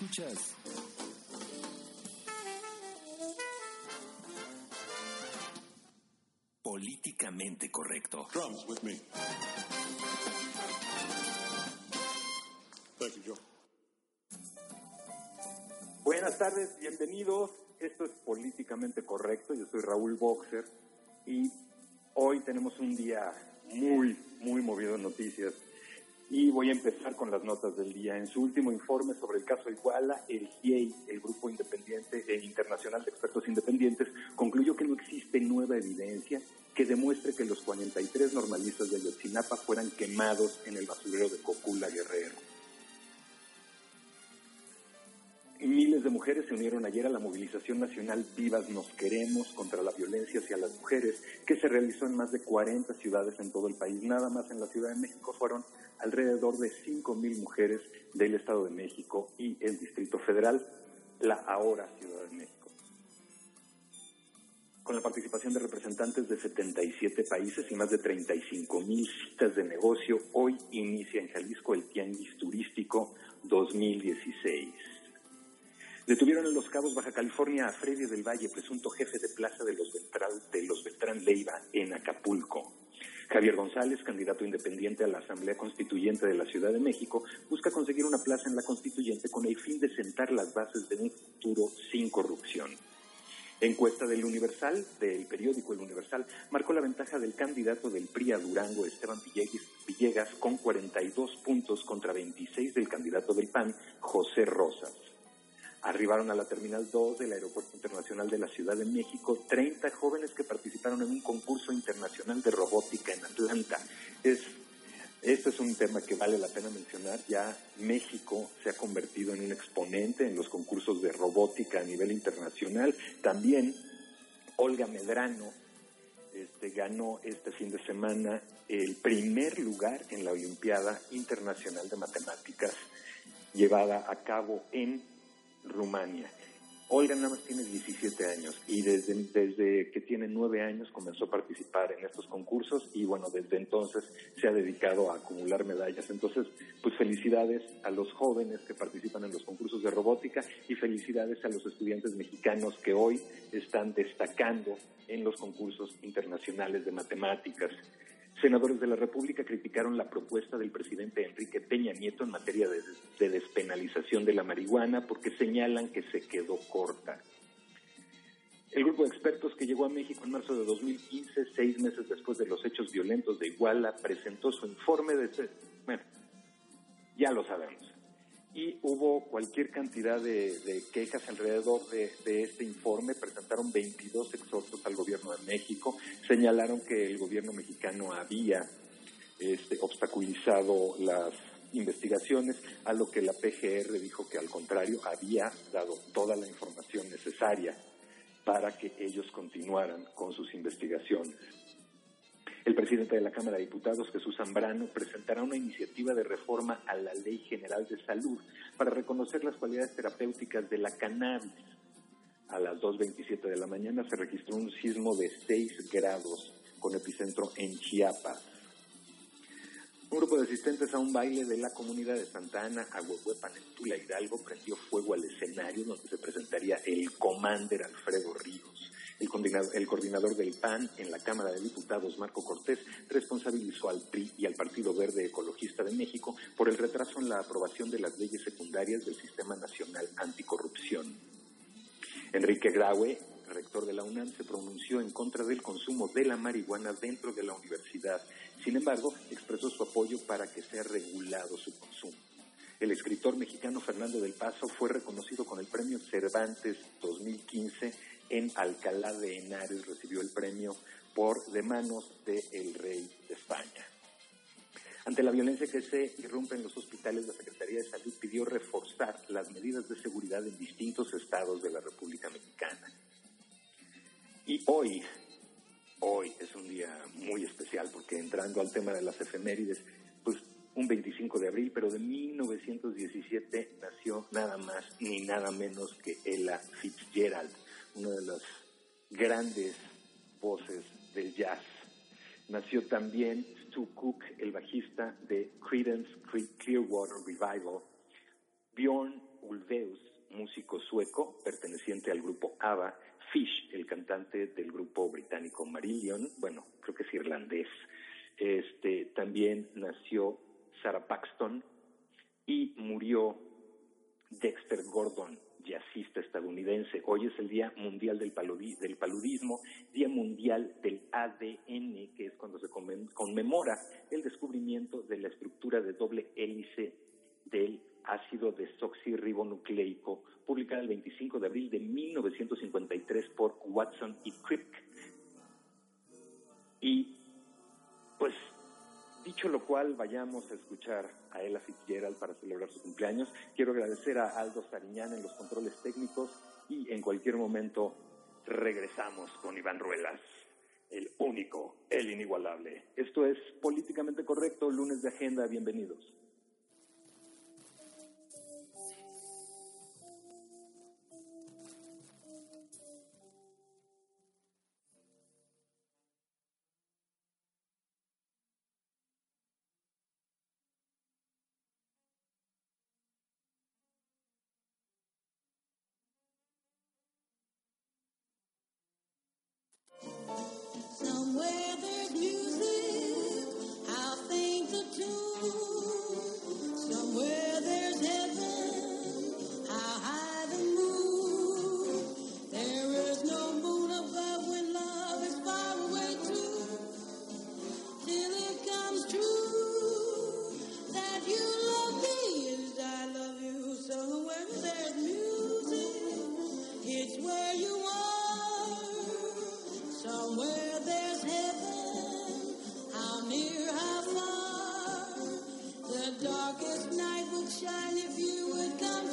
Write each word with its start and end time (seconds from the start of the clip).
Escuchas 0.00 0.54
Políticamente 6.62 7.70
correcto. 7.70 8.26
Drums 8.32 8.64
with 8.66 8.82
me. 8.82 8.98
Thank 12.98 13.16
you, 13.16 13.22
Joe. 13.26 13.36
Buenas 16.02 16.38
tardes, 16.38 16.78
bienvenidos. 16.80 17.50
Esto 17.78 18.04
es 18.04 18.10
Políticamente 18.24 19.04
Correcto. 19.04 19.52
Yo 19.52 19.66
soy 19.66 19.82
Raúl 19.82 20.14
Boxer 20.14 20.64
y 21.26 21.50
hoy 22.14 22.40
tenemos 22.40 22.78
un 22.78 22.96
día 22.96 23.34
muy, 23.74 24.16
muy 24.38 24.62
movido 24.62 24.94
en 24.94 25.02
noticias. 25.02 25.52
Y 26.32 26.52
voy 26.52 26.68
a 26.68 26.72
empezar 26.72 27.16
con 27.16 27.32
las 27.32 27.42
notas 27.42 27.76
del 27.76 27.92
día. 27.92 28.16
En 28.16 28.28
su 28.28 28.40
último 28.40 28.70
informe 28.70 29.14
sobre 29.14 29.38
el 29.38 29.44
caso 29.44 29.68
Iguala, 29.68 30.24
el 30.28 30.46
GIEI, 30.46 30.94
el 31.08 31.20
Grupo 31.20 31.50
Independiente 31.50 32.24
e 32.28 32.44
Internacional 32.44 33.04
de 33.04 33.10
Expertos 33.10 33.48
Independientes, 33.48 34.06
concluyó 34.36 34.76
que 34.76 34.84
no 34.84 34.94
existe 34.94 35.40
nueva 35.40 35.76
evidencia 35.76 36.40
que 36.72 36.86
demuestre 36.86 37.34
que 37.34 37.44
los 37.44 37.60
43 37.62 38.32
normalistas 38.32 38.90
de 38.90 38.98
Ayotzinapa 38.98 39.56
fueran 39.56 39.90
quemados 39.90 40.60
en 40.66 40.76
el 40.76 40.86
basurero 40.86 41.28
de 41.28 41.38
Cocula 41.38 41.88
Guerrero. 41.88 42.36
Miles 45.58 46.02
de 46.02 46.10
mujeres 46.10 46.46
se 46.46 46.54
unieron 46.54 46.86
ayer 46.86 47.06
a 47.06 47.10
la 47.10 47.18
movilización 47.18 47.80
nacional 47.80 48.24
Vivas 48.34 48.70
Nos 48.70 48.86
Queremos 48.92 49.48
contra 49.48 49.82
la 49.82 49.90
violencia 49.90 50.40
hacia 50.40 50.56
las 50.56 50.74
mujeres, 50.76 51.22
que 51.44 51.56
se 51.56 51.68
realizó 51.68 52.06
en 52.06 52.14
más 52.14 52.32
de 52.32 52.40
40 52.40 52.94
ciudades 52.94 53.38
en 53.40 53.50
todo 53.50 53.68
el 53.68 53.74
país. 53.74 54.02
Nada 54.02 54.30
más 54.30 54.50
en 54.50 54.60
la 54.60 54.68
Ciudad 54.68 54.88
de 54.88 54.96
México 54.96 55.34
fueron 55.34 55.62
alrededor 56.02 56.58
de 56.58 56.70
5.000 56.70 57.38
mujeres 57.38 57.80
del 58.14 58.34
Estado 58.34 58.64
de 58.64 58.70
México 58.70 59.28
y 59.38 59.56
el 59.60 59.78
Distrito 59.78 60.18
Federal, 60.18 60.66
la 61.20 61.34
ahora 61.34 61.88
Ciudad 61.98 62.22
de 62.24 62.36
México. 62.36 62.68
Con 64.82 64.96
la 64.96 65.02
participación 65.02 65.52
de 65.52 65.60
representantes 65.60 66.28
de 66.28 66.36
77 66.36 67.24
países 67.24 67.70
y 67.70 67.74
más 67.74 67.90
de 67.90 68.02
35.000 68.02 69.08
citas 69.30 69.54
de 69.54 69.64
negocio, 69.64 70.20
hoy 70.32 70.56
inicia 70.72 71.20
en 71.20 71.28
Jalisco 71.28 71.74
el 71.74 71.84
Tianguis 71.84 72.36
Turístico 72.38 73.14
2016. 73.44 74.74
Detuvieron 76.06 76.44
en 76.46 76.54
Los 76.54 76.68
Cabos, 76.68 76.94
Baja 76.94 77.12
California, 77.12 77.68
a 77.68 77.72
Freddy 77.72 78.06
del 78.06 78.26
Valle, 78.26 78.48
presunto 78.48 78.90
jefe 78.90 79.20
de 79.20 79.28
plaza 79.28 79.62
de 79.62 79.74
los, 79.74 79.92
Beltrán, 79.92 80.32
de 80.50 80.64
los 80.64 80.82
Beltrán 80.82 81.24
Leiva 81.24 81.62
en 81.72 81.92
Acapulco. 81.92 82.79
Javier 83.30 83.54
González, 83.54 84.02
candidato 84.02 84.44
independiente 84.44 85.04
a 85.04 85.06
la 85.06 85.18
Asamblea 85.18 85.56
Constituyente 85.56 86.26
de 86.26 86.34
la 86.34 86.46
Ciudad 86.46 86.72
de 86.72 86.80
México, 86.80 87.22
busca 87.48 87.70
conseguir 87.70 88.04
una 88.04 88.18
plaza 88.18 88.48
en 88.48 88.56
la 88.56 88.62
Constituyente 88.62 89.28
con 89.28 89.46
el 89.46 89.56
fin 89.56 89.78
de 89.78 89.94
sentar 89.94 90.32
las 90.32 90.52
bases 90.52 90.88
de 90.88 90.96
un 90.96 91.10
futuro 91.12 91.70
sin 91.92 92.10
corrupción. 92.10 92.72
Encuesta 93.60 94.08
del 94.08 94.24
Universal, 94.24 94.84
del 94.98 95.26
periódico 95.26 95.72
El 95.72 95.78
Universal, 95.78 96.26
marcó 96.50 96.72
la 96.72 96.80
ventaja 96.80 97.20
del 97.20 97.34
candidato 97.34 97.88
del 97.88 98.06
PRI 98.06 98.32
a 98.32 98.38
Durango, 98.38 98.84
Esteban 98.84 99.20
Villegas, 99.86 100.30
con 100.40 100.56
42 100.56 101.36
puntos 101.44 101.84
contra 101.84 102.12
26 102.12 102.74
del 102.74 102.88
candidato 102.88 103.32
del 103.32 103.46
PAN, 103.46 103.72
José 104.00 104.44
Rosas. 104.44 105.09
Arribaron 105.82 106.30
a 106.30 106.34
la 106.34 106.44
Terminal 106.44 106.90
2 106.90 107.18
del 107.18 107.32
Aeropuerto 107.32 107.70
Internacional 107.74 108.28
de 108.28 108.38
la 108.38 108.48
Ciudad 108.48 108.76
de 108.76 108.84
México 108.84 109.44
30 109.48 109.90
jóvenes 109.90 110.32
que 110.32 110.44
participaron 110.44 111.02
en 111.02 111.10
un 111.10 111.20
concurso 111.20 111.72
internacional 111.72 112.42
de 112.42 112.50
robótica 112.50 113.14
en 113.14 113.24
Atlanta. 113.24 113.78
Es, 114.22 114.40
este 115.22 115.48
es 115.48 115.58
un 115.58 115.74
tema 115.74 116.02
que 116.02 116.16
vale 116.16 116.36
la 116.36 116.48
pena 116.48 116.68
mencionar. 116.68 117.18
Ya 117.28 117.56
México 117.78 118.50
se 118.62 118.70
ha 118.70 118.74
convertido 118.74 119.32
en 119.32 119.44
un 119.44 119.52
exponente 119.52 120.26
en 120.26 120.36
los 120.36 120.50
concursos 120.50 121.00
de 121.00 121.12
robótica 121.12 121.80
a 121.80 121.84
nivel 121.84 122.12
internacional. 122.12 122.94
También 123.22 123.74
Olga 124.56 124.86
Medrano 124.86 125.50
este, 126.34 126.70
ganó 126.70 127.20
este 127.24 127.52
fin 127.52 127.70
de 127.70 127.82
semana 127.84 128.42
el 128.68 128.96
primer 128.96 129.58
lugar 129.58 130.04
en 130.10 130.24
la 130.24 130.32
Olimpiada 130.32 131.00
Internacional 131.10 131.88
de 131.88 131.96
Matemáticas 131.96 132.72
llevada 133.54 134.06
a 134.08 134.16
cabo 134.16 134.62
en 134.70 135.02
Rumania. 135.64 136.30
Olga 136.92 137.14
nada 137.14 137.28
más 137.28 137.44
tiene 137.44 137.62
17 137.62 138.26
años 138.26 138.60
y 138.66 138.82
desde, 138.82 139.14
desde 139.14 139.92
que 139.92 140.00
tiene 140.00 140.26
9 140.26 140.60
años 140.60 140.90
comenzó 140.90 141.26
a 141.26 141.30
participar 141.30 141.94
en 141.96 142.04
estos 142.04 142.26
concursos 142.26 142.88
y 142.94 143.04
bueno, 143.04 143.30
desde 143.32 143.58
entonces 143.58 144.02
se 144.40 144.48
ha 144.48 144.52
dedicado 144.52 145.12
a 145.12 145.18
acumular 145.18 145.64
medallas. 145.64 146.10
Entonces, 146.10 146.48
pues 146.82 146.96
felicidades 146.96 147.62
a 147.84 147.92
los 147.92 148.12
jóvenes 148.12 148.58
que 148.62 148.74
participan 148.74 149.22
en 149.22 149.32
los 149.32 149.44
concursos 149.44 149.84
de 149.84 149.90
robótica 149.92 150.44
y 150.68 150.74
felicidades 150.74 151.44
a 151.44 151.48
los 151.48 151.64
estudiantes 151.64 152.16
mexicanos 152.16 152.74
que 152.78 152.92
hoy 152.92 153.20
están 153.52 153.94
destacando 153.94 154.76
en 155.06 155.22
los 155.22 155.36
concursos 155.36 155.94
internacionales 156.02 156.84
de 156.84 156.90
matemáticas. 156.90 157.70
Senadores 158.40 158.80
de 158.80 158.86
la 158.86 158.96
República 158.96 159.44
criticaron 159.44 159.96
la 159.96 160.08
propuesta 160.08 160.56
del 160.56 160.70
presidente 160.70 161.24
Enrique 161.24 161.60
Peña 161.60 161.92
Nieto 161.92 162.24
en 162.24 162.30
materia 162.30 162.68
de, 162.68 162.80
de, 163.18 163.28
despenalización 163.28 164.24
de 164.24 164.34
la 164.34 164.42
marihuana 164.42 165.06
porque 165.06 165.30
señalan 165.30 165.88
que 165.88 166.02
se 166.04 166.26
quedó 166.26 166.56
corta. 166.70 167.22
El 168.72 168.84
grupo 168.84 169.02
de 169.02 169.08
expertos 169.08 169.54
que 169.56 169.66
llegó 169.66 169.84
a 169.84 169.88
México 169.88 170.24
en 170.24 170.30
marzo 170.30 170.54
de 170.56 170.64
2015, 170.64 171.46
seis 171.54 171.78
meses 171.80 172.08
después 172.08 172.38
de 172.38 172.46
los 172.46 172.64
hechos 172.64 172.90
violentos 172.92 173.38
de 173.38 173.48
Iguala, 173.48 173.96
presentó 173.96 174.52
su 174.52 174.66
informe 174.66 175.14
de... 175.16 175.50
Bueno, 175.84 176.02
ya 177.16 177.32
lo 177.32 177.44
sabemos. 177.44 177.99
Y 178.52 178.78
hubo 178.82 179.24
cualquier 179.26 179.70
cantidad 179.70 180.20
de, 180.20 180.82
quejas 180.92 181.28
alrededor 181.28 181.88
de, 181.90 182.10
de, 182.24 182.42
este 182.42 182.64
informe. 182.64 183.14
Presentaron 183.14 183.70
22 183.70 184.34
exhortos 184.34 184.84
al 184.84 184.96
gobierno 184.96 185.32
de 185.32 185.44
México. 185.46 185.96
Señalaron 186.26 186.80
que 186.80 187.06
el 187.06 187.18
gobierno 187.18 187.52
mexicano 187.52 188.12
había 188.12 188.68
este, 189.40 189.78
obstaculizado 189.80 190.96
las 190.98 191.32
investigaciones, 191.72 192.56
a 192.84 192.92
lo 192.92 193.10
que 193.10 193.22
la 193.22 193.32
PGR 193.32 193.98
dijo 193.98 194.28
que 194.28 194.36
al 194.36 194.50
contrario 194.50 195.00
había 195.04 195.50
dado 195.72 195.96
toda 196.12 196.36
la 196.36 196.46
información 196.46 197.08
necesaria 197.08 197.74
para 198.44 198.76
que 198.76 198.92
ellos 198.98 199.30
continuaran 199.32 200.04
con 200.14 200.32
sus 200.32 200.52
investigaciones. 200.54 201.34
El 202.64 202.74
presidente 202.74 203.16
de 203.16 203.22
la 203.22 203.30
Cámara 203.30 203.56
de 203.56 203.64
Diputados, 203.64 204.10
Jesús 204.10 204.36
Zambrano, 204.36 204.86
presentará 204.86 205.42
una 205.42 205.56
iniciativa 205.56 206.14
de 206.14 206.24
reforma 206.24 206.82
a 206.86 206.94
la 206.94 207.14
Ley 207.14 207.38
General 207.48 207.86
de 207.88 208.02
Salud 208.04 208.38
para 208.76 208.90
reconocer 208.90 209.42
las 209.44 209.56
cualidades 209.56 209.96
terapéuticas 209.96 210.68
de 210.68 210.78
la 210.78 210.90
cannabis. 210.96 211.50
A 212.48 212.58
las 212.58 212.80
2.27 212.80 213.42
de 213.42 213.56
la 213.56 213.66
mañana 213.66 214.04
se 214.08 214.16
registró 214.16 214.56
un 214.56 214.70
sismo 214.70 215.16
de 215.16 215.30
6 215.46 215.90
grados 215.90 216.52
con 216.78 216.94
epicentro 216.94 217.52
en 217.56 217.78
Chiapas. 217.78 218.42
Un 220.10 220.18
grupo 220.18 220.36
de 220.36 220.42
asistentes 220.42 220.92
a 220.92 220.98
un 220.98 221.12
baile 221.12 221.44
de 221.44 221.56
la 221.56 221.70
comunidad 221.70 222.16
de 222.16 222.26
Santa 222.26 222.64
Ana, 222.64 222.88
Aguahuepan, 222.90 223.52
Tula 223.76 223.96
Hidalgo, 223.96 224.42
prendió 224.42 224.74
fuego 224.74 225.14
al 225.14 225.24
escenario 225.24 225.84
donde 225.84 226.08
se 226.08 226.18
presentaría 226.18 226.76
el 226.84 227.12
Commander 227.12 227.84
Alfredo 227.84 228.34
Ríos. 228.34 228.90
El 229.20 229.28
coordinador, 229.28 229.76
el 229.76 229.86
coordinador, 229.86 230.34
del 230.34 230.54
PAN 230.54 230.90
en 230.96 231.10
la 231.10 231.18
Cámara 231.18 231.52
de 231.52 231.60
Diputados, 231.60 232.18
Marco 232.18 232.42
Cortés, 232.42 232.78
responsabilizó 233.10 233.90
al 233.90 234.00
PRI 234.00 234.32
y 234.38 234.46
al 234.46 234.54
Partido 234.54 234.94
Verde 234.94 235.26
Ecologista 235.26 235.84
de 235.84 235.92
México 235.92 236.34
por 236.56 236.70
el 236.70 236.78
retraso 236.78 237.20
en 237.20 237.28
la 237.28 237.38
aprobación 237.38 237.90
de 237.90 237.98
las 237.98 238.18
leyes 238.18 238.42
secundarias 238.42 239.04
del 239.04 239.14
Sistema 239.14 239.54
Nacional 239.56 240.08
Anticorrupción. 240.16 241.14
Enrique 242.32 242.70
Graue, 242.70 243.20
rector 243.52 243.84
de 243.84 243.92
la 243.92 244.04
UNAM, 244.04 244.34
se 244.34 244.44
pronunció 244.44 245.02
en 245.02 245.10
contra 245.10 245.44
del 245.44 245.60
consumo 245.60 246.08
de 246.08 246.24
la 246.24 246.38
marihuana 246.38 246.94
dentro 246.94 247.34
de 247.34 247.42
la 247.42 247.52
universidad. 247.52 248.22
Sin 248.64 248.76
embargo, 248.76 249.12
expresó 249.30 249.68
su 249.68 249.82
apoyo 249.82 250.18
para 250.26 250.46
que 250.46 250.62
sea 250.62 250.82
regulado 250.82 251.58
su 251.58 251.78
consumo. 251.78 252.16
El 252.80 252.92
escritor 252.92 253.36
mexicano 253.36 253.78
Fernando 253.82 254.18
del 254.18 254.32
Paso 254.32 254.66
fue 254.66 254.88
reconocido 254.88 255.44
con 255.44 255.58
el 255.58 255.66
premio 255.66 255.98
Cervantes 255.98 256.78
2015 257.02 257.92
en 258.30 258.50
Alcalá 258.54 259.12
de 259.12 259.38
Henares. 259.38 259.86
Recibió 259.86 260.20
el 260.20 260.30
premio 260.30 260.74
por 261.14 261.44
de 261.46 261.62
manos 261.62 262.10
del 262.24 262.42
de 262.50 262.78
rey 262.78 263.10
de 263.28 263.34
España. 263.34 263.86
Ante 265.04 265.22
la 265.22 265.30
violencia 265.30 265.66
que 265.66 265.82
se 265.82 266.14
irrumpe 266.18 266.54
en 266.54 266.62
los 266.62 266.76
hospitales, 266.76 267.26
la 267.26 267.32
Secretaría 267.32 267.78
de 267.82 267.88
Salud 267.88 268.12
pidió 268.20 268.44
reforzar 268.44 269.20
las 269.28 269.50
medidas 269.50 269.88
de 269.88 270.00
seguridad 270.00 270.46
en 270.46 270.56
distintos 270.58 271.12
estados 271.14 271.62
de 271.62 271.70
la 271.70 271.80
República 271.80 272.28
Mexicana. 272.30 272.92
Y 274.46 274.62
hoy, 274.66 275.02
hoy 276.00 276.32
es 276.38 276.54
un 276.54 276.68
día 276.68 276.96
muy 277.14 277.44
especial 277.44 277.88
porque 277.92 278.18
entrando 278.18 278.60
al 278.60 278.70
tema 278.70 278.92
de 278.92 279.02
las 279.02 279.20
efemérides, 279.20 279.78
pues 280.22 280.36
un 280.74 280.86
25 280.86 281.38
de 281.38 281.48
abril, 281.48 281.70
pero 281.74 281.90
de 281.90 281.98
1917 281.98 283.78
nació 283.80 284.26
nada 284.32 284.58
más 284.58 284.84
ni 285.00 285.20
nada 285.20 285.50
menos 285.50 285.94
que 285.94 286.18
Ella 286.24 286.58
Fitzgerald, 286.58 287.50
una 287.94 288.10
de 288.10 288.22
las 288.22 288.42
grandes 289.10 289.76
voces 290.40 290.84
del 291.14 291.34
jazz. 291.34 291.62
Nació 292.48 292.86
también 292.86 293.46
Stu 293.66 293.94
Cook, 293.94 294.24
el 294.38 294.52
bajista 294.52 295.16
de 295.28 295.52
Creedence 295.68 296.10
Clearwater 296.58 297.16
Revival, 297.26 297.80
Bjorn 298.74 299.22
Ulveus, 299.42 299.98
músico 300.30 300.80
sueco 300.80 301.38
perteneciente 301.44 302.10
al 302.10 302.22
grupo 302.22 302.56
ABBA, 302.58 302.98
Fish, 303.32 303.70
el 303.72 303.86
cantante 303.86 304.48
del 304.48 304.72
grupo 304.72 305.08
británico 305.08 305.64
Marillion, 305.64 306.28
bueno, 306.38 306.66
creo 306.80 306.94
que 306.94 307.04
es 307.04 307.14
irlandés. 307.14 307.68
Este, 308.36 309.06
también 309.14 309.70
nació 309.74 310.38
Sarah 310.82 311.06
Paxton 311.06 311.62
y 312.46 312.74
murió 312.76 313.38
Dexter 314.30 314.82
Gordon, 314.84 315.38
jazzista 315.64 316.20
estadounidense. 316.20 317.02
Hoy 317.06 317.26
es 317.26 317.38
el 317.38 317.48
Día 317.48 317.72
Mundial 317.76 318.18
del, 318.18 318.32
del 318.80 318.96
Paludismo, 318.96 319.60
Día 319.92 320.08
Mundial 320.08 320.74
del 320.82 321.00
ADN, 321.12 322.14
que 322.16 322.26
es 322.26 322.32
cuando 322.34 322.58
se 322.58 322.68
conmemora 322.68 323.78
el 324.10 324.22
descubrimiento 324.22 325.02
de 325.02 325.18
la 325.18 325.28
estructura 325.28 325.80
de 325.80 325.92
doble 325.92 326.26
hélice 326.36 326.92
del 327.46 327.80
ácido 328.04 328.52
desoxirribonucleico, 328.52 330.22
publicada 330.46 330.82
el 330.82 330.88
25 330.88 331.38
de 331.38 331.46
abril 331.46 331.70
de 331.70 331.78
1953 331.78 333.28
por 333.30 333.58
Watson 333.66 334.16
y 334.24 334.32
Crick. 334.32 334.84
Y 336.80 337.16
pues 338.18 338.34
dicho 339.24 339.48
lo 339.48 339.64
cual, 339.64 339.94
vayamos 339.94 340.50
a 340.50 340.54
escuchar 340.54 341.10
a 341.30 341.42
Ella 341.42 341.60
Fitzgerald 341.60 342.16
para 342.16 342.34
celebrar 342.34 342.68
su 342.70 342.80
cumpleaños. 342.82 343.32
Quiero 343.54 343.72
agradecer 343.72 344.18
a 344.18 344.38
Aldo 344.38 344.62
Sariñán 344.70 345.12
en 345.12 345.22
los 345.22 345.32
controles 345.34 345.74
técnicos 345.82 346.30
y 346.68 346.90
en 346.92 347.00
cualquier 347.00 347.36
momento 347.36 347.94
regresamos 348.46 349.30
con 349.42 349.56
Iván 349.56 349.78
Ruelas, 349.78 350.20
el 350.90 351.10
único, 351.18 351.76
el 351.90 352.10
inigualable. 352.10 352.84
Esto 352.96 353.26
es 353.26 353.38
Políticamente 353.60 354.24
Correcto, 354.24 354.70
lunes 354.70 355.02
de 355.02 355.08
agenda, 355.08 355.46
bienvenidos. 355.46 356.14
the 415.90 416.24
darkest 416.24 416.92
night 416.92 417.26
would 417.32 417.50
shine 417.50 417.96
if 417.98 418.18
you 418.18 418.52
would 418.54 418.78
come. 418.80 419.09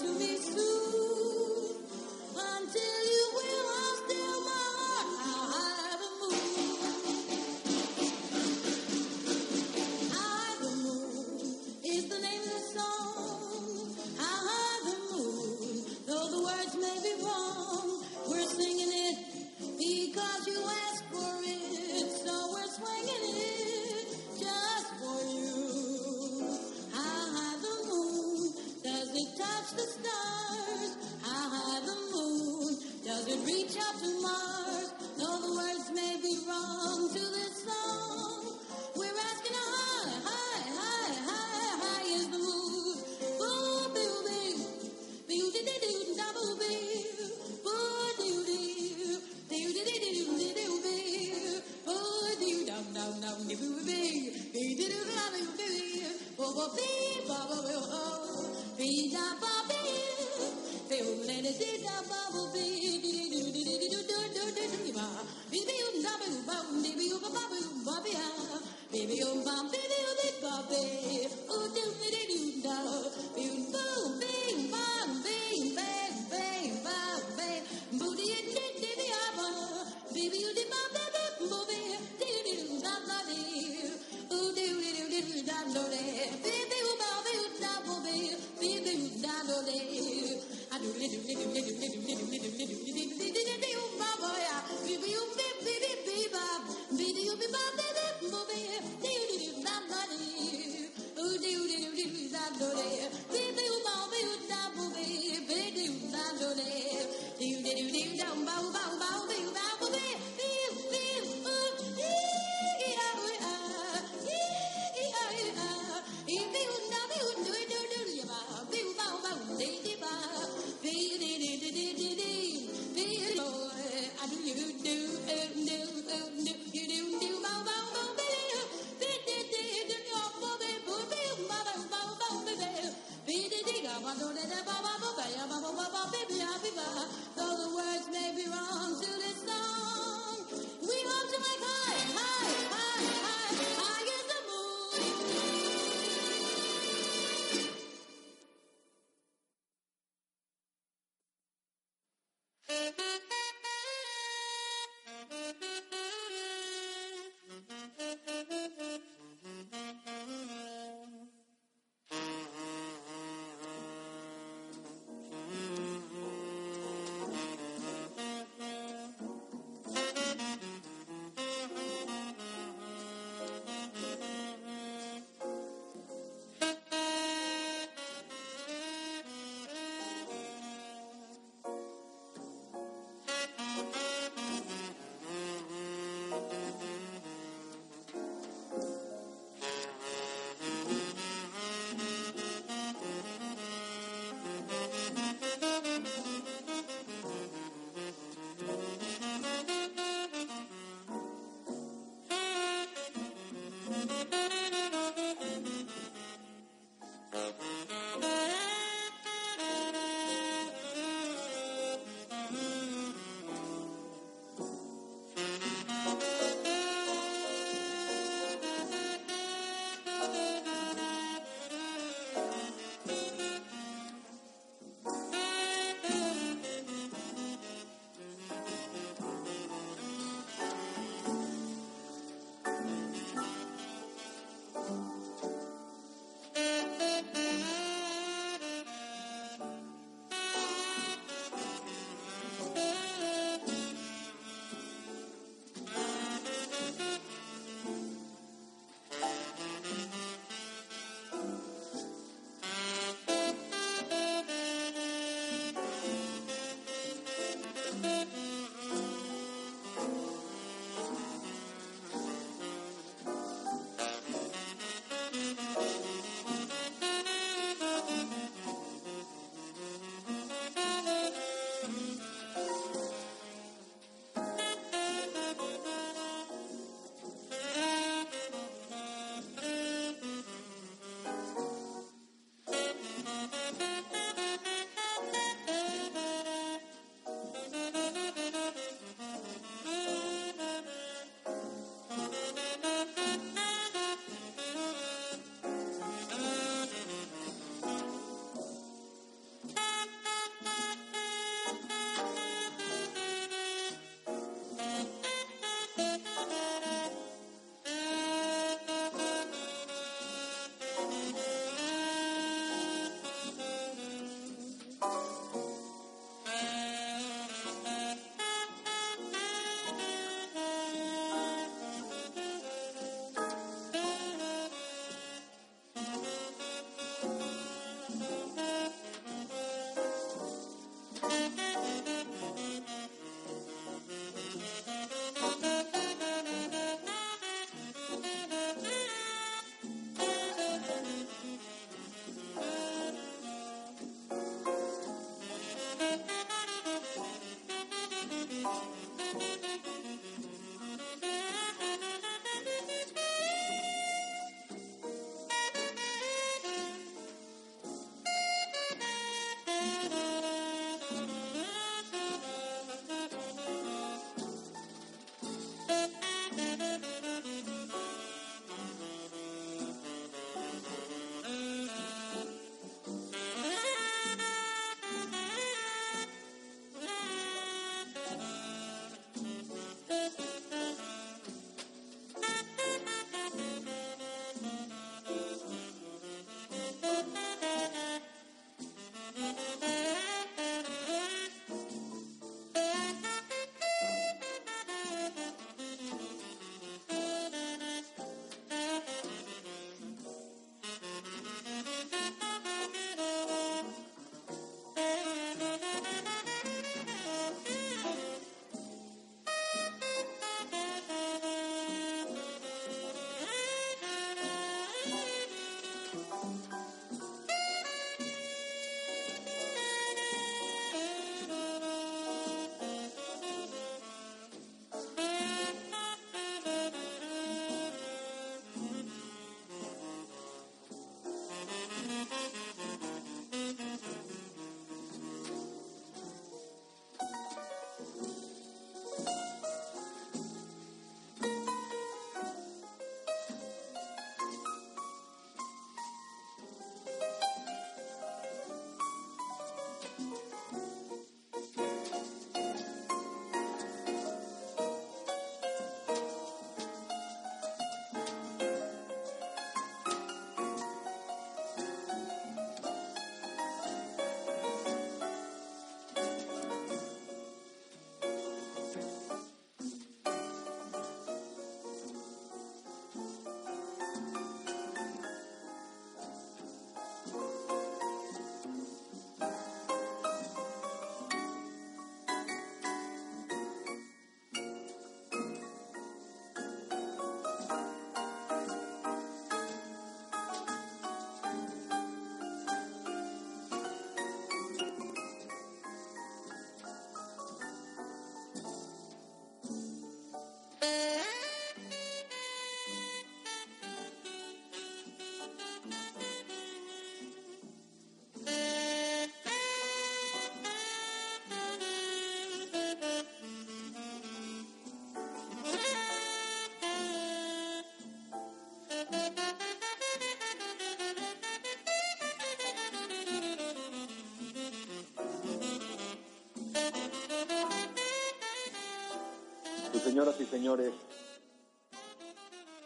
Señoras 530.17 530.41
y 530.41 530.45
señores, 530.45 530.93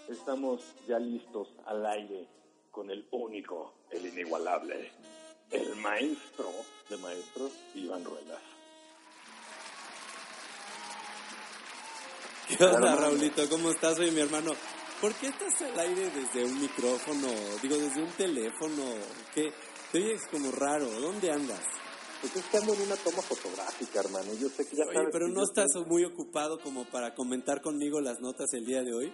estamos 0.09 0.59
ya 0.85 0.99
listos 0.99 1.47
al 1.65 1.85
aire 1.85 2.27
con 2.71 2.91
el 2.91 3.07
único, 3.09 3.73
el 3.89 4.05
inigualable, 4.05 4.91
el 5.49 5.77
maestro 5.77 6.49
de 6.89 6.97
maestros, 6.97 7.53
Iván 7.73 8.03
Ruelas. 8.03 8.41
¿Qué 12.49 12.65
onda, 12.65 12.97
Raulito? 12.97 13.47
¿Cómo 13.47 13.71
estás? 13.71 13.95
Soy 13.95 14.11
mi 14.11 14.19
hermano. 14.19 14.51
¿Por 14.99 15.13
qué 15.13 15.27
estás 15.27 15.61
al 15.61 15.79
aire 15.79 16.09
desde 16.09 16.43
un 16.43 16.59
micrófono? 16.59 17.29
Digo, 17.61 17.77
desde 17.77 18.03
un 18.03 18.11
teléfono. 18.11 18.83
¿Qué? 19.33 19.53
Te 19.93 19.99
oyes 19.99 20.27
como 20.29 20.51
raro. 20.51 20.89
¿Dónde 20.99 21.31
andas? 21.31 21.80
Pues 22.21 22.35
es 22.35 22.45
que 22.45 22.57
ando 22.57 22.73
en 22.75 22.81
una 22.81 22.95
toma 22.97 23.21
fotográfica, 23.23 23.99
hermano. 23.99 24.31
Yo 24.39 24.47
sé 24.49 24.67
que 24.67 24.75
ya 24.75 24.85
Oye, 24.85 24.93
sabes 24.93 25.09
pero 25.11 25.27
no 25.27 25.41
estás 25.43 25.67
muy 25.87 26.05
ocupado 26.05 26.59
como 26.59 26.85
para 26.85 27.15
comentar 27.15 27.61
conmigo 27.61 27.99
las 27.99 28.19
notas 28.21 28.53
el 28.53 28.65
día 28.65 28.83
de 28.83 28.93
hoy. 28.93 29.11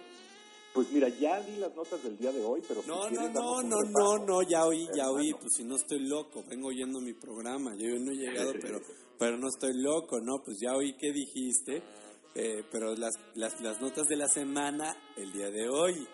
Pues 0.74 0.92
mira, 0.92 1.08
ya 1.08 1.40
di 1.40 1.56
las 1.56 1.74
notas 1.74 2.02
del 2.02 2.18
día 2.18 2.30
de 2.30 2.44
hoy, 2.44 2.62
pero 2.68 2.82
si 2.82 2.88
No, 2.88 3.08
no, 3.10 3.28
no, 3.30 3.62
no, 3.62 3.76
no, 3.82 4.18
no, 4.26 4.42
ya 4.42 4.66
oí, 4.66 4.86
ya 4.94 5.04
Hermano. 5.04 5.12
oí, 5.14 5.32
pues 5.32 5.54
si 5.56 5.64
no 5.64 5.76
estoy 5.76 6.00
loco, 6.06 6.44
vengo 6.46 6.68
oyendo 6.68 7.00
mi 7.00 7.14
programa, 7.14 7.74
yo 7.76 7.88
no 7.98 8.12
he 8.12 8.16
llegado, 8.16 8.52
pero, 8.60 8.78
pero 9.18 9.38
no 9.38 9.48
estoy 9.48 9.72
loco, 9.74 10.20
¿no? 10.20 10.42
Pues 10.44 10.58
ya 10.60 10.76
oí 10.76 10.94
qué 10.98 11.10
dijiste, 11.10 11.82
eh, 12.34 12.62
pero 12.70 12.94
las, 12.94 13.14
las, 13.34 13.58
las 13.62 13.80
notas 13.80 14.06
de 14.06 14.16
la 14.16 14.28
semana 14.28 14.94
el 15.16 15.32
día 15.32 15.50
de 15.50 15.68
hoy. 15.68 16.06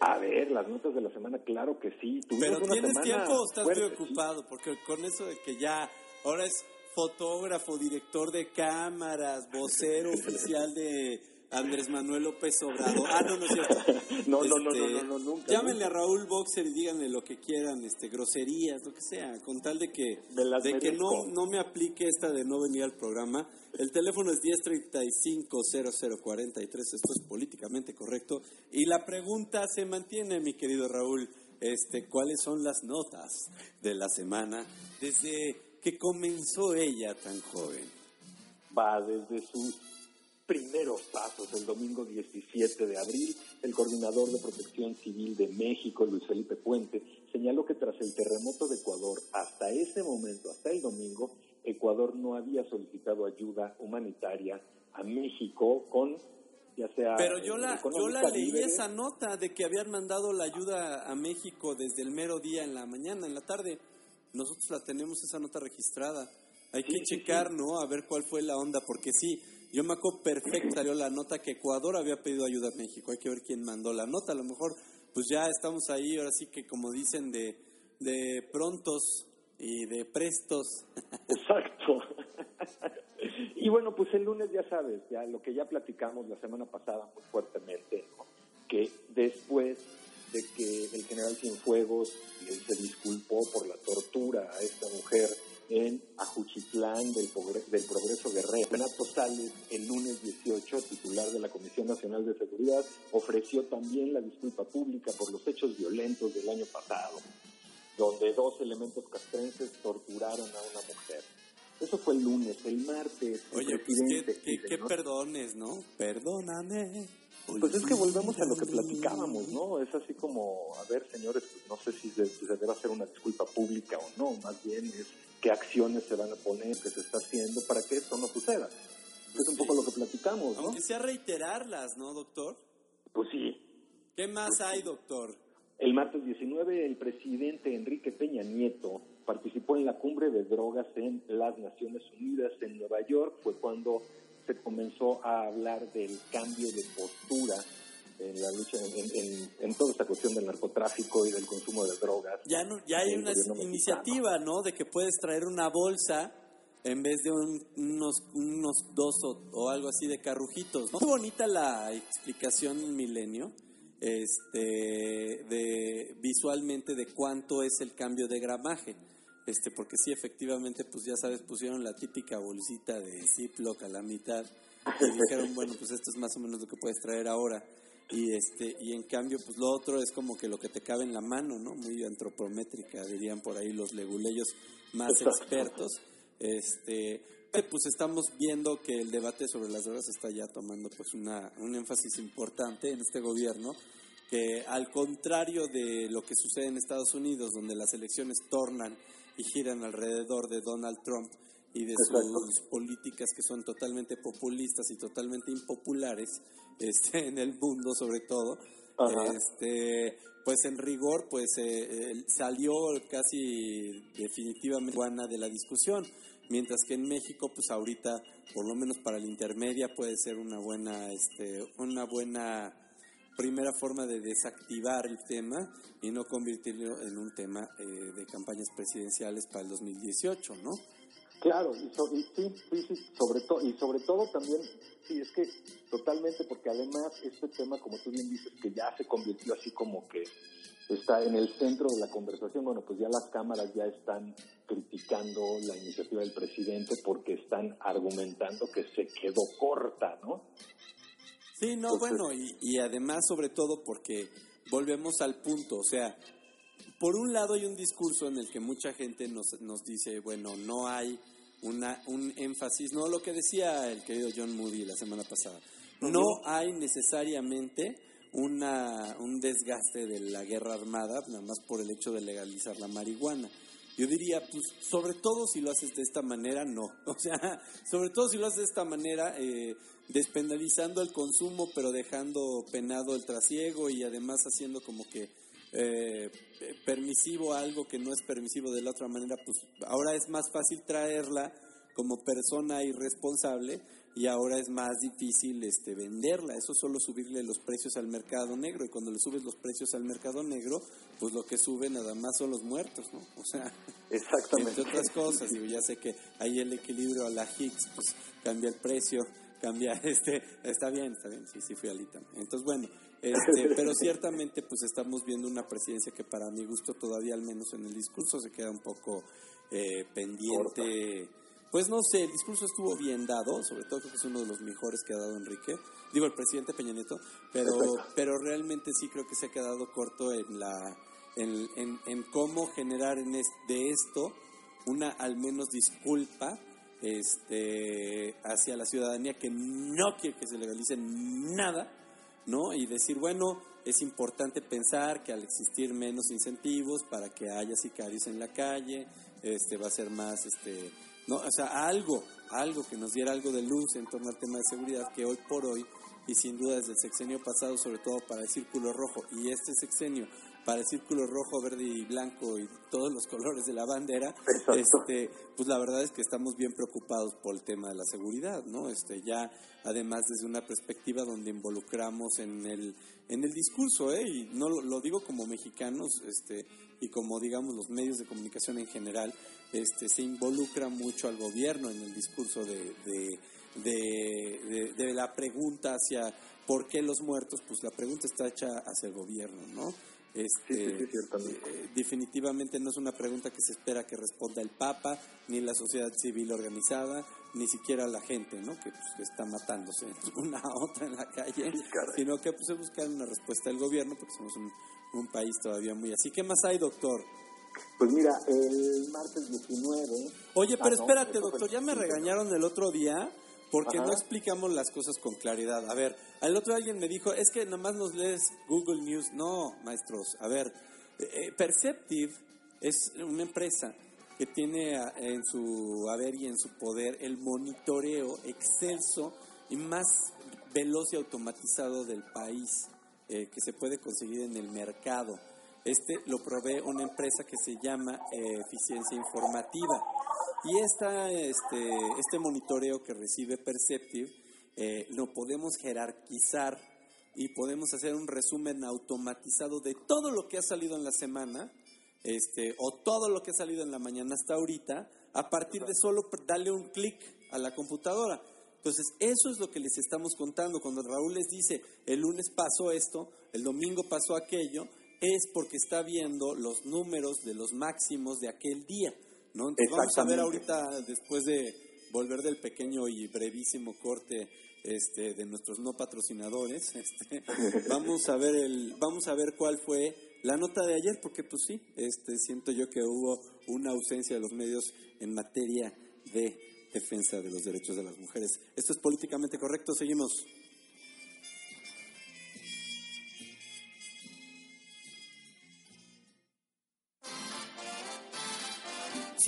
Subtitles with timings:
[0.00, 2.20] A ver, las notas de la semana, claro que sí.
[2.28, 5.38] Tuvimos Pero una tienes semana tiempo o estás fuerte, muy ocupado, porque con eso de
[5.44, 5.88] que ya
[6.28, 6.62] ahora es
[6.94, 13.08] fotógrafo, director de cámaras, vocero oficial de Andrés Manuel López Obrador.
[13.10, 13.76] Ah, no, no es cierto.
[14.26, 17.22] No, no, no, Este, no, no, no, nunca, Llámenle a Raúl Boxer y díganle lo
[17.22, 20.18] que quieran, este, groserías, lo que sea, con tal de que,
[20.62, 23.48] de que no, no me aplique esta de no venir al programa.
[23.78, 28.42] El teléfono es 1035-0043, esto es políticamente correcto.
[28.70, 31.26] Y la pregunta se mantiene, mi querido Raúl,
[31.60, 33.48] este, ¿cuáles son las notas
[33.80, 34.64] de la semana
[35.00, 37.98] desde que comenzó ella tan joven?
[38.76, 39.76] va desde sus
[40.46, 43.34] primeros pasos el domingo 17 de abril.
[43.62, 48.68] El coordinador de Protección Civil de México, Luis Felipe Puente, señaló que tras el terremoto
[48.68, 51.30] de Ecuador, hasta ese momento, hasta el domingo,
[51.64, 54.60] Ecuador no había solicitado ayuda humanitaria
[54.92, 56.16] a México con
[56.76, 58.74] ya sea Pero yo eh, la, yo la leí víveres.
[58.74, 62.74] esa nota de que habían mandado la ayuda a México desde el mero día en
[62.74, 63.78] la mañana, en la tarde.
[64.32, 66.30] Nosotros la tenemos esa nota registrada.
[66.72, 67.80] Hay Sí, que sí, checar, ¿no?
[67.80, 69.40] A ver cuál fue la onda, porque sí,
[69.72, 73.10] yo me acuerdo perfecto, salió la nota que Ecuador había pedido ayuda a México.
[73.10, 74.32] Hay que ver quién mandó la nota.
[74.32, 74.74] A lo mejor,
[75.14, 77.56] pues ya estamos ahí, ahora sí que como dicen, de,
[78.00, 79.26] de prontos
[79.58, 80.84] y de prestos.
[81.28, 82.00] Exacto.
[83.56, 87.10] y bueno, pues el lunes ya sabes, ya lo que ya platicamos la semana pasada
[87.14, 88.26] muy fuertemente, ¿no?
[88.68, 89.78] que después
[90.32, 92.10] de que el general Cienfuegos
[92.48, 95.28] eh, se disculpó por la tortura a esta mujer
[95.70, 98.68] en Ajuchitlán del, Progre- del Progreso Guerrero.
[98.70, 104.20] Renato Sales, el lunes 18, titular de la Comisión Nacional de Seguridad, ofreció también la
[104.20, 107.18] disculpa pública por los hechos violentos del año pasado
[107.98, 111.20] donde dos elementos castrenses torturaron a una mujer.
[111.80, 112.56] Eso fue el lunes.
[112.64, 114.40] El martes, el Oye, pues presidente...
[114.68, 115.82] qué, perdones, ¿no?
[115.96, 117.08] Perdóname.
[117.60, 119.80] Pues es que volvemos a lo que platicábamos, ¿no?
[119.80, 122.90] Es así como, a ver, señores, pues no sé si se, si se debe hacer
[122.90, 125.06] una disculpa pública o no, más bien es
[125.40, 128.68] qué acciones se van a poner, qué se está haciendo para que esto no suceda.
[128.68, 130.64] Es un poco lo que platicamos, ¿no?
[130.64, 132.56] Aunque sea reiterarlas, ¿no, doctor?
[133.12, 133.56] Pues sí.
[134.16, 135.34] ¿Qué más hay, doctor?
[135.78, 141.22] El martes 19, el presidente Enrique Peña Nieto participó en la cumbre de drogas en
[141.28, 143.34] las Naciones Unidas en Nueva York.
[143.42, 144.02] Fue cuando
[144.48, 147.54] se comenzó a hablar del cambio de postura
[148.18, 152.40] en la lucha, en, en- toda esta cuestión del narcotráfico y del consumo de drogas.
[152.46, 153.62] Ya, no, ya hay una mexicano.
[153.62, 154.62] iniciativa, ¿no?
[154.62, 156.32] De que puedes traer una bolsa
[156.82, 160.98] en vez de un- unos, unos dos o, o algo así de carrujitos, ¿no?
[161.00, 163.52] Muy bonita la explicación en Milenio,
[164.00, 164.58] este,
[165.48, 168.96] de visualmente de cuánto es el cambio de gramaje.
[169.48, 174.02] Este, porque sí, efectivamente, pues ya sabes, pusieron la típica bolsita de Ziploc a la
[174.02, 174.44] mitad
[175.00, 177.64] y dijeron, bueno, pues esto es más o menos lo que puedes traer ahora.
[178.10, 181.04] Y este y en cambio, pues lo otro es como que lo que te cabe
[181.04, 181.74] en la mano, ¿no?
[181.74, 184.48] Muy antropométrica, dirían por ahí los leguleyos
[184.92, 185.92] más expertos.
[186.38, 191.50] Este, pues estamos viendo que el debate sobre las drogas está ya tomando pues una,
[191.56, 193.72] un énfasis importante en este gobierno
[194.28, 198.94] que al contrario de lo que sucede en Estados Unidos, donde las elecciones tornan
[199.38, 201.30] y giran alrededor de Donald Trump
[201.72, 202.40] y de Exacto.
[202.46, 206.42] sus políticas que son totalmente populistas y totalmente impopulares
[206.78, 208.58] este, en el mundo sobre todo,
[208.98, 209.32] Ajá.
[209.32, 212.72] este, pues en rigor pues eh, eh, salió
[213.08, 216.04] casi definitivamente buena de la discusión,
[216.50, 218.22] mientras que en México pues ahorita
[218.54, 222.74] por lo menos para la intermedia puede ser una buena este, una buena
[223.38, 225.72] primera forma de desactivar el tema
[226.02, 230.76] y no convertirlo en un tema eh, de campañas presidenciales para el 2018, ¿no?
[231.40, 234.60] Claro, y, so- y sí, sí, sí, sobre todo y sobre todo también,
[235.06, 235.48] sí, es que
[235.88, 240.08] totalmente, porque además este tema, como tú bien dices, que ya se convirtió así como
[240.08, 240.24] que
[240.88, 244.34] está en el centro de la conversación, bueno, pues ya las cámaras ya están
[244.66, 250.42] criticando la iniciativa del presidente porque están argumentando que se quedó corta, ¿no?
[251.58, 254.28] Sí, no, bueno, y, y además sobre todo porque
[254.70, 256.16] volvemos al punto, o sea,
[256.98, 260.56] por un lado hay un discurso en el que mucha gente nos, nos dice, bueno,
[260.56, 261.18] no hay
[261.62, 265.60] una, un énfasis, no lo que decía el querido John Moody la semana pasada,
[266.00, 267.96] no hay necesariamente
[268.32, 272.88] una, un desgaste de la guerra armada, nada más por el hecho de legalizar la
[272.88, 273.48] marihuana.
[273.98, 276.92] Yo diría, pues, sobre todo si lo haces de esta manera, no.
[277.06, 279.74] O sea, sobre todo si lo haces de esta manera, eh,
[280.08, 285.28] despenalizando el consumo, pero dejando penado el trasiego y además haciendo como que
[285.72, 286.30] eh,
[286.86, 289.58] permisivo algo que no es permisivo de la otra manera, pues
[289.88, 291.52] ahora es más fácil traerla
[291.94, 293.80] como persona irresponsable
[294.14, 296.54] y ahora es más difícil este venderla.
[296.54, 299.92] Eso es solo subirle los precios al mercado negro y cuando le subes los precios
[299.94, 300.80] al mercado negro,
[301.18, 303.20] pues lo que sube nada más son los muertos, ¿no?
[303.36, 303.72] O sea,
[304.10, 304.80] Exactamente.
[304.80, 308.68] entre otras cosas, digo, ya sé que ahí el equilibrio a la Higgs, pues cambia
[308.68, 309.26] el precio,
[309.60, 312.24] cambia, este, está bien, está bien, sí, sí fui al ITAM.
[312.36, 312.88] Entonces, bueno,
[313.22, 317.72] este, pero ciertamente pues estamos viendo una presidencia que para mi gusto todavía al menos
[317.72, 319.24] en el discurso se queda un poco
[319.70, 321.28] eh, pendiente.
[321.70, 324.46] Pues no sé, el discurso estuvo bien dado, sobre todo creo que es uno de
[324.46, 325.76] los mejores que ha dado Enrique,
[326.14, 327.20] digo el presidente Peña Nieto,
[327.52, 327.72] pero,
[328.14, 330.96] pero realmente sí creo que se ha quedado corto en la
[331.38, 334.32] en, cómo generar de esto
[334.86, 336.58] una al menos disculpa
[337.02, 341.90] este hacia la ciudadanía que no quiere que se legalice nada,
[342.46, 342.72] ¿no?
[342.72, 348.26] Y decir, bueno, es importante pensar que al existir menos incentivos para que haya sicarios
[348.26, 349.06] en la calle,
[349.42, 350.90] este va a ser más este
[351.28, 354.56] no, o sea, algo, algo que nos diera algo de luz en torno al tema
[354.56, 355.84] de seguridad que hoy por hoy
[356.26, 359.74] y sin duda desde el sexenio pasado, sobre todo para el círculo rojo y este
[359.74, 360.26] sexenio
[360.68, 364.34] para el círculo rojo, verde y blanco y todos los colores de la bandera,
[364.76, 368.62] este, pues la verdad es que estamos bien preocupados por el tema de la seguridad,
[368.66, 368.90] ¿no?
[368.90, 369.50] Este, ya
[369.84, 372.94] además desde una perspectiva donde involucramos en el
[373.30, 374.22] en el discurso, ¿eh?
[374.28, 376.66] Y no lo, lo digo como mexicanos, este,
[377.00, 379.32] y como digamos los medios de comunicación en general,
[379.72, 383.38] este, se involucra mucho al gobierno en el discurso de, de,
[383.84, 386.34] de, de- de la pregunta hacia
[386.66, 389.94] por qué los muertos, pues la pregunta está hecha hacia el gobierno, ¿no?
[390.38, 391.18] Este, Sí, sí,
[391.66, 395.74] eh, definitivamente no es una pregunta que se espera que responda el Papa, ni la
[395.74, 398.74] sociedad civil organizada, ni siquiera la gente, ¿no?
[398.76, 401.82] Que pues, está matándose una a otra en la calle, Sí,
[402.16, 404.70] sino que pues se busca una respuesta del gobierno porque somos un,
[405.14, 406.30] un país todavía muy así.
[406.30, 407.20] ¿Qué más hay, doctor?
[407.98, 410.32] Pues mira, el martes 19.
[410.54, 412.00] Oye, Ah, pero no, espérate, doctor, ya me 15, ¿no?
[412.00, 413.30] regañaron el otro día
[413.70, 414.06] porque Ajá.
[414.06, 415.88] no explicamos las cosas con claridad.
[415.90, 419.32] A ver, al otro alguien me dijo, es que nada más nos lees Google News.
[419.34, 420.72] No, maestros, a ver,
[421.18, 422.32] eh, eh, Perceptive
[422.80, 423.94] es una empresa
[424.38, 429.34] que tiene a- en su haber y en su poder el monitoreo excelso
[429.68, 430.06] y más
[430.72, 432.70] veloz y automatizado del país
[433.28, 435.38] eh, que se puede conseguir en el mercado.
[435.88, 440.04] Este lo provee una empresa que se llama eh, Eficiencia Informativa.
[440.64, 444.30] Y esta, este, este monitoreo que recibe Perceptive
[444.76, 446.78] eh, lo podemos jerarquizar
[447.34, 451.72] y podemos hacer un resumen automatizado de todo lo que ha salido en la semana
[452.22, 455.94] este, o todo lo que ha salido en la mañana hasta ahorita a partir de
[455.94, 457.16] solo darle un clic
[457.50, 458.42] a la computadora.
[458.76, 460.80] Entonces, eso es lo que les estamos contando.
[460.80, 464.86] Cuando Raúl les dice, el lunes pasó esto, el domingo pasó aquello,
[465.20, 469.14] es porque está viendo los números de los máximos de aquel día.
[469.54, 469.70] ¿no?
[469.70, 471.74] Entonces, vamos a ver ahorita, después de
[472.12, 474.48] volver del pequeño y brevísimo corte
[474.84, 477.42] este, de nuestros no patrocinadores, este,
[477.88, 481.62] vamos a ver el, vamos a ver cuál fue la nota de ayer, porque pues
[481.66, 485.92] sí, este, siento yo que hubo una ausencia de los medios en materia
[486.32, 486.56] de
[486.92, 488.60] defensa de los derechos de las mujeres.
[488.76, 490.46] Esto es políticamente correcto, seguimos.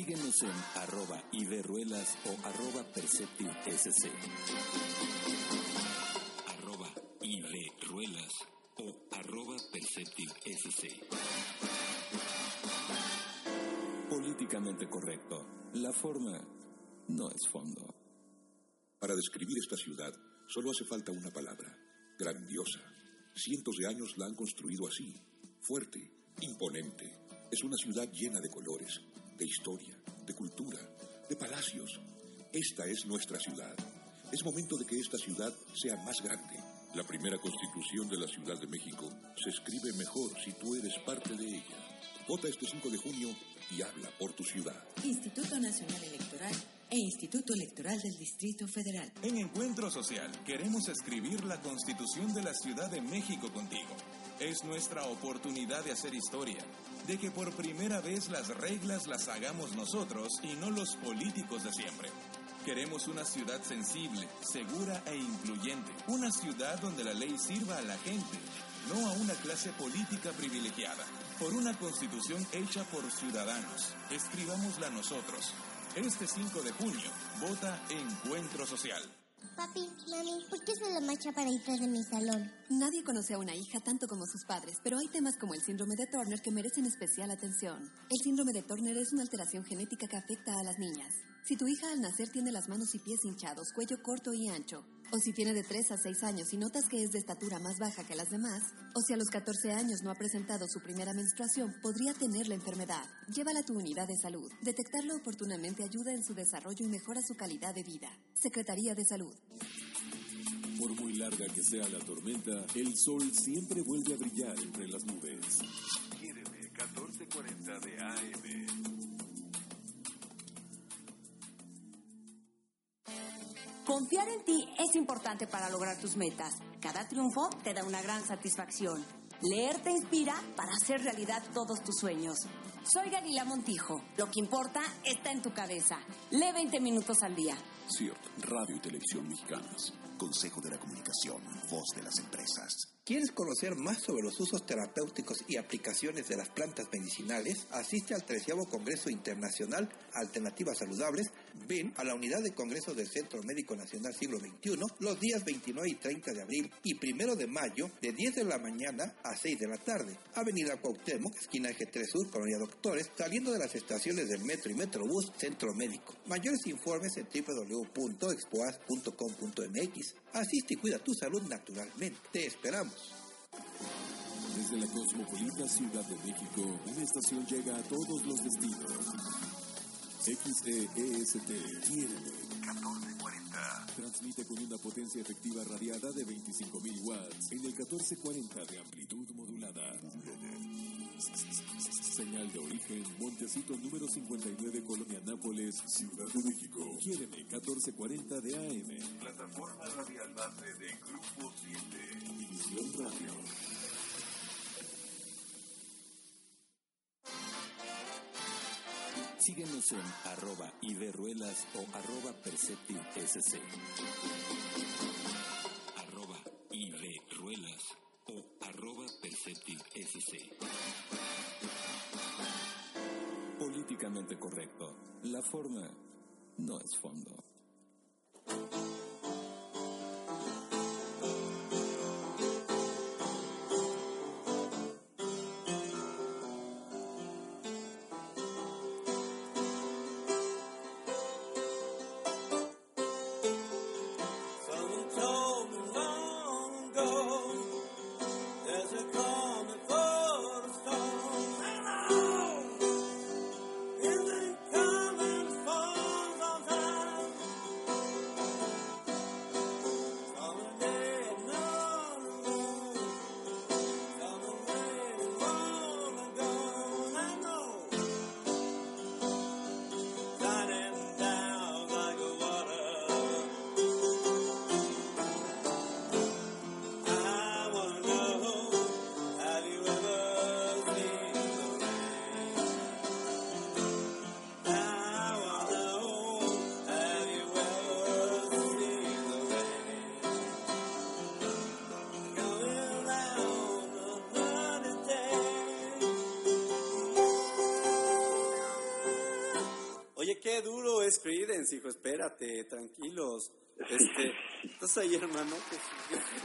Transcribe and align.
Síguenos 0.01 0.43
en 0.45 0.81
arroba 0.81 1.23
iberruelas 1.31 2.17
o 2.25 2.33
arroba 2.49 2.83
perceptivesc. 2.91 4.09
Arroba 6.47 6.89
iberruelas 7.21 8.33
o 8.79 8.95
arroba 9.13 9.57
perceptivesc. 9.71 10.87
Políticamente 14.09 14.89
correcto. 14.89 15.69
La 15.75 15.93
forma 15.93 16.41
no 17.09 17.31
es 17.31 17.47
fondo. 17.53 17.95
Para 18.99 19.15
describir 19.15 19.59
esta 19.59 19.77
ciudad 19.77 20.15
solo 20.49 20.71
hace 20.71 20.87
falta 20.87 21.13
una 21.13 21.31
palabra, 21.31 21.77
grandiosa. 22.19 22.81
Cientos 23.35 23.77
de 23.77 23.87
años 23.87 24.17
la 24.17 24.25
han 24.25 24.35
construido 24.35 24.87
así, 24.89 25.13
fuerte, 25.61 26.01
imponente. 26.41 27.05
Es 27.53 27.63
una 27.65 27.77
ciudad 27.77 28.11
llena 28.11 28.41
de 28.41 28.49
colores, 28.49 28.99
de 29.41 29.47
historia, 29.47 29.97
de 30.27 30.35
cultura, 30.35 30.79
de 31.27 31.35
palacios. 31.35 31.99
Esta 32.53 32.85
es 32.85 33.07
nuestra 33.07 33.41
ciudad. 33.41 33.75
Es 34.31 34.45
momento 34.45 34.77
de 34.77 34.85
que 34.85 35.01
esta 35.01 35.17
ciudad 35.17 35.51
sea 35.75 35.97
más 36.05 36.21
grande. 36.21 36.57
La 36.95 37.05
primera 37.05 37.39
constitución 37.39 38.07
de 38.11 38.19
la 38.19 38.29
Ciudad 38.29 38.61
de 38.61 38.67
México 38.67 39.09
se 39.43 39.49
escribe 39.49 39.95
mejor 39.95 40.31
si 40.45 40.53
tú 40.53 40.75
eres 40.75 40.93
parte 41.07 41.35
de 41.35 41.47
ella. 41.47 41.99
Vota 42.29 42.49
este 42.49 42.67
5 42.67 42.91
de 42.91 42.99
junio 42.99 43.35
y 43.71 43.81
habla 43.81 44.11
por 44.19 44.35
tu 44.35 44.45
ciudad. 44.45 44.85
Instituto 45.03 45.59
Nacional 45.59 46.05
Electoral, 46.05 46.55
e 46.91 46.99
Instituto 46.99 47.55
Electoral 47.55 48.01
del 48.03 48.19
Distrito 48.19 48.67
Federal. 48.67 49.11
En 49.23 49.39
Encuentro 49.39 49.91
Social 49.91 50.29
queremos 50.45 50.89
escribir 50.89 51.45
la 51.45 51.61
Constitución 51.63 52.35
de 52.35 52.43
la 52.43 52.53
Ciudad 52.53 52.91
de 52.91 53.01
México 53.01 53.51
contigo. 53.53 53.95
Es 54.41 54.65
nuestra 54.65 55.05
oportunidad 55.05 55.85
de 55.85 55.93
hacer 55.93 56.15
historia, 56.15 56.65
de 57.07 57.19
que 57.19 57.31
por 57.31 57.53
primera 57.53 58.01
vez 58.01 58.31
las 58.31 58.49
reglas 58.49 59.07
las 59.07 59.29
hagamos 59.29 59.77
nosotros 59.77 60.41
y 60.43 60.55
no 60.55 60.71
los 60.71 60.97
políticos 60.97 61.63
de 61.63 61.71
siempre. 61.71 62.09
Queremos 62.65 63.07
una 63.09 63.27
ciudad 63.27 63.63
sensible, 63.63 64.27
segura 64.41 65.03
e 65.05 65.15
incluyente. 65.15 65.93
Una 66.07 66.33
ciudad 66.33 66.81
donde 66.81 67.05
la 67.05 67.13
ley 67.13 67.37
sirva 67.37 67.77
a 67.77 67.83
la 67.83 67.99
gente, 67.99 68.39
no 68.89 69.11
a 69.11 69.13
una 69.13 69.35
clase 69.35 69.73
política 69.73 70.31
privilegiada. 70.33 71.05
Por 71.39 71.53
una 71.53 71.77
constitución 71.79 72.47
hecha 72.53 72.83
por 72.85 73.11
ciudadanos. 73.11 73.95
Escribámosla 74.11 74.89
nosotros. 74.89 75.53
Este 75.97 76.27
5 76.27 76.63
de 76.63 76.73
junio, 76.73 77.11
vota 77.43 77.79
Encuentro 77.91 78.67
Social. 78.67 79.03
Papi, 79.57 79.89
mami, 80.11 80.45
¿por 80.49 80.65
qué 80.65 80.75
soy 80.75 80.93
la 80.93 81.01
macha 81.01 81.33
para 81.33 81.51
ir 81.51 81.63
de 81.63 81.89
mi 81.89 82.03
salón? 82.03 82.51
Nadie 82.71 83.05
conoce 83.05 83.35
a 83.35 83.39
una 83.39 83.55
hija 83.55 83.81
tanto 83.81 84.07
como 84.07 84.27
sus 84.27 84.45
padres, 84.45 84.79
pero 84.83 84.99
hay 84.99 85.09
temas 85.09 85.37
como 85.37 85.55
el 85.55 85.63
síndrome 85.63 85.97
de 85.97 86.07
Turner 86.07 86.41
que 86.41 86.51
merecen 86.51 86.87
especial 86.87 87.31
atención. 87.31 87.91
El 88.09 88.19
síndrome 88.19 88.53
de 88.53 88.63
Turner 88.63 88.97
es 88.97 89.13
una 89.13 89.23
alteración 89.23 89.65
genética 89.65 90.07
que 90.07 90.17
afecta 90.17 90.59
a 90.59 90.63
las 90.63 90.79
niñas. 90.79 91.13
Si 91.45 91.57
tu 91.57 91.67
hija 91.67 91.91
al 91.91 92.01
nacer 92.01 92.29
tiene 92.29 92.53
las 92.53 92.69
manos 92.69 92.95
y 92.95 92.99
pies 92.99 93.25
hinchados, 93.25 93.73
cuello 93.73 94.03
corto 94.03 94.33
y 94.33 94.49
ancho, 94.49 94.85
o 95.11 95.19
si 95.19 95.33
tiene 95.33 95.53
de 95.53 95.65
3 95.65 95.91
a 95.93 95.97
6 95.97 96.23
años 96.23 96.53
y 96.53 96.59
notas 96.59 96.89
que 96.89 97.03
es 97.03 97.11
de 97.11 97.19
estatura 97.19 97.59
más 97.59 97.79
baja 97.79 98.07
que 98.07 98.15
las 98.15 98.31
demás, 98.31 98.63
o 98.95 99.01
si 99.01 99.13
a 99.13 99.17
los 99.17 99.29
14 99.31 99.73
años 99.73 100.03
no 100.03 100.11
ha 100.11 100.15
presentado 100.15 100.69
su 100.69 100.81
primera 100.81 101.13
menstruación, 101.13 101.75
podría 101.83 102.15
tener 102.15 102.47
la 102.47 102.55
enfermedad. 102.55 103.05
Llévala 103.35 103.61
a 103.61 103.65
tu 103.65 103.75
unidad 103.77 104.07
de 104.07 104.17
salud. 104.17 104.51
Detectarlo 104.63 105.17
oportunamente 105.17 105.83
ayuda 105.83 106.13
en 106.13 106.23
su 106.23 106.35
desarrollo 106.35 106.85
y 106.85 106.89
mejora 106.89 107.21
su 107.23 107.35
calidad 107.35 107.75
de 107.75 107.83
vida. 107.83 108.11
Secretaría 108.35 108.95
de 108.95 109.05
Salud. 109.05 109.35
Por 110.79 110.91
muy 110.93 111.15
larga 111.15 111.47
que 111.47 111.63
sea 111.63 111.89
la 111.89 111.99
tormenta, 111.99 112.65
el 112.75 112.97
sol 112.97 113.31
siempre 113.33 113.83
vuelve 113.83 114.15
a 114.15 114.17
brillar 114.17 114.59
entre 114.59 114.89
las 114.89 115.05
nubes. 115.05 115.59
Quiéreme 116.19 116.59
1440 116.59 117.81
de 117.81 118.01
AM. 118.01 118.90
Confiar 123.85 124.29
en 124.29 124.45
ti 124.45 124.69
es 124.79 124.95
importante 124.95 125.47
para 125.47 125.71
lograr 125.71 125.99
tus 125.99 126.17
metas. 126.17 126.55
Cada 126.81 127.09
triunfo 127.09 127.49
te 127.65 127.73
da 127.73 127.83
una 127.83 128.03
gran 128.03 128.25
satisfacción. 128.25 129.05
Leer 129.43 129.83
te 129.83 129.91
inspira 129.91 130.35
para 130.55 130.73
hacer 130.73 131.03
realidad 131.03 131.43
todos 131.55 131.83
tus 131.83 131.97
sueños. 131.99 132.37
Soy 132.85 133.11
Galila 133.11 133.45
Montijo. 133.45 134.03
Lo 134.17 134.31
que 134.31 134.41
importa 134.41 134.81
está 135.05 135.33
en 135.33 135.43
tu 135.43 135.53
cabeza. 135.53 135.99
Lee 136.31 136.53
20 136.53 136.81
minutos 136.81 137.23
al 137.23 137.35
día. 137.35 137.57
CIRT, 137.89 138.45
Radio 138.45 138.77
y 138.77 138.81
Televisión 138.81 139.29
Mexicanas. 139.29 139.95
Consejo 140.19 140.61
de 140.61 140.71
la 140.71 140.79
Comunicación, 140.79 141.43
voz 141.71 141.89
de 141.97 142.03
las 142.03 142.19
empresas. 142.19 142.91
¿Quieres 143.05 143.33
conocer 143.33 143.75
más 143.75 143.99
sobre 144.03 144.23
los 144.23 144.39
usos 144.39 144.65
terapéuticos 144.67 145.43
y 145.49 145.57
aplicaciones 145.57 146.29
de 146.29 146.37
las 146.37 146.51
plantas 146.51 146.87
medicinales? 146.93 147.67
Asiste 147.73 148.15
al 148.15 148.25
13 148.25 148.53
Congreso 148.71 149.09
Internacional 149.11 149.89
Alternativas 150.15 150.79
Saludables. 150.79 151.33
Ven 151.67 151.93
a 151.97 152.05
la 152.05 152.15
unidad 152.15 152.43
de 152.43 152.53
congreso 152.53 152.95
del 152.95 153.09
Centro 153.09 153.43
Médico 153.43 153.75
Nacional 153.77 154.15
Siglo 154.15 154.39
XXI 154.39 154.79
los 155.01 155.21
días 155.21 155.45
29 155.45 155.89
y 155.89 155.95
30 155.95 156.33
de 156.33 156.43
abril 156.43 156.71
y 156.83 156.95
1 156.95 157.37
de 157.37 157.47
mayo 157.47 157.91
de 158.01 158.13
10 158.13 158.35
de 158.37 158.45
la 158.45 158.59
mañana 158.59 159.15
a 159.23 159.37
6 159.37 159.59
de 159.59 159.69
la 159.69 159.77
tarde. 159.79 160.17
Avenida 160.35 160.81
Cuauhtémoc, 160.81 161.37
esquina 161.37 161.71
Eje 161.71 161.87
3 161.87 162.11
Sur, 162.11 162.31
Colonia 162.31 162.59
Doctores, 162.59 163.11
saliendo 163.17 163.53
de 163.53 163.59
las 163.59 163.75
estaciones 163.75 164.29
del 164.29 164.45
Metro 164.45 164.71
y 164.71 164.75
Metrobús 164.75 165.33
Centro 165.37 165.75
Médico. 165.75 166.15
Mayores 166.27 166.67
informes 166.67 167.17
en 167.17 167.27
www.expoas.com.mx. 167.27 170.15
Asiste 170.33 170.75
y 170.75 170.77
cuida 170.77 170.99
tu 170.99 171.15
salud 171.15 171.43
naturalmente. 171.43 172.19
Te 172.33 172.47
esperamos. 172.47 173.15
Desde 174.57 174.79
la 174.79 174.87
cosmopolita 174.87 175.69
Ciudad 175.69 176.05
de 176.05 176.17
México, 176.17 176.81
una 176.87 177.03
estación 177.03 177.47
llega 177.47 177.77
a 177.77 177.83
todos 177.85 178.27
los 178.27 178.45
destinos. 178.45 179.50
XEEST 180.21 180.65
tiene 181.87 182.15
1440. 182.15 183.87
Transmite 183.97 184.45
con 184.45 184.59
una 184.63 184.77
potencia 184.77 185.23
efectiva 185.23 185.65
radiada 185.65 186.13
de 186.13 186.27
25.000 186.27 187.05
watts 187.05 187.53
en 187.53 187.65
el 187.65 187.73
1440 187.73 188.67
de 188.67 188.79
amplitud 188.81 189.27
modulada. 189.35 189.99
Señal 191.19 192.53
de 192.53 192.59
origen, 192.59 193.03
Montecito 193.19 193.75
número 193.79 194.07
59, 194.07 194.85
Colonia 194.85 195.21
Nápoles, 195.25 195.83
Ciudad 195.87 196.27
de 196.27 196.43
México. 196.43 196.99
Quiéreme, 197.01 197.37
1440 197.37 198.41
de 198.43 198.57
AM. 198.57 199.21
Plataforma 199.21 199.85
radial 199.85 200.35
base 200.35 200.75
de 200.75 200.99
Grupo 201.09 201.51
7. 201.65 201.81
División 202.37 202.93
Radio. 202.99 203.80
Síguenos 209.41 209.91
en 209.93 210.03
arroba 210.27 210.71
iberruelas 210.83 211.67
o 211.75 211.81
arroba 211.97 212.31
perceptivesc. 212.43 213.57
Arroba 215.97 216.37
iberruelas 216.71 217.97
o 218.27 218.45
arroba 218.67 219.07
perceptivesc. 219.23 220.37
Políticamente 223.59 224.37
correcto. 224.37 224.95
La 225.23 225.41
forma 225.41 225.89
no 226.59 226.79
es 226.79 226.95
fondo. 226.99 227.43
Hijo, 301.73 301.89
espérate, 301.89 302.65
tranquilos. 302.65 303.51
Este, 303.79 304.33
¿Estás 304.65 304.99
ahí, 304.99 305.15
hermano? 305.15 305.57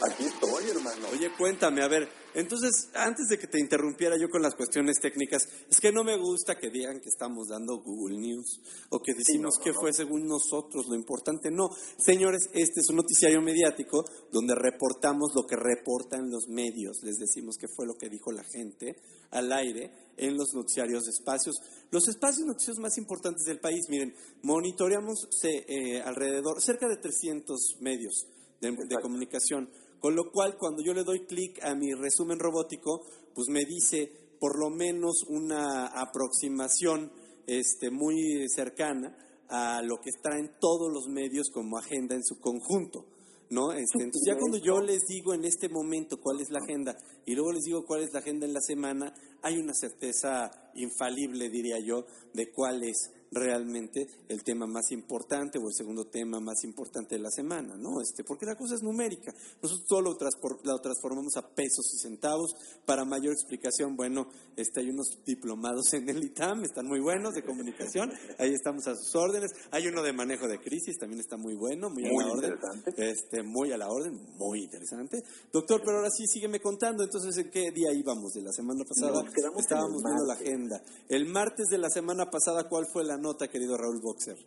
Aquí 0.10 0.26
estoy, 0.26 0.70
hermano. 0.70 1.08
Oye, 1.12 1.30
cuéntame, 1.38 1.82
a 1.82 1.88
ver, 1.88 2.08
entonces, 2.36 2.90
antes 2.94 3.28
de 3.30 3.40
que 3.40 3.48
te 3.48 3.60
interrumpiera 3.60 4.18
yo 4.20 4.30
con 4.30 4.42
las 4.42 4.56
cuestiones 4.56 5.00
técnicas, 5.00 5.48
es 5.70 5.80
que 5.80 5.92
no 5.92 6.04
me 6.04 6.18
gusta 6.18 6.58
que 6.58 6.70
digan 6.70 7.00
que 7.00 7.08
estamos 7.08 7.48
dando 7.48 7.82
Google 7.82 8.18
News 8.18 8.62
o 8.90 9.00
que 9.00 9.14
decimos 9.14 9.58
no, 9.58 9.64
que 9.64 9.72
no. 9.72 9.80
fue 9.80 9.94
según 9.94 10.28
nosotros, 10.28 10.88
lo 10.88 10.96
importante 10.96 11.50
no. 11.50 11.70
Señores, 11.98 12.50
este 12.54 12.82
es 12.82 12.90
un 12.90 12.98
noticiario 12.98 13.42
mediático 13.42 14.04
donde 14.32 14.54
reportamos 14.54 15.32
lo 15.34 15.48
que 15.48 15.56
reportan 15.56 16.30
los 16.30 16.48
medios, 16.50 17.02
les 17.04 17.16
decimos 17.18 17.56
qué 17.58 17.68
fue 17.68 17.86
lo 17.86 17.96
que 17.96 18.10
dijo 18.10 18.32
la 18.32 18.44
gente 18.44 18.98
al 19.32 19.52
aire 19.54 19.92
en 20.18 20.36
los 20.38 20.54
noticiarios 20.54 21.06
de 21.06 21.12
espacios. 21.12 21.56
Los 21.92 22.08
espacios 22.10 22.46
noticiosos 22.46 22.82
más 22.82 22.98
importantes 22.98 23.46
del 23.46 23.60
país, 23.60 23.88
miren, 23.90 24.14
monitoreamos 24.42 25.30
eh, 25.44 26.02
alrededor, 26.02 26.62
cerca 26.62 26.88
de 26.88 26.98
300 26.98 27.78
medios 27.80 28.28
de, 28.60 28.72
de 28.72 29.02
comunicación, 29.02 29.70
con 30.06 30.16
lo 30.16 30.32
cual 30.32 30.56
cuando 30.60 30.84
yo 30.84 30.94
le 30.94 31.04
doy 31.04 31.26
clic 31.26 31.58
a 31.64 31.74
mi 31.74 31.92
resumen 31.96 32.38
robótico, 32.38 33.02
pues 33.34 33.48
me 33.50 33.66
dice 33.66 34.12
por 34.40 34.60
lo 34.60 34.70
menos 34.70 35.24
una 35.30 35.88
aproximación 35.88 37.12
este, 37.48 37.90
muy 37.90 38.48
cercana 38.50 39.18
a 39.50 39.82
lo 39.82 39.98
que 39.98 40.12
está 40.12 40.38
en 40.38 40.52
todos 40.60 40.94
los 40.94 41.08
medios 41.08 41.50
como 41.52 41.80
agenda 41.80 42.14
en 42.14 42.24
su 42.24 42.40
conjunto. 42.40 43.08
¿no? 43.50 43.72
Este, 43.72 44.04
entonces 44.04 44.28
ya 44.28 44.38
cuando 44.38 44.60
yo 44.60 44.80
les 44.80 45.08
digo 45.08 45.34
en 45.34 45.44
este 45.44 45.70
momento 45.70 46.18
cuál 46.22 46.40
es 46.40 46.52
la 46.52 46.60
agenda 46.60 46.96
y 47.26 47.34
luego 47.34 47.54
les 47.54 47.64
digo 47.64 47.84
cuál 47.84 48.04
es 48.04 48.14
la 48.14 48.20
agenda 48.20 48.46
en 48.46 48.54
la 48.54 48.62
semana, 48.62 49.12
hay 49.42 49.58
una 49.58 49.74
certeza 49.74 50.52
infalible, 50.76 51.50
diría 51.50 51.80
yo, 51.80 52.06
de 52.32 52.52
cuál 52.52 52.84
es 52.84 53.10
realmente 53.36 54.08
el 54.30 54.44
tema 54.44 54.66
más 54.66 54.92
importante 54.92 55.60
o 55.60 55.68
el 55.68 55.74
segundo 55.76 56.06
tema 56.06 56.40
más 56.40 56.64
importante 56.64 57.16
de 57.16 57.22
la 57.22 57.30
semana, 57.30 57.76
¿no? 57.76 58.02
Este, 58.02 58.24
porque 58.24 58.46
la 58.46 58.56
cosa 58.56 58.76
es 58.76 58.82
numérica. 58.82 59.34
Nosotros 59.62 59.88
todo 59.88 60.02
lo, 60.02 60.18
lo 60.64 60.80
transformamos 60.80 61.36
a 61.36 61.48
pesos 61.54 61.94
y 61.94 62.00
centavos. 62.00 62.56
Para 62.86 63.04
mayor 63.04 63.34
explicación, 63.34 63.96
bueno, 63.96 64.28
este, 64.56 64.80
hay 64.80 64.90
unos 64.90 65.20
diplomados 65.26 65.94
en 65.94 66.10
el 66.10 66.24
ITAM, 66.24 66.64
están 66.64 66.88
muy 66.88 67.02
buenos 67.02 67.34
de 67.34 67.44
comunicación, 67.44 68.12
ahí 68.40 68.54
estamos 68.54 68.88
a 68.88 68.96
sus 68.96 69.14
órdenes. 69.16 69.52
Hay 69.72 69.88
uno 69.88 70.02
de 70.02 70.14
manejo 70.14 70.48
de 70.48 70.60
crisis, 70.60 70.98
también 70.98 71.20
está 71.20 71.36
muy 71.38 71.56
bueno, 71.56 71.90
muy, 71.90 72.06
a 72.06 72.26
la 72.26 72.32
orden. 72.32 72.54
Este, 72.98 73.44
muy 73.44 73.72
a 73.72 73.78
la 73.78 73.90
orden, 73.90 74.18
muy 74.38 74.64
interesante. 74.64 75.22
Doctor, 75.52 75.82
pero 75.84 75.98
ahora 75.98 76.10
sí, 76.10 76.26
sígueme 76.26 76.60
contando, 76.60 77.04
entonces, 77.04 77.38
¿en 77.38 77.52
qué 77.52 77.72
día 77.72 77.92
íbamos 77.94 78.32
de 78.34 78.42
la 78.42 78.52
semana 78.52 78.84
pasada? 78.86 79.24
Estábamos 79.58 80.02
viendo 80.04 80.26
la 80.26 80.34
agenda. 80.34 80.82
El 81.10 81.26
martes 81.28 81.68
de 81.70 81.78
la 81.78 81.90
semana 81.90 82.30
pasada, 82.30 82.70
¿cuál 82.70 82.86
fue 82.92 83.04
la 83.04 83.18
nota, 83.26 83.48
querido 83.48 83.76
Raúl 83.76 84.00
Boxer? 84.02 84.38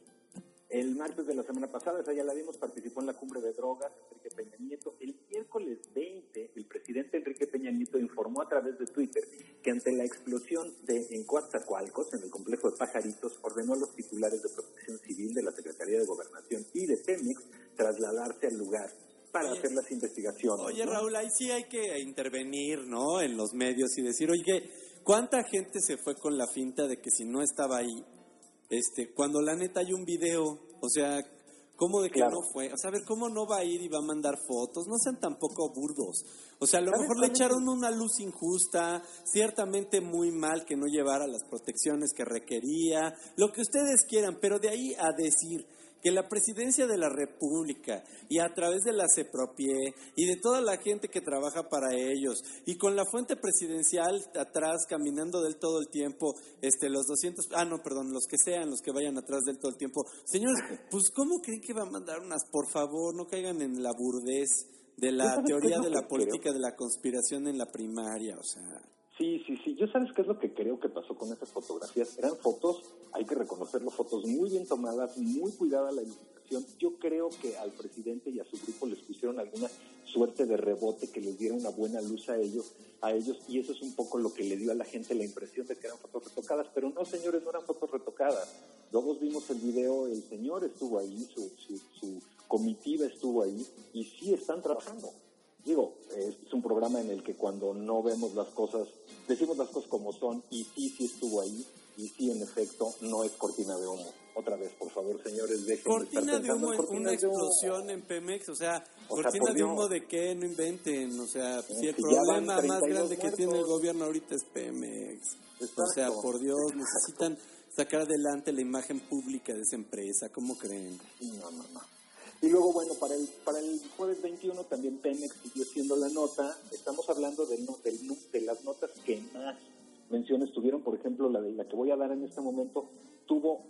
El 0.69 0.95
martes 0.95 1.27
de 1.27 1.35
la 1.35 1.43
semana 1.43 1.67
pasada, 1.67 2.01
esa 2.01 2.13
ya 2.13 2.23
la 2.23 2.33
vimos, 2.33 2.57
participó 2.59 3.01
en 3.01 3.07
la 3.07 3.15
cumbre 3.15 3.41
de 3.41 3.53
drogas 3.55 3.91
Enrique 4.13 4.29
Peña 4.37 4.57
Nieto. 4.61 4.95
El 5.01 5.17
miércoles 5.29 5.79
20, 5.93 6.53
el 6.55 6.67
presidente 6.67 7.17
Enrique 7.17 7.47
Peña 7.47 7.73
Nieto 7.73 7.99
informó 7.99 8.43
a 8.43 8.49
través 8.49 8.79
de 8.79 8.87
Twitter 8.87 9.25
que 9.63 9.71
ante 9.71 9.91
la 9.93 10.05
explosión 10.05 10.73
de, 10.85 11.07
en 11.11 11.25
Coatzacoalcos, 11.25 12.13
en 12.13 12.23
el 12.23 12.31
complejo 12.31 12.71
de 12.71 12.77
Pajaritos, 12.77 13.33
ordenó 13.43 13.73
a 13.75 13.79
los 13.79 13.95
titulares 13.97 14.43
de 14.43 14.49
protección 14.51 14.99
civil 15.01 15.35
de 15.35 15.43
la 15.43 15.51
Secretaría 15.53 15.99
de 15.99 16.07
Gobernación 16.07 16.65
y 16.75 16.87
de 16.87 16.97
Pemex 16.99 17.43
trasladarse 17.75 18.47
al 18.47 18.59
lugar 18.59 18.93
para 19.33 19.51
hacer 19.51 19.73
las 19.73 19.91
investigaciones. 19.91 20.67
Oye, 20.67 20.87
Raúl, 20.87 21.17
ahí 21.17 21.29
sí 21.35 21.51
hay 21.51 21.65
que 21.65 21.99
intervenir, 21.99 22.87
¿no? 22.87 23.21
En 23.21 23.37
los 23.37 23.55
medios 23.55 23.97
y 23.97 24.03
decir, 24.03 24.31
oye, 24.31 24.71
¿cuánta 25.03 25.43
gente 25.45 25.81
se 25.81 25.97
fue 25.97 26.15
con 26.15 26.37
la 26.37 26.47
finta 26.47 26.87
de 26.87 26.99
que 26.99 27.11
si 27.11 27.25
no 27.25 27.43
estaba 27.43 27.79
ahí, 27.79 28.05
este, 28.69 29.13
cuando 29.15 29.41
la 29.41 29.55
neta 29.55 29.81
hay 29.81 29.93
un 29.93 30.05
video, 30.05 30.59
o 30.81 30.89
sea, 30.89 31.21
¿cómo 31.77 32.03
de 32.03 32.11
que 32.11 32.21
no 32.21 32.43
fue? 32.53 32.73
O 32.73 32.91
ver, 32.91 33.05
¿cómo 33.07 33.29
no 33.29 33.47
va 33.47 33.59
a 33.59 33.65
ir 33.65 33.81
y 33.81 33.89
va 33.89 33.99
a 33.99 34.03
mandar 34.03 34.35
fotos? 34.47 34.87
No 34.87 34.97
sean 34.99 35.21
tampoco 35.21 35.73
burdos. 35.73 36.25
O 36.59 36.67
sea, 36.67 36.81
a 36.81 36.83
lo 36.83 36.93
mejor 36.93 37.21
le 37.21 37.29
echaron 37.29 37.69
una 37.69 37.91
luz 37.91 38.21
injusta, 38.21 39.03
ciertamente 39.25 40.01
muy 40.01 40.33
mal 40.33 40.65
que 40.65 40.77
no 40.77 40.87
llevara 40.87 41.27
las 41.27 41.45
protecciones 41.49 42.13
que 42.15 42.25
requería, 42.25 43.15
lo 43.37 43.53
que 43.53 43.63
ustedes 43.63 44.05
quieran, 44.09 44.39
pero 44.41 44.59
de 44.59 44.69
ahí 44.71 44.95
a 44.99 45.13
decir 45.17 45.67
que 46.03 46.11
la 46.11 46.29
presidencia 46.29 46.87
de 46.87 46.97
la 46.97 47.09
República 47.09 48.05
y 48.29 48.39
a 48.39 48.53
través 48.55 48.83
de 48.83 48.93
la 48.93 49.07
CEPROPIE 49.13 49.95
y 50.17 50.27
de 50.27 50.37
toda 50.37 50.61
la 50.61 50.77
gente 50.79 51.09
que 51.09 51.21
trabaja 51.21 51.69
para 51.69 51.95
ellos 51.95 52.43
y 52.67 52.77
con 52.77 52.97
la 52.97 53.05
fuente 53.05 53.37
presidencial 53.37 54.25
atrás 54.39 54.87
caminando 54.89 55.43
del 55.43 55.57
todo 55.57 55.81
el 55.81 55.89
tiempo, 55.89 56.35
este 56.63 56.89
los 56.89 57.07
200, 57.07 57.49
ah 57.55 57.65
no, 57.65 57.83
perdón, 57.83 58.13
los 58.13 58.27
que 58.27 58.37
sean, 58.43 58.71
los 58.71 58.81
que 58.81 58.93
vayan 58.93 59.19
atrás 59.19 59.43
del 59.45 59.59
todo 59.59 59.71
el 59.71 59.77
tiempo. 59.77 60.05
Señores, 60.25 60.59
pues 60.91 61.11
¿cómo 61.11 61.41
creen 61.41 61.61
que 61.61 61.73
va 61.73 61.83
a 61.83 61.91
mandar 61.91 62.21
unas? 62.21 62.45
Por 62.51 62.69
favor, 62.71 63.15
no 63.15 63.27
caigan 63.27 63.61
en 63.63 63.83
la 63.83 63.93
burdez 63.97 64.49
de 64.97 65.13
la 65.13 65.43
teoría 65.45 65.79
de 65.79 65.91
la 65.91 66.07
política 66.09 66.53
de 66.53 66.59
la 66.59 66.75
conspiración 66.75 67.47
en 67.47 67.57
la 67.57 67.67
primaria, 67.67 68.37
o 68.37 68.43
sea, 68.43 68.83
Sí, 69.19 69.43
sí, 69.45 69.59
sí. 69.65 69.75
Yo 69.75 69.89
sabes 69.89 70.13
qué 70.13 70.23
es 70.23 70.29
lo 70.29 70.39
que 70.39 70.55
creo 70.55 70.79
que 70.79 70.89
pasó 70.89 71.17
con 71.17 71.33
esas 71.33 71.49
fotografías. 71.49 72.17
Eran 72.19 72.37
fotos, 72.37 72.85
hay 73.13 73.25
que 73.25 73.35
reconocerlo, 73.35 73.91
fotos 73.91 74.25
muy 74.25 74.49
bien 74.49 74.65
tomadas, 74.65 75.19
muy 75.19 75.51
cuidada 75.51 75.91
la 75.91 76.03
iluminación. 76.03 76.65
Yo 76.79 76.95
creo 77.01 77.29
que 77.43 77.59
al 77.59 77.73
presidente 77.73 78.31
y 78.31 78.39
a 78.39 78.45
su 78.45 78.57
grupo 78.65 78.87
les 78.87 79.01
pusieron 79.01 79.41
alguna 79.41 79.69
suerte 80.05 80.47
de 80.47 80.57
rebote 80.57 81.09
que 81.09 81.21
les 81.21 81.37
diera 81.37 81.57
una 81.57 81.71
buena 81.71 82.01
luz 82.01 82.29
a 82.29 82.39
ellos, 82.39 82.73
a 83.01 83.13
ellos, 83.13 83.39
y 83.49 83.59
eso 83.59 83.73
es 83.73 83.83
un 83.83 83.93
poco 83.95 84.19
lo 84.19 84.33
que 84.33 84.45
le 84.45 84.57
dio 84.57 84.71
a 84.71 84.77
la 84.77 84.85
gente 84.85 85.17
la 85.17 85.25
impresión 85.25 85.67
de 85.67 85.75
que 85.75 85.89
eran 85.89 85.99
fotos 85.99 86.25
retocadas. 86.25 86.69
Pero 86.73 86.91
no, 86.91 87.05
señores, 87.05 87.43
no 87.43 87.51
eran 87.51 87.65
fotos 87.65 87.91
retocadas. 87.91 88.55
Luego 88.93 89.17
vimos 89.17 89.51
el 89.51 89.59
video, 89.59 90.07
el 90.07 90.23
señor 90.23 90.65
estuvo 90.65 90.97
ahí, 90.97 91.29
su, 91.35 91.51
su, 91.59 91.77
su 91.99 92.23
comitiva 92.47 93.07
estuvo 93.07 93.43
ahí, 93.43 93.67
y 93.93 94.05
sí 94.05 94.33
están 94.33 94.63
trabajando 94.63 95.11
digo, 95.69 95.93
es 96.17 96.53
un 96.53 96.63
programa 96.63 97.01
en 97.01 97.11
el 97.11 97.23
que 97.23 97.35
cuando 97.35 97.75
no 97.75 98.03
vemos 98.03 98.35
las 98.35 98.49
cosas, 98.49 98.89
decimos 99.29 99.59
las 99.59 99.69
cosas 99.69 99.89
como 99.91 100.13
son 100.13 100.43
y 100.51 100.65
sí, 100.65 100.89
sí 100.97 101.05
estuvo 101.05 101.43
ahí 101.43 101.65
y 101.99 102.09
sí, 102.09 102.31
en 102.31 102.43
efecto, 102.43 102.95
no 103.03 103.25
es 103.25 103.33
cortina 103.33 103.77
de 103.77 103.87
humo. 103.87 104.07
Otra 104.35 104.57
vez, 104.57 104.73
por 104.79 104.89
favor, 104.91 105.21
señores, 105.23 105.67
dejen 105.67 105.85
cortina 105.85 106.39
de, 106.39 106.53
humo, 106.53 106.71
una 106.91 107.13
explosión 107.13 107.91
en 107.91 108.03
Pemex, 108.03 108.49
o 108.49 108.55
sea, 108.55 108.85
cortina 109.09 109.53
de 109.53 109.65
humo 109.65 109.89
de 109.89 110.07
qué, 110.07 110.35
no 110.35 110.47
inventen, 110.47 111.19
o 111.19 111.27
sea, 111.27 111.61
si 111.63 111.89
el 111.89 111.97
problema 111.97 112.63
más 112.63 112.81
grande 112.81 113.19
que 113.19 113.33
tiene 113.33 113.59
el 113.59 113.65
gobierno 113.65 114.05
ahorita 114.05 114.37
es 114.37 114.45
Pemex. 114.45 115.37
O 115.61 115.93
sea, 115.93 116.09
por 116.13 116.39
Dios, 116.39 116.73
necesitan 116.73 117.37
sacar 117.77 118.03
adelante 118.03 118.53
la 118.53 118.61
imagen 118.61 119.01
pública 119.01 119.53
de 119.53 119.63
esa 119.63 119.75
empresa, 119.75 120.29
¿cómo 120.33 120.57
creen? 120.57 120.97
No, 121.21 121.51
no, 121.51 121.65
no. 121.75 121.98
Y 122.41 122.49
luego, 122.51 122.73
bueno, 122.73 122.95
para 122.95 123.15
el, 123.15 123.27
para 123.45 123.59
el 123.59 123.81
jueves 123.97 124.23
21 124.23 124.63
también 124.65 124.99
Pemex 124.99 125.35
siguió 125.43 125.65
siendo 125.65 125.97
la 125.97 126.09
nota. 126.09 126.57
Estamos 126.71 127.09
hablando 127.11 127.47
de, 127.47 127.57
de 128.33 128.41
las 128.43 128.65
notas 128.65 128.91
que 129.05 129.21
más 129.35 129.57
menciones 130.11 130.53
tuvieron. 130.53 130.83
Por 130.83 130.95
ejemplo, 130.95 131.29
la 131.29 131.41
de 131.41 131.53
la 131.53 131.67
que 131.67 131.75
voy 131.75 131.91
a 131.91 131.97
dar 131.97 132.13
en 132.13 132.23
este 132.23 132.41
momento 132.41 132.89
tuvo 133.27 133.65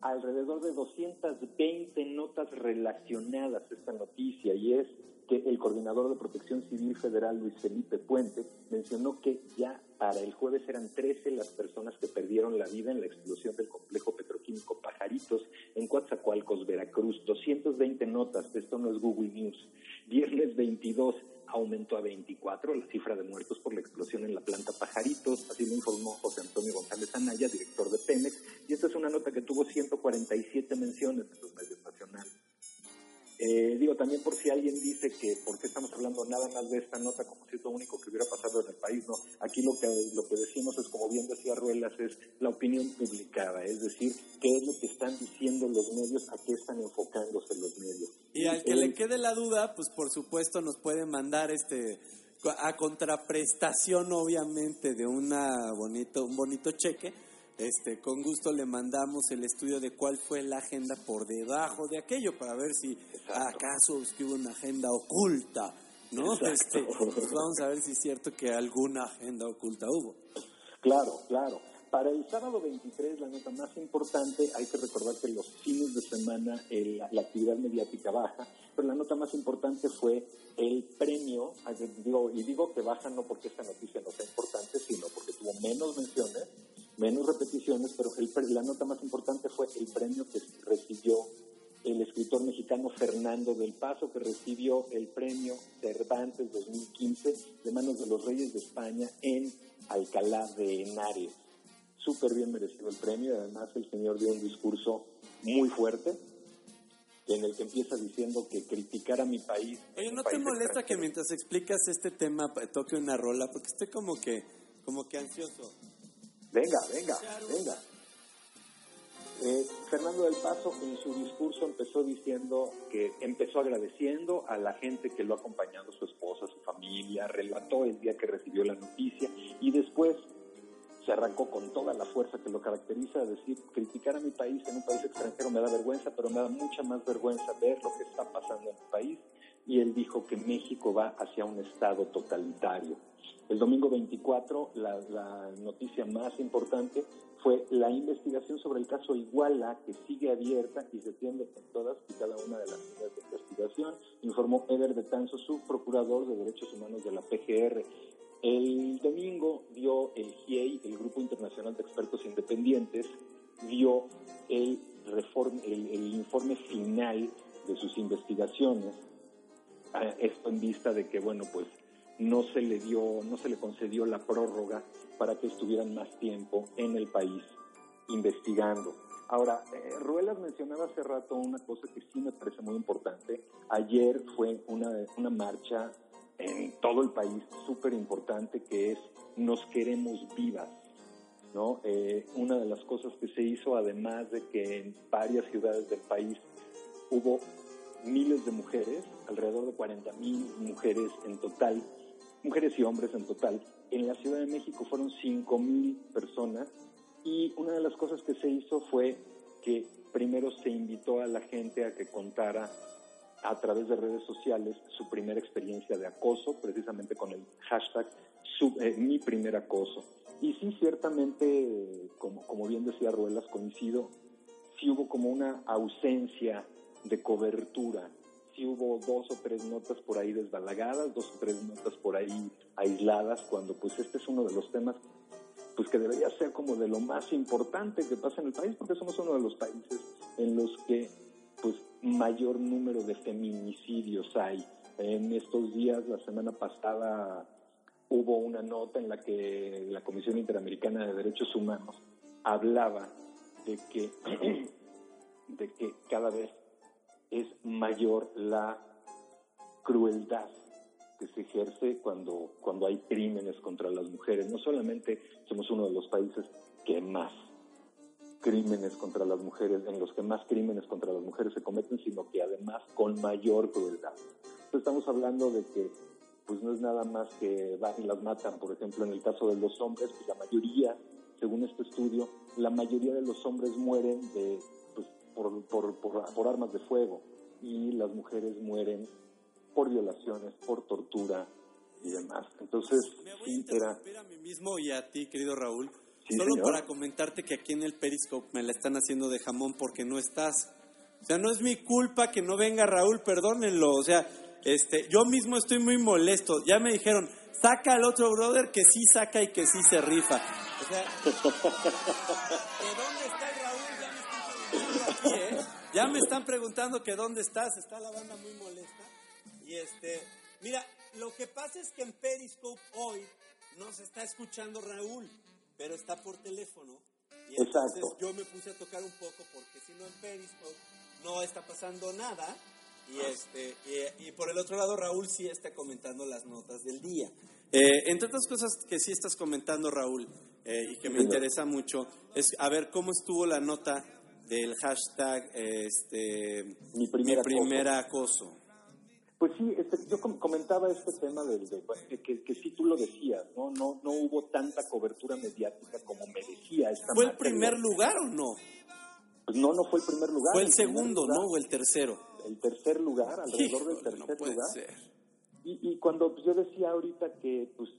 alrededor 0.00 0.60
de 0.60 0.72
220 0.72 2.04
notas 2.06 2.50
relacionadas 2.50 3.62
a 3.70 3.74
esta 3.74 3.92
noticia 3.92 4.54
y 4.54 4.74
es 4.74 4.86
que 5.28 5.36
el 5.46 5.58
coordinador 5.58 6.08
de 6.08 6.16
Protección 6.16 6.62
Civil 6.70 6.96
Federal, 6.96 7.38
Luis 7.38 7.54
Felipe 7.60 7.98
Puente, 7.98 8.46
mencionó 8.70 9.20
que 9.20 9.40
ya 9.56 9.80
para 9.98 10.20
el 10.20 10.32
jueves 10.32 10.62
eran 10.68 10.88
13 10.94 11.32
las 11.32 11.48
personas 11.48 11.98
que 11.98 12.06
perdieron 12.06 12.58
la 12.58 12.66
vida 12.68 12.92
en 12.92 13.00
la 13.00 13.06
explosión 13.06 13.56
del 13.56 13.68
complejo 13.68 14.16
petroquímico 14.16 14.80
Pajaritos 14.80 15.42
en 15.74 15.88
Coatzacoalcos, 15.88 16.66
Veracruz. 16.66 17.24
220 17.26 18.06
notas, 18.06 18.54
esto 18.54 18.78
no 18.78 18.90
es 18.92 18.98
Google 18.98 19.30
News. 19.30 19.68
Viernes 20.06 20.54
22 20.54 21.16
aumentó 21.48 21.96
a 21.96 22.00
24 22.00 22.74
la 22.74 22.86
cifra 22.86 23.16
de 23.16 23.24
muertos 23.24 23.58
por 23.58 23.74
la 23.74 23.80
explosión 23.80 24.24
en 24.24 24.34
la 24.34 24.40
planta 24.40 24.72
Pajaritos, 24.72 25.50
así 25.50 25.66
lo 25.66 25.74
informó 25.74 26.12
José 26.12 26.42
Antonio 26.42 26.74
González 26.74 27.14
Anaya, 27.14 27.48
director 27.48 27.90
de 27.90 27.98
Pemex, 27.98 28.42
y 28.68 28.74
esta 28.74 28.86
es 28.86 28.94
una 28.94 29.08
nota 29.08 29.32
que 29.32 29.42
tuvo 29.42 29.64
147 29.64 30.76
menciones 30.76 31.26
en 31.32 31.40
los 31.42 31.54
medios 31.54 31.78
nacionales. 31.84 32.37
Eh, 33.40 33.76
digo, 33.78 33.94
también 33.94 34.20
por 34.22 34.34
si 34.34 34.50
alguien 34.50 34.74
dice 34.80 35.10
que 35.10 35.36
por 35.44 35.58
qué 35.58 35.68
estamos 35.68 35.92
hablando 35.92 36.24
nada 36.24 36.48
más 36.48 36.68
de 36.70 36.78
esta 36.78 36.98
nota 36.98 37.24
como 37.24 37.46
si 37.48 37.54
es 37.54 37.62
lo 37.62 37.70
único 37.70 37.96
que 38.00 38.10
hubiera 38.10 38.24
pasado 38.28 38.60
en 38.62 38.68
el 38.68 38.74
país, 38.74 39.04
no. 39.06 39.14
Aquí 39.38 39.62
lo 39.62 39.78
que, 39.78 39.86
lo 40.14 40.26
que 40.28 40.34
decimos 40.34 40.76
es, 40.76 40.88
como 40.88 41.08
bien 41.08 41.28
decía 41.28 41.54
Ruelas, 41.54 41.92
es 42.00 42.18
la 42.40 42.48
opinión 42.48 42.88
publicada, 42.98 43.64
es 43.64 43.80
decir, 43.80 44.12
qué 44.40 44.48
es 44.56 44.66
lo 44.66 44.72
que 44.80 44.86
están 44.86 45.16
diciendo 45.20 45.68
los 45.68 45.92
medios, 45.92 46.28
a 46.30 46.36
qué 46.44 46.54
están 46.54 46.82
enfocándose 46.82 47.54
los 47.60 47.78
medios. 47.78 48.10
Y 48.34 48.46
al 48.46 48.64
que 48.64 48.74
le 48.74 48.92
quede 48.92 49.18
la 49.18 49.34
duda, 49.34 49.74
pues 49.76 49.88
por 49.94 50.10
supuesto 50.10 50.60
nos 50.60 50.76
puede 50.76 51.06
mandar 51.06 51.52
este 51.52 52.00
a 52.58 52.76
contraprestación 52.76 54.12
obviamente 54.12 54.94
de 54.94 55.04
una 55.06 55.72
bonito 55.72 56.24
un 56.24 56.36
bonito 56.36 56.70
cheque 56.70 57.12
este, 57.58 58.00
con 58.00 58.22
gusto 58.22 58.52
le 58.52 58.64
mandamos 58.64 59.30
el 59.30 59.44
estudio 59.44 59.80
de 59.80 59.90
cuál 59.90 60.16
fue 60.16 60.42
la 60.44 60.58
agenda 60.58 60.94
por 61.04 61.26
debajo 61.26 61.88
de 61.88 61.98
aquello 61.98 62.38
para 62.38 62.54
ver 62.54 62.72
si 62.72 62.96
acaso 63.26 64.00
hubo 64.20 64.34
una 64.34 64.50
agenda 64.50 64.88
oculta, 64.92 65.74
¿no? 66.12 66.34
Este, 66.34 66.84
pues 66.84 67.30
vamos 67.32 67.58
a 67.60 67.66
ver 67.66 67.82
si 67.82 67.92
es 67.92 67.98
cierto 68.00 68.30
que 68.32 68.52
alguna 68.52 69.04
agenda 69.04 69.48
oculta 69.48 69.86
hubo. 69.90 70.14
Claro, 70.80 71.22
claro. 71.26 71.60
Para 71.90 72.10
el 72.10 72.24
sábado 72.28 72.60
23, 72.60 73.18
la 73.18 73.28
nota 73.28 73.50
más 73.50 73.76
importante, 73.76 74.50
hay 74.54 74.66
que 74.66 74.76
recordar 74.76 75.16
que 75.20 75.28
los 75.28 75.48
fines 75.62 75.94
de 75.94 76.02
semana 76.02 76.62
la 77.10 77.22
actividad 77.22 77.56
mediática 77.56 78.10
baja, 78.10 78.46
pero 78.76 78.86
la 78.86 78.94
nota 78.94 79.16
más 79.16 79.32
importante 79.34 79.88
fue 79.88 80.24
el 80.58 80.84
premio, 80.98 81.54
digo, 82.04 82.30
y 82.30 82.42
digo 82.42 82.72
que 82.74 82.82
baja 82.82 83.08
no 83.08 83.22
porque 83.22 83.48
esta 83.48 83.62
noticia 83.62 84.02
no 84.02 84.12
sea 84.12 84.26
importante, 84.26 84.78
sino 84.78 85.06
porque 85.08 85.32
tuvo 85.32 85.54
menos 85.60 85.96
menciones 85.96 86.46
menos 86.98 87.26
repeticiones, 87.26 87.94
pero 87.96 88.10
la 88.48 88.62
nota 88.62 88.84
más 88.84 89.02
importante 89.02 89.48
fue 89.48 89.66
el 89.78 89.86
premio 89.86 90.26
que 90.30 90.40
recibió 90.66 91.16
el 91.84 92.02
escritor 92.02 92.42
mexicano 92.42 92.90
Fernando 92.90 93.54
del 93.54 93.72
Paso, 93.72 94.12
que 94.12 94.18
recibió 94.18 94.86
el 94.90 95.06
premio 95.06 95.56
Cervantes 95.80 96.52
2015 96.52 97.34
de 97.64 97.72
manos 97.72 97.98
de 98.00 98.06
los 98.06 98.24
Reyes 98.24 98.52
de 98.52 98.58
España 98.58 99.08
en 99.22 99.52
Alcalá 99.88 100.46
de 100.56 100.82
Henares. 100.82 101.30
Súper 101.98 102.34
bien 102.34 102.52
merecido 102.52 102.88
el 102.88 102.96
premio, 102.96 103.38
además 103.38 103.70
el 103.74 103.88
señor 103.90 104.18
dio 104.18 104.32
un 104.32 104.40
discurso 104.40 105.04
muy 105.42 105.68
fuerte, 105.68 106.18
en 107.28 107.44
el 107.44 107.54
que 107.54 107.62
empieza 107.62 107.96
diciendo 107.96 108.48
que 108.50 108.64
criticar 108.64 109.20
a 109.20 109.24
mi 109.24 109.38
país. 109.38 109.78
Oye, 109.96 110.10
¿no 110.12 110.24
te 110.24 110.38
molesta 110.38 110.84
que 110.84 110.96
mientras 110.96 111.30
explicas 111.30 111.86
este 111.86 112.10
tema 112.10 112.52
toque 112.72 112.96
una 112.96 113.16
rola? 113.16 113.50
Porque 113.52 113.66
estoy 113.66 113.88
como 113.88 114.18
que, 114.18 114.42
como 114.84 115.06
que 115.06 115.18
ansioso. 115.18 115.70
Venga, 116.52 116.78
venga, 116.92 117.18
venga. 117.48 117.78
Eh, 119.40 119.66
Fernando 119.88 120.24
del 120.24 120.34
Paso 120.34 120.72
en 120.82 120.96
su 120.96 121.14
discurso 121.14 121.66
empezó 121.66 122.02
diciendo 122.02 122.72
que 122.90 123.12
empezó 123.20 123.60
agradeciendo 123.60 124.44
a 124.48 124.56
la 124.56 124.72
gente 124.74 125.10
que 125.10 125.22
lo 125.22 125.34
ha 125.34 125.38
acompañado, 125.38 125.92
su 125.92 126.06
esposa, 126.06 126.46
su 126.48 126.58
familia, 126.60 127.28
relató 127.28 127.84
el 127.84 128.00
día 128.00 128.16
que 128.16 128.26
recibió 128.26 128.64
la 128.64 128.74
noticia 128.74 129.30
y 129.60 129.70
después 129.70 130.16
se 131.06 131.12
arrancó 131.12 131.48
con 131.48 131.72
toda 131.72 131.94
la 131.94 132.04
fuerza 132.04 132.38
que 132.38 132.50
lo 132.50 132.60
caracteriza 132.60 133.20
a 133.20 133.24
decir, 133.24 133.56
criticar 133.72 134.16
a 134.16 134.20
mi 134.20 134.30
país 134.30 134.62
en 134.66 134.76
un 134.76 134.84
país 134.84 135.04
extranjero 135.04 135.50
me 135.50 135.60
da 135.60 135.70
vergüenza, 135.70 136.10
pero 136.14 136.28
me 136.30 136.40
da 136.40 136.48
mucha 136.48 136.82
más 136.82 137.04
vergüenza 137.04 137.52
ver 137.60 137.78
lo 137.82 137.96
que 137.96 138.04
está 138.04 138.30
pasando 138.30 138.68
en 138.68 138.76
mi 138.76 138.90
país. 138.90 139.18
Y 139.68 139.80
él 139.80 139.94
dijo 139.94 140.26
que 140.26 140.36
México 140.36 140.92
va 140.92 141.14
hacia 141.18 141.44
un 141.44 141.60
estado 141.60 142.06
totalitario. 142.06 142.96
El 143.48 143.60
domingo 143.60 143.88
24, 143.88 144.72
la, 144.74 144.98
la 145.08 145.50
noticia 145.60 146.04
más 146.04 146.40
importante 146.40 147.04
fue 147.42 147.64
la 147.70 147.90
investigación 147.90 148.58
sobre 148.58 148.80
el 148.80 148.86
caso 148.86 149.14
Iguala, 149.14 149.78
que 149.86 149.94
sigue 150.06 150.30
abierta 150.30 150.86
y 150.92 150.98
se 150.98 151.10
atiende 151.10 151.48
con 151.54 151.62
todas 151.72 151.96
y 152.08 152.14
cada 152.14 152.36
una 152.36 152.58
de 152.58 152.66
las 152.66 152.78
líneas 152.78 153.14
de 153.14 153.22
investigación, 153.22 153.94
informó 154.22 154.66
Eder 154.68 154.94
de 154.94 155.04
Tanzo, 155.04 155.38
subprocurador 155.38 156.26
de 156.26 156.36
Derechos 156.36 156.72
Humanos 156.74 157.04
de 157.04 157.12
la 157.12 157.20
PGR. 157.20 157.84
El 158.42 158.98
domingo 158.98 159.62
dio 159.72 160.12
el 160.14 160.30
GIEI, 160.32 160.80
el 160.84 160.98
Grupo 160.98 161.20
Internacional 161.20 161.76
de 161.76 161.82
Expertos 161.82 162.24
Independientes, 162.24 163.06
dio 163.68 164.04
el, 164.48 164.80
reform, 165.06 165.60
el, 165.64 165.88
el 165.88 166.14
informe 166.14 166.56
final 166.56 167.30
de 167.66 167.76
sus 167.76 167.98
investigaciones, 167.98 168.94
esto 170.18 170.48
en 170.48 170.60
vista 170.60 170.92
de 170.92 171.08
que, 171.08 171.20
bueno, 171.20 171.44
pues 171.52 171.66
no 172.18 172.42
se 172.42 172.60
le 172.60 172.78
dio, 172.78 173.20
no 173.24 173.36
se 173.36 173.48
le 173.48 173.56
concedió 173.56 174.04
la 174.04 174.18
prórroga 174.18 174.82
para 175.18 175.38
que 175.38 175.46
estuvieran 175.46 175.94
más 175.94 176.18
tiempo 176.18 176.64
en 176.76 176.96
el 176.96 177.06
país 177.08 177.42
investigando. 178.08 178.94
Ahora, 179.28 179.62
eh, 179.74 179.90
Ruelas 180.00 180.38
mencionaba 180.38 180.86
hace 180.86 181.02
rato 181.02 181.36
una 181.36 181.58
cosa 181.58 181.86
que 181.94 182.00
sí 182.00 182.20
me 182.20 182.32
parece 182.32 182.62
muy 182.62 182.76
importante. 182.76 183.42
Ayer 183.68 184.22
fue 184.36 184.62
una, 184.66 184.90
una 185.16 185.30
marcha 185.30 185.92
en 186.38 186.72
todo 186.80 187.02
el 187.02 187.10
país 187.10 187.42
súper 187.66 187.92
importante 187.92 188.62
que 188.62 188.92
es 188.92 188.98
Nos 189.36 189.64
queremos 189.66 190.26
vivas. 190.34 190.68
¿no? 191.54 191.80
Eh, 191.84 192.26
una 192.34 192.58
de 192.58 192.66
las 192.66 192.80
cosas 192.84 193.12
que 193.20 193.28
se 193.28 193.42
hizo, 193.42 193.76
además 193.76 194.30
de 194.30 194.46
que 194.48 194.78
en 194.78 194.96
varias 195.10 195.44
ciudades 195.50 195.88
del 195.88 196.00
país 196.00 196.38
hubo 197.10 197.40
miles 198.04 198.44
de 198.44 198.52
mujeres, 198.52 199.04
alrededor 199.28 199.66
de 199.66 199.72
40 199.72 200.12
mil 200.14 200.46
mujeres 200.58 201.10
en 201.26 201.38
total, 201.38 201.82
mujeres 202.42 202.78
y 202.78 202.82
hombres 202.82 203.10
en 203.14 203.24
total. 203.26 203.60
En 203.90 204.06
la 204.06 204.14
Ciudad 204.14 204.38
de 204.38 204.46
México 204.46 204.84
fueron 204.84 205.10
5 205.10 205.58
mil 205.58 205.96
personas 206.12 206.68
y 207.24 207.52
una 207.56 207.72
de 207.72 207.80
las 207.80 207.94
cosas 207.94 208.22
que 208.22 208.34
se 208.34 208.48
hizo 208.48 208.80
fue 208.80 209.16
que 209.62 209.86
primero 210.12 210.50
se 210.50 210.70
invitó 210.70 211.20
a 211.20 211.26
la 211.26 211.40
gente 211.40 211.84
a 211.84 211.94
que 211.94 212.06
contara 212.06 212.70
a 213.42 213.60
través 213.60 213.88
de 213.88 213.96
redes 213.96 214.22
sociales 214.24 214.76
su 214.96 215.08
primera 215.08 215.38
experiencia 215.38 215.96
de 215.96 216.06
acoso, 216.06 216.60
precisamente 216.60 217.14
con 217.14 217.32
el 217.32 217.44
hashtag 217.60 218.08
eh, 218.80 218.94
mi 218.96 219.18
primer 219.18 219.56
acoso. 219.56 220.04
Y 220.40 220.54
sí, 220.54 220.74
ciertamente, 220.78 222.10
como, 222.18 222.46
como 222.46 222.66
bien 222.66 222.84
decía 222.84 223.10
Ruelas, 223.10 223.46
coincido, 223.48 224.10
sí 224.78 224.90
hubo 224.90 225.08
como 225.08 225.30
una 225.30 225.62
ausencia 225.66 226.64
de 227.04 227.22
cobertura. 227.22 228.10
Sí 228.54 228.66
hubo 228.66 228.98
dos 229.06 229.30
o 229.30 229.34
tres 229.42 229.64
notas 229.64 230.00
por 230.00 230.18
ahí 230.18 230.32
desbalagadas, 230.32 231.14
dos 231.14 231.32
o 231.36 231.38
tres 231.38 231.62
notas 231.62 231.94
por 231.94 232.16
ahí 232.16 232.50
aisladas, 232.76 233.42
cuando 233.42 233.74
pues 233.74 233.98
este 233.98 234.18
es 234.18 234.28
uno 234.28 234.44
de 234.44 234.54
los 234.54 234.70
temas 234.72 234.96
pues 235.76 235.88
que 235.90 235.98
debería 236.00 236.28
ser 236.30 236.50
como 236.52 236.74
de 236.74 236.88
lo 236.88 236.98
más 236.98 237.32
importante 237.32 238.04
que 238.04 238.16
pasa 238.16 238.40
en 238.40 238.48
el 238.48 238.52
país, 238.52 238.74
porque 238.76 238.96
somos 238.96 239.16
uno 239.20 239.34
de 239.34 239.40
los 239.40 239.54
países 239.54 240.00
en 240.36 240.56
los 240.56 240.76
que 240.88 241.08
pues 241.62 241.76
mayor 242.02 242.58
número 242.58 243.02
de 243.02 243.14
feminicidios 243.14 244.36
hay. 244.36 244.64
En 244.98 245.32
estos 245.32 245.72
días, 245.72 246.04
la 246.08 246.18
semana 246.24 246.50
pasada, 246.50 247.48
hubo 248.08 248.38
una 248.38 248.62
nota 248.62 248.98
en 248.98 249.08
la 249.08 249.20
que 249.20 249.86
la 249.88 250.02
Comisión 250.02 250.36
Interamericana 250.36 251.06
de 251.06 251.14
Derechos 251.14 251.54
Humanos 251.54 252.02
hablaba 252.42 253.08
de 253.64 253.78
que, 253.92 254.10
de 255.48 255.72
que 255.74 255.94
cada 256.10 256.30
vez 256.30 256.50
es 257.30 257.46
mayor 257.64 258.30
la 258.34 258.78
crueldad 259.82 260.48
que 261.18 261.26
se 261.28 261.40
ejerce 261.40 261.98
cuando, 261.98 262.52
cuando 262.60 262.86
hay 262.86 262.98
crímenes 262.98 263.56
contra 263.60 263.90
las 263.90 264.08
mujeres. 264.08 264.50
No 264.50 264.58
solamente 264.58 265.20
somos 265.48 265.70
uno 265.70 265.86
de 265.86 265.92
los 265.92 266.06
países 266.08 266.46
que 266.84 267.00
más 267.00 267.32
crímenes 268.40 268.96
contra 268.96 269.24
las 269.24 269.42
mujeres, 269.42 269.82
en 269.86 269.98
los 269.98 270.12
que 270.12 270.22
más 270.22 270.44
crímenes 270.46 270.86
contra 270.86 271.12
las 271.12 271.22
mujeres 271.22 271.52
se 271.54 271.62
cometen, 271.62 271.98
sino 271.98 272.30
que 272.30 272.42
además 272.42 272.82
con 272.94 273.20
mayor 273.20 273.72
crueldad. 273.72 274.12
Entonces 274.14 274.78
estamos 274.78 275.08
hablando 275.08 275.50
de 275.50 275.64
que 275.64 275.90
pues 276.46 276.62
no 276.62 276.72
es 276.72 276.80
nada 276.80 277.04
más 277.04 277.28
que 277.40 277.76
van 277.78 277.94
y 277.98 278.04
las 278.04 278.22
matan. 278.22 278.58
Por 278.58 278.72
ejemplo, 278.72 279.04
en 279.04 279.12
el 279.12 279.22
caso 279.22 279.48
de 279.48 279.56
los 279.56 279.78
hombres, 279.82 280.10
pues 280.12 280.28
la 280.28 280.34
mayoría, 280.34 280.96
según 281.38 281.64
este 281.64 281.82
estudio, 281.82 282.28
la 282.56 282.70
mayoría 282.70 283.12
de 283.12 283.22
los 283.22 283.44
hombres 283.44 283.76
mueren 283.76 284.20
de, 284.32 284.58
por, 285.38 285.64
por, 285.68 286.00
por, 286.00 286.34
por 286.34 286.48
armas 286.48 286.72
de 286.72 286.80
fuego 286.80 287.22
y 287.62 287.92
las 287.92 288.12
mujeres 288.12 288.56
mueren 288.60 289.08
por 289.72 289.88
violaciones, 289.88 290.52
por 290.66 290.84
tortura 290.86 291.48
y 292.02 292.10
demás. 292.10 292.46
Entonces, 292.60 292.98
me 293.22 293.34
voy 293.36 293.50
a 293.50 293.54
interrumpir 293.54 294.16
a 294.16 294.24
mí 294.24 294.36
mismo 294.38 294.78
y 294.80 294.90
a 294.90 295.08
ti, 295.08 295.26
querido 295.26 295.54
Raúl, 295.54 295.90
sí, 296.28 296.36
solo 296.36 296.54
señor. 296.54 296.64
para 296.64 296.84
comentarte 296.84 297.44
que 297.44 297.54
aquí 297.54 297.74
en 297.74 297.84
el 297.84 297.94
Periscope 297.94 298.48
me 298.52 298.64
la 298.64 298.72
están 298.72 298.94
haciendo 298.94 299.28
de 299.28 299.38
jamón 299.38 299.74
porque 299.78 300.04
no 300.04 300.18
estás. 300.18 300.74
O 301.22 301.24
sea, 301.24 301.38
no 301.38 301.52
es 301.52 301.60
mi 301.60 301.76
culpa 301.76 302.32
que 302.32 302.42
no 302.42 302.56
venga 302.56 302.84
Raúl, 302.86 303.20
perdónenlo. 303.24 303.92
O 303.92 304.02
sea, 304.02 304.26
este, 304.64 305.08
yo 305.08 305.24
mismo 305.24 305.56
estoy 305.56 305.78
muy 305.78 305.98
molesto. 305.98 306.64
Ya 306.64 306.80
me 306.80 306.92
dijeron, 306.92 307.28
saca 307.62 307.92
al 307.92 308.04
otro 308.04 308.30
brother 308.32 308.72
que 308.72 308.82
sí 308.82 309.04
saca 309.12 309.40
y 309.42 309.52
que 309.52 309.66
sí 309.66 309.78
se 309.88 310.00
rifa. 310.00 310.36
O 310.36 310.84
sea, 310.88 311.02
¿de 311.24 311.30
dónde 312.96 313.26
está 313.26 313.50
el 313.50 313.56
Raúl? 313.62 313.78
Ya 314.00 314.12
me 314.12 314.18
están 314.18 314.42
preguntando 314.48 315.12
aquí, 315.12 315.28
¿eh? 315.34 315.78
Ya 315.98 316.06
me 316.06 316.20
están 316.20 316.44
preguntando 316.44 317.02
que 317.02 317.16
dónde 317.16 317.40
estás. 317.40 317.76
Está 317.76 317.98
la 317.98 318.12
banda 318.12 318.36
muy 318.36 318.52
molesta. 318.54 319.02
Y 319.66 319.74
este, 319.74 320.22
mira, 320.60 320.86
lo 321.16 321.34
que 321.34 321.48
pasa 321.48 321.80
es 321.80 321.90
que 321.90 322.02
en 322.02 322.12
Periscope 322.12 322.80
hoy 322.94 323.26
no 323.78 323.92
se 323.92 324.04
está 324.04 324.22
escuchando 324.22 324.80
Raúl, 324.80 325.28
pero 325.76 325.96
está 325.96 326.14
por 326.22 326.36
teléfono. 326.38 327.00
Y 327.50 327.60
entonces 327.60 327.98
Exacto. 328.00 328.16
yo 328.20 328.32
me 328.32 328.44
puse 328.44 328.70
a 328.70 328.74
tocar 328.74 329.02
un 329.02 329.10
poco 329.10 329.42
porque 329.52 329.80
si 329.84 329.92
no 329.94 330.06
en 330.06 330.12
Periscope 330.20 330.76
no 331.24 331.42
está 331.42 331.66
pasando 331.66 332.12
nada. 332.12 332.46
Y, 333.12 333.18
este, 333.18 333.74
y, 334.20 334.28
y 334.28 334.32
por 334.32 334.50
el 334.50 334.58
otro 334.58 334.76
lado, 334.76 334.94
Raúl 334.94 335.26
sí 335.28 335.48
está 335.48 335.74
comentando 335.74 336.24
las 336.26 336.44
notas 336.44 336.80
del 336.84 337.02
día. 337.02 337.28
Eh, 337.72 338.04
entre 338.06 338.28
otras 338.28 338.46
cosas 338.46 338.70
que 338.88 339.00
sí 339.00 339.10
estás 339.10 339.34
comentando, 339.34 339.90
Raúl, 339.90 340.28
eh, 340.64 340.92
y 340.92 340.98
que 340.98 341.10
me 341.10 341.20
interesa 341.20 341.64
mucho, 341.64 342.06
es 342.36 342.52
a 342.58 342.68
ver 342.68 342.88
cómo 342.90 343.10
estuvo 343.10 343.46
la 343.46 343.58
nota 343.58 344.04
del 344.48 344.74
hashtag 344.76 345.50
este, 345.54 346.64
Mi 346.94 347.06
primer 347.08 347.42
primer 347.42 347.88
acoso. 347.88 348.56
Pues 349.38 349.52
sí, 349.56 349.72
este, 349.78 349.96
yo 350.08 350.20
com 350.20 350.36
comentaba 350.38 350.88
este 350.90 351.12
tema 351.20 351.44
del, 351.44 351.68
de, 351.68 351.76
de 351.76 352.20
que, 352.20 352.42
que, 352.42 352.54
sí 352.54 352.74
tú 352.76 352.84
lo 352.84 352.96
decías, 352.96 353.44
¿no? 353.56 353.70
¿no? 353.70 354.00
No 354.02 354.10
hubo 354.10 354.46
tanta 354.46 354.82
cobertura 354.88 355.36
mediática 355.36 355.98
como 356.04 356.26
merecía 356.26 356.90
esta 356.90 357.14
¿Fue 357.14 357.26
el 357.26 357.36
primer 357.36 357.78
lugar 357.78 358.16
o 358.18 358.26
no? 358.26 358.56
Pues 359.46 359.56
no, 359.56 359.72
no 359.72 359.84
fue 359.88 360.00
el 360.00 360.06
primer 360.06 360.30
lugar. 360.30 360.52
Fue 360.54 360.62
el, 360.62 360.68
el 360.68 360.74
segundo, 360.74 361.22
lugar, 361.22 361.38
¿no? 361.38 361.46
O 361.52 361.56
el 361.56 361.68
tercero. 361.68 362.18
El 362.46 362.58
tercer 362.58 363.00
lugar, 363.00 363.38
alrededor 363.38 363.60
Híjole, 363.60 363.94
del 363.94 364.02
tercer 364.02 364.18
no 364.18 364.26
puede 364.36 364.52
lugar. 364.54 364.68
Ser. 364.74 364.94
Y, 365.64 365.78
y 365.82 365.98
cuando 365.98 366.34
pues, 366.34 366.44
yo 366.44 366.54
decía 366.54 366.90
ahorita 366.90 367.32
que, 367.40 367.72
pues, 367.76 367.90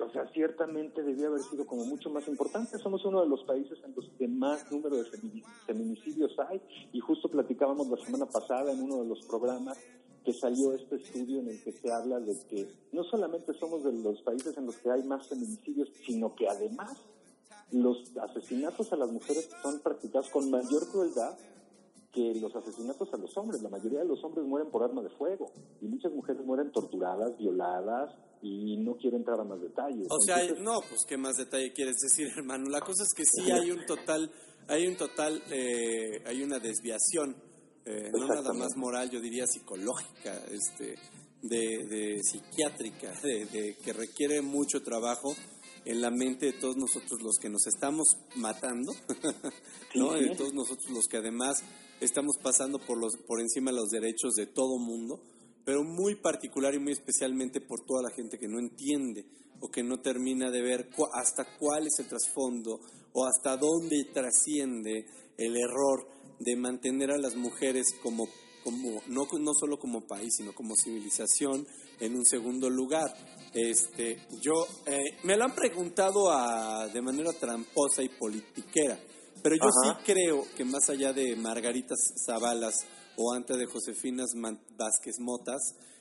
o 0.00 0.10
sea, 0.10 0.26
ciertamente 0.32 1.02
debía 1.02 1.26
haber 1.28 1.40
sido 1.40 1.66
como 1.66 1.84
mucho 1.84 2.10
más 2.10 2.26
importante. 2.28 2.78
Somos 2.78 3.04
uno 3.04 3.22
de 3.22 3.28
los 3.28 3.44
países 3.44 3.78
en 3.84 3.94
los 3.94 4.08
que 4.18 4.28
más 4.28 4.70
número 4.70 4.96
de 4.96 5.04
feminicidios 5.66 6.32
hay. 6.38 6.60
Y 6.92 7.00
justo 7.00 7.28
platicábamos 7.28 7.88
la 7.88 7.96
semana 8.04 8.26
pasada 8.26 8.72
en 8.72 8.82
uno 8.82 9.02
de 9.02 9.08
los 9.08 9.24
programas 9.26 9.78
que 10.24 10.32
salió 10.32 10.74
este 10.74 10.96
estudio 10.96 11.40
en 11.40 11.48
el 11.48 11.62
que 11.62 11.72
se 11.72 11.90
habla 11.90 12.20
de 12.20 12.36
que 12.48 12.68
no 12.92 13.02
solamente 13.04 13.54
somos 13.54 13.82
de 13.84 13.92
los 13.92 14.20
países 14.22 14.56
en 14.58 14.66
los 14.66 14.76
que 14.76 14.90
hay 14.90 15.02
más 15.02 15.26
feminicidios, 15.26 15.88
sino 16.06 16.34
que 16.34 16.48
además 16.48 16.98
los 17.70 18.16
asesinatos 18.18 18.92
a 18.92 18.96
las 18.96 19.10
mujeres 19.10 19.48
son 19.62 19.80
practicados 19.80 20.28
con 20.30 20.50
mayor 20.50 20.88
crueldad 20.90 21.36
que 22.12 22.32
los 22.40 22.54
asesinatos 22.54 23.08
a 23.12 23.16
los 23.18 23.36
hombres. 23.36 23.62
La 23.62 23.68
mayoría 23.68 24.00
de 24.00 24.06
los 24.06 24.22
hombres 24.24 24.46
mueren 24.46 24.70
por 24.70 24.82
arma 24.82 25.02
de 25.02 25.10
fuego 25.10 25.52
y 25.80 25.86
muchas 25.86 26.12
mujeres 26.12 26.44
mueren 26.44 26.70
torturadas, 26.72 27.36
violadas 27.38 28.14
y 28.42 28.76
no 28.78 28.96
quiero 28.96 29.16
entrar 29.16 29.40
a 29.40 29.44
más 29.44 29.60
detalles. 29.60 30.06
O 30.10 30.20
sea, 30.20 30.40
Entonces, 30.42 30.64
no, 30.64 30.80
pues 30.88 31.00
qué 31.06 31.16
más 31.16 31.36
detalle 31.36 31.72
quieres 31.72 31.96
decir, 31.96 32.28
hermano. 32.36 32.68
La 32.70 32.80
cosa 32.80 33.02
es 33.02 33.12
que 33.14 33.24
sí 33.24 33.50
hay 33.50 33.70
un 33.70 33.84
total, 33.86 34.30
hay 34.68 34.86
un 34.86 34.96
total, 34.96 35.42
eh, 35.50 36.22
hay 36.26 36.42
una 36.42 36.58
desviación, 36.58 37.36
eh, 37.84 38.10
no 38.12 38.26
nada 38.26 38.52
más 38.52 38.76
moral, 38.76 39.10
yo 39.10 39.20
diría 39.20 39.46
psicológica, 39.46 40.34
este, 40.50 40.94
de, 41.42 41.86
de 41.86 42.20
psiquiátrica, 42.22 43.12
de, 43.22 43.46
de, 43.46 43.76
que 43.82 43.92
requiere 43.92 44.40
mucho 44.42 44.82
trabajo 44.82 45.34
en 45.84 46.00
la 46.02 46.10
mente 46.10 46.46
de 46.46 46.52
todos 46.52 46.76
nosotros 46.76 47.22
los 47.22 47.38
que 47.40 47.48
nos 47.48 47.66
estamos 47.66 48.08
matando, 48.36 48.92
¿no? 49.94 50.12
De 50.12 50.34
todos 50.36 50.52
nosotros 50.52 50.90
los 50.90 51.06
que 51.06 51.16
además 51.16 51.62
estamos 52.00 52.36
pasando 52.42 52.78
por 52.78 52.98
los 52.98 53.16
por 53.26 53.40
encima 53.40 53.70
de 53.70 53.76
los 53.78 53.88
derechos 53.90 54.34
de 54.34 54.46
todo 54.46 54.78
mundo, 54.78 55.20
pero 55.64 55.82
muy 55.84 56.14
particular 56.16 56.74
y 56.74 56.78
muy 56.78 56.92
especialmente 56.92 57.60
por 57.60 57.80
toda 57.84 58.02
la 58.02 58.10
gente 58.10 58.38
que 58.38 58.48
no 58.48 58.58
entiende 58.58 59.24
o 59.60 59.68
que 59.68 59.82
no 59.82 60.00
termina 60.00 60.50
de 60.50 60.62
ver 60.62 60.88
cu- 60.90 61.08
hasta 61.12 61.44
cuál 61.58 61.86
es 61.86 61.98
el 61.98 62.06
trasfondo 62.08 62.80
o 63.12 63.26
hasta 63.26 63.56
dónde 63.56 64.04
trasciende 64.12 65.06
el 65.36 65.56
error 65.56 66.06
de 66.38 66.56
mantener 66.56 67.10
a 67.10 67.18
las 67.18 67.34
mujeres 67.36 67.86
como 68.02 68.28
como 68.64 69.00
no, 69.06 69.26
no 69.40 69.52
solo 69.58 69.78
como 69.78 70.06
país, 70.06 70.34
sino 70.36 70.52
como 70.52 70.74
civilización 70.76 71.66
en 72.00 72.14
un 72.16 72.24
segundo 72.26 72.68
lugar. 72.68 73.14
Este, 73.54 74.18
yo 74.42 74.52
eh, 74.84 75.16
me 75.24 75.36
lo 75.36 75.44
han 75.44 75.54
preguntado 75.54 76.30
a- 76.30 76.86
de 76.88 77.00
manera 77.00 77.32
tramposa 77.32 78.02
y 78.02 78.08
politiquera, 78.10 78.98
pero 79.42 79.56
yo 79.56 79.62
Ajá. 79.64 79.98
sí 79.98 80.12
creo 80.12 80.44
que 80.56 80.64
más 80.64 80.88
allá 80.88 81.12
de 81.12 81.36
Margaritas 81.36 81.98
Zavalas 82.26 82.74
o 83.16 83.32
antes 83.32 83.56
de 83.56 83.66
Josefinas 83.66 84.30
Man- 84.34 84.60
Vázquez 84.76 85.16
Motas, 85.20 85.60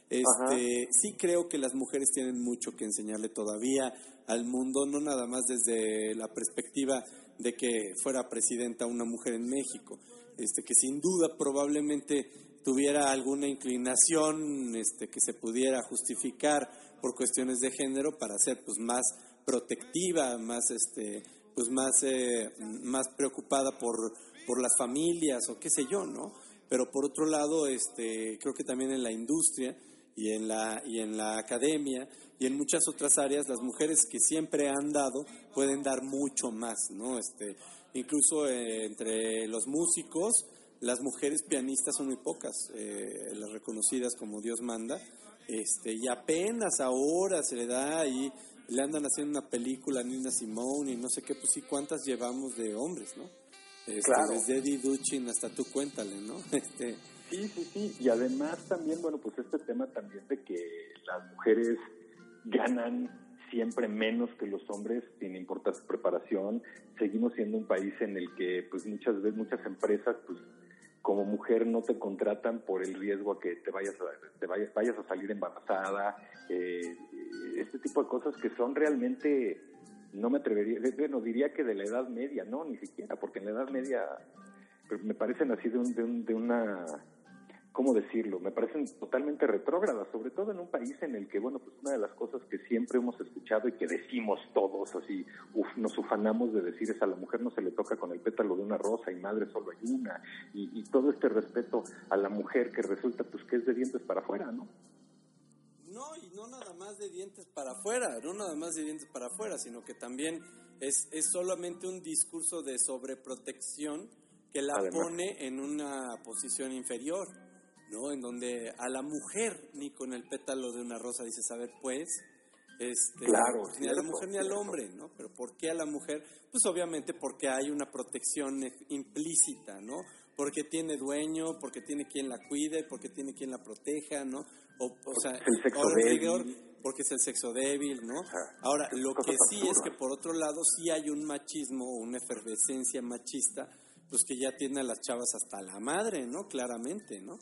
este, 0.09 0.87
sí 0.91 1.13
creo 1.17 1.49
que 1.49 1.57
las 1.57 1.73
mujeres 1.73 2.09
tienen 2.13 2.41
mucho 2.41 2.71
que 2.75 2.85
enseñarle 2.85 3.29
todavía 3.29 3.91
al 4.27 4.45
mundo, 4.45 4.85
no 4.85 4.99
nada 5.01 5.25
más 5.27 5.41
desde 5.47 6.15
la 6.15 6.27
perspectiva 6.33 7.03
de 7.39 7.53
que 7.53 7.93
fuera 8.01 8.29
presidenta 8.29 8.85
una 8.85 9.03
mujer 9.05 9.33
en 9.33 9.47
México, 9.49 9.99
este, 10.37 10.63
que 10.63 10.73
sin 10.73 10.99
duda 11.01 11.35
probablemente 11.37 12.31
tuviera 12.63 13.11
alguna 13.11 13.47
inclinación 13.47 14.75
este, 14.75 15.07
que 15.07 15.19
se 15.19 15.33
pudiera 15.33 15.81
justificar 15.83 16.69
por 17.01 17.15
cuestiones 17.15 17.59
de 17.59 17.71
género 17.71 18.17
para 18.17 18.35
ser 18.37 18.63
pues 18.65 18.77
más 18.79 19.03
protectiva, 19.45 20.37
más 20.37 20.71
este, 20.71 21.23
pues 21.57 21.71
más 21.71 22.03
eh, 22.03 22.53
más 22.83 23.07
preocupada 23.17 23.71
por 23.79 24.13
por 24.45 24.61
las 24.61 24.77
familias 24.77 25.49
o 25.49 25.57
qué 25.59 25.71
sé 25.71 25.87
yo, 25.89 26.05
¿no? 26.05 26.31
Pero 26.69 26.91
por 26.91 27.05
otro 27.05 27.25
lado, 27.25 27.65
este, 27.65 28.37
creo 28.39 28.53
que 28.53 28.63
también 28.63 28.91
en 28.91 29.01
la 29.01 29.11
industria 29.11 29.75
y 30.15 30.33
en 30.33 30.47
la 30.47 30.83
y 30.85 30.99
en 30.99 31.17
la 31.17 31.39
academia 31.39 32.07
y 32.37 32.45
en 32.45 32.55
muchas 32.55 32.87
otras 32.87 33.17
áreas 33.17 33.49
las 33.49 33.59
mujeres 33.59 34.05
que 34.07 34.19
siempre 34.19 34.69
han 34.69 34.91
dado 34.91 35.25
pueden 35.55 35.81
dar 35.81 36.03
mucho 36.03 36.51
más, 36.51 36.77
¿no? 36.91 37.17
Este, 37.17 37.55
incluso 37.95 38.47
eh, 38.47 38.85
entre 38.85 39.47
los 39.47 39.65
músicos 39.65 40.45
las 40.81 41.01
mujeres 41.01 41.41
pianistas 41.41 41.95
son 41.97 42.05
muy 42.05 42.17
pocas, 42.17 42.53
eh, 42.75 43.33
las 43.33 43.51
reconocidas 43.51 44.13
como 44.15 44.41
Dios 44.41 44.61
manda, 44.61 45.01
este, 45.47 45.93
y 45.93 46.07
apenas 46.07 46.79
ahora 46.79 47.41
se 47.41 47.55
le 47.55 47.65
da 47.65 48.01
ahí, 48.01 48.31
le 48.69 48.81
andan 48.81 49.03
haciendo 49.03 49.39
una 49.39 49.49
película 49.49 50.01
a 50.01 50.03
Nina 50.03 50.31
Simone 50.31 50.91
y 50.91 50.97
no 50.97 51.09
sé 51.09 51.21
qué, 51.21 51.35
pues 51.35 51.47
sí, 51.53 51.61
cuántas 51.61 52.03
llevamos 52.05 52.55
de 52.57 52.75
hombres, 52.75 53.15
¿no? 53.17 53.25
Este, 53.87 54.01
Claro. 54.01 54.33
Desde 54.33 54.57
Eddie 54.57 54.77
Duchin 54.77 55.27
hasta 55.29 55.49
tú 55.49 55.63
cuéntale, 55.71 56.19
¿no? 56.21 56.35
Este, 56.51 56.95
Sí, 57.29 57.47
sí, 57.49 57.63
sí. 57.73 57.95
Y 57.99 58.09
además 58.09 58.57
también, 58.69 59.01
bueno, 59.01 59.17
pues 59.17 59.37
este 59.37 59.57
tema 59.59 59.87
también 59.87 60.25
de 60.29 60.41
que 60.43 60.55
las 61.05 61.29
mujeres 61.31 61.77
ganan 62.45 63.09
siempre 63.49 63.87
menos 63.87 64.29
que 64.39 64.47
los 64.47 64.61
hombres, 64.69 65.03
sin 65.19 65.35
importar 65.35 65.75
su 65.75 65.85
preparación. 65.85 66.63
Seguimos 66.97 67.33
siendo 67.33 67.57
un 67.57 67.67
país 67.67 67.93
en 67.99 68.17
el 68.17 68.33
que, 68.35 68.65
pues 68.69 68.85
muchas 68.85 69.21
veces, 69.21 69.37
muchas 69.37 69.65
empresas, 69.65 70.15
pues 70.25 70.39
como 71.07 71.23
mujer 71.23 71.65
no 71.65 71.81
te 71.83 71.97
contratan 71.97 72.59
por 72.59 72.83
el 72.83 72.93
riesgo 72.95 73.31
a 73.31 73.39
que 73.39 73.55
te 73.55 73.71
vayas 73.71 73.95
a, 74.01 74.39
te 74.41 74.45
vayas, 74.45 74.73
vayas 74.73 74.97
a 74.97 75.07
salir 75.07 75.31
embarazada, 75.31 76.17
eh, 76.49 76.81
este 77.55 77.79
tipo 77.79 78.03
de 78.03 78.09
cosas 78.09 78.35
que 78.41 78.49
son 78.57 78.75
realmente, 78.75 79.61
no 80.11 80.29
me 80.29 80.39
atrevería, 80.39 80.79
bueno, 80.97 81.21
diría 81.21 81.53
que 81.53 81.63
de 81.63 81.75
la 81.75 81.85
edad 81.85 82.09
media, 82.09 82.43
no, 82.43 82.65
ni 82.65 82.75
siquiera, 82.75 83.15
porque 83.15 83.39
en 83.39 83.45
la 83.45 83.51
edad 83.51 83.69
media 83.69 84.03
pero 84.89 85.01
me 85.05 85.13
parecen 85.13 85.49
así 85.53 85.69
de, 85.69 85.77
un, 85.77 85.95
de, 85.95 86.03
un- 86.03 86.25
de 86.25 86.33
una, 86.33 86.85
¿cómo 87.77 87.93
decirlo? 87.93 88.39
Me 88.39 88.49
parecen 88.49 88.87
totalmente 88.99 89.45
retrógradas, 89.45 90.07
sobre 90.11 90.31
todo 90.31 90.51
en 90.51 90.57
un 90.57 90.67
país 90.67 90.95
en 91.03 91.13
el 91.13 91.27
que, 91.27 91.37
bueno, 91.37 91.59
pues 91.59 91.75
una 91.79 91.91
de 91.91 91.99
las 91.99 92.11
cosas 92.15 92.41
que 92.49 92.57
siempre 92.67 92.97
hemos 92.97 93.21
escuchado 93.21 93.67
y 93.67 93.73
que 93.73 93.85
decimos 93.85 94.39
todos 94.51 94.95
así, 94.95 95.23
uf, 95.53 95.67
nos 95.75 95.95
ufanamos 95.95 96.51
de 96.53 96.63
decir 96.63 96.89
es 96.89 96.99
a 97.03 97.05
la 97.05 97.15
mujer 97.15 97.39
no 97.41 97.51
se 97.51 97.61
le 97.61 97.69
toca 97.69 97.95
con 97.95 98.11
el 98.11 98.19
pétalo 98.19 98.55
de 98.55 98.63
una 98.63 98.79
rosa 98.79 99.11
y 99.11 99.17
madre 99.17 99.45
solo 99.51 99.69
hay 99.69 99.91
una, 99.91 100.19
y, 100.55 100.71
y 100.79 100.83
todo 100.85 101.11
este 101.11 101.29
respeto 101.29 101.83
a 102.09 102.17
la 102.17 102.29
mujer 102.29 102.71
que 102.71 102.81
resulta 102.81 103.23
pues 103.23 103.43
que 103.43 103.57
es 103.57 103.65
de 103.67 103.75
dientes 103.75 104.01
para 104.01 104.21
afuera, 104.21 104.51
¿no? 104.51 104.67
No, 105.85 106.15
y 106.15 106.35
no 106.35 106.47
nada 106.47 106.73
más 106.73 106.97
de 106.97 107.11
dientes 107.11 107.45
para 107.45 107.73
afuera, 107.73 108.17
no 108.23 108.33
nada 108.33 108.55
más 108.55 108.73
de 108.73 108.85
dientes 108.85 109.07
para 109.13 109.27
afuera, 109.27 109.59
sino 109.59 109.85
que 109.85 109.93
también 109.93 110.41
es, 110.79 111.07
es 111.11 111.29
solamente 111.31 111.87
un 111.87 112.01
discurso 112.01 112.63
de 112.63 112.79
sobreprotección 112.79 114.09
que 114.51 114.63
la 114.63 114.73
Además. 114.79 115.03
pone 115.03 115.45
en 115.45 115.59
una 115.59 116.23
posición 116.23 116.71
inferior, 116.71 117.27
¿no? 117.91 118.11
En 118.11 118.21
donde 118.21 118.73
a 118.77 118.89
la 118.89 119.01
mujer 119.01 119.69
ni 119.73 119.91
con 119.91 120.13
el 120.13 120.27
pétalo 120.27 120.71
de 120.71 120.81
una 120.81 120.97
rosa 120.97 121.23
dices, 121.23 121.49
a 121.51 121.57
ver, 121.57 121.71
pues, 121.81 122.07
este, 122.79 123.25
Claro, 123.25 123.63
pues, 123.63 123.79
ni 123.79 123.87
a 123.87 123.93
la 123.93 124.03
mujer 124.03 124.29
ni 124.29 124.37
al 124.37 124.51
hombre, 124.51 124.89
¿no? 124.89 125.09
Pero 125.17 125.29
¿por 125.33 125.57
qué 125.57 125.71
a 125.71 125.73
la 125.73 125.85
mujer? 125.85 126.23
Pues 126.51 126.63
obviamente 126.65 127.13
porque 127.13 127.49
hay 127.49 127.71
una 127.71 127.89
protección 127.89 128.63
eh, 128.63 128.73
implícita, 128.89 129.81
¿no? 129.81 130.01
Porque 130.35 130.63
tiene 130.63 130.97
dueño, 130.97 131.57
porque 131.59 131.81
tiene 131.81 132.05
quien 132.07 132.29
la 132.29 132.37
cuide, 132.47 132.83
porque 132.83 133.09
tiene 133.09 133.33
quien 133.33 133.49
la 133.49 133.63
proteja, 133.63 134.23
¿no? 134.23 134.45
O, 134.79 134.85
o 134.85 135.19
sea, 135.19 135.31
el 135.31 135.63
sexo 135.63 135.89
débil. 135.95 136.19
rigor, 136.19 136.45
porque 136.83 137.01
es 137.01 137.11
el 137.11 137.19
sexo 137.19 137.51
débil, 137.51 138.05
¿no? 138.05 138.21
Ahora, 138.61 138.87
lo 138.91 139.15
que 139.15 139.35
sí 139.49 139.67
es 139.67 139.81
que 139.83 139.91
por 139.91 140.11
otro 140.11 140.33
lado 140.33 140.61
sí 140.63 140.91
hay 140.91 141.09
un 141.09 141.25
machismo 141.25 141.83
o 141.83 142.03
una 142.03 142.19
efervescencia 142.19 143.01
machista, 143.01 143.67
pues 144.07 144.23
que 144.27 144.37
ya 144.37 144.55
tiene 144.55 144.81
a 144.81 144.83
las 144.83 145.01
chavas 145.01 145.33
hasta 145.33 145.63
la 145.63 145.79
madre, 145.79 146.27
¿no? 146.27 146.47
Claramente, 146.47 147.19
¿no? 147.21 147.39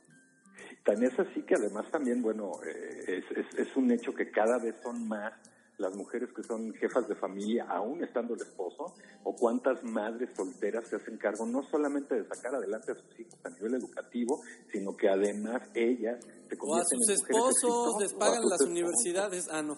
Tan 0.86 1.02
es 1.02 1.18
así 1.18 1.42
que 1.42 1.56
además 1.56 1.90
también, 1.90 2.22
bueno, 2.22 2.52
eh, 2.64 3.18
es, 3.28 3.36
es, 3.36 3.58
es 3.58 3.76
un 3.76 3.90
hecho 3.90 4.14
que 4.14 4.30
cada 4.30 4.56
vez 4.58 4.76
son 4.82 5.06
más 5.08 5.32
las 5.78 5.94
mujeres 5.94 6.30
que 6.34 6.42
son 6.42 6.72
jefas 6.74 7.06
de 7.08 7.14
familia, 7.16 7.66
aún 7.68 8.02
estando 8.02 8.32
el 8.34 8.40
esposo, 8.40 8.94
o 9.24 9.34
cuántas 9.36 9.82
madres 9.84 10.30
solteras 10.34 10.88
se 10.88 10.96
hacen 10.96 11.18
cargo 11.18 11.44
no 11.44 11.62
solamente 11.64 12.14
de 12.14 12.24
sacar 12.26 12.54
adelante 12.54 12.92
a 12.92 12.94
sus 12.94 13.20
hijos 13.20 13.34
a 13.44 13.50
nivel 13.50 13.74
educativo, 13.74 14.40
sino 14.72 14.96
que 14.96 15.08
además 15.10 15.60
ellas 15.74 16.24
se 16.24 16.54
O 16.54 16.56
a 16.56 16.58
convierten 16.58 16.98
sus 17.00 17.08
en 17.10 17.14
esposos 17.14 18.00
les 18.00 18.14
pagan 18.14 18.40
las 18.44 18.52
esposos. 18.60 18.68
universidades. 18.70 19.48
Ah, 19.50 19.62
no. 19.62 19.76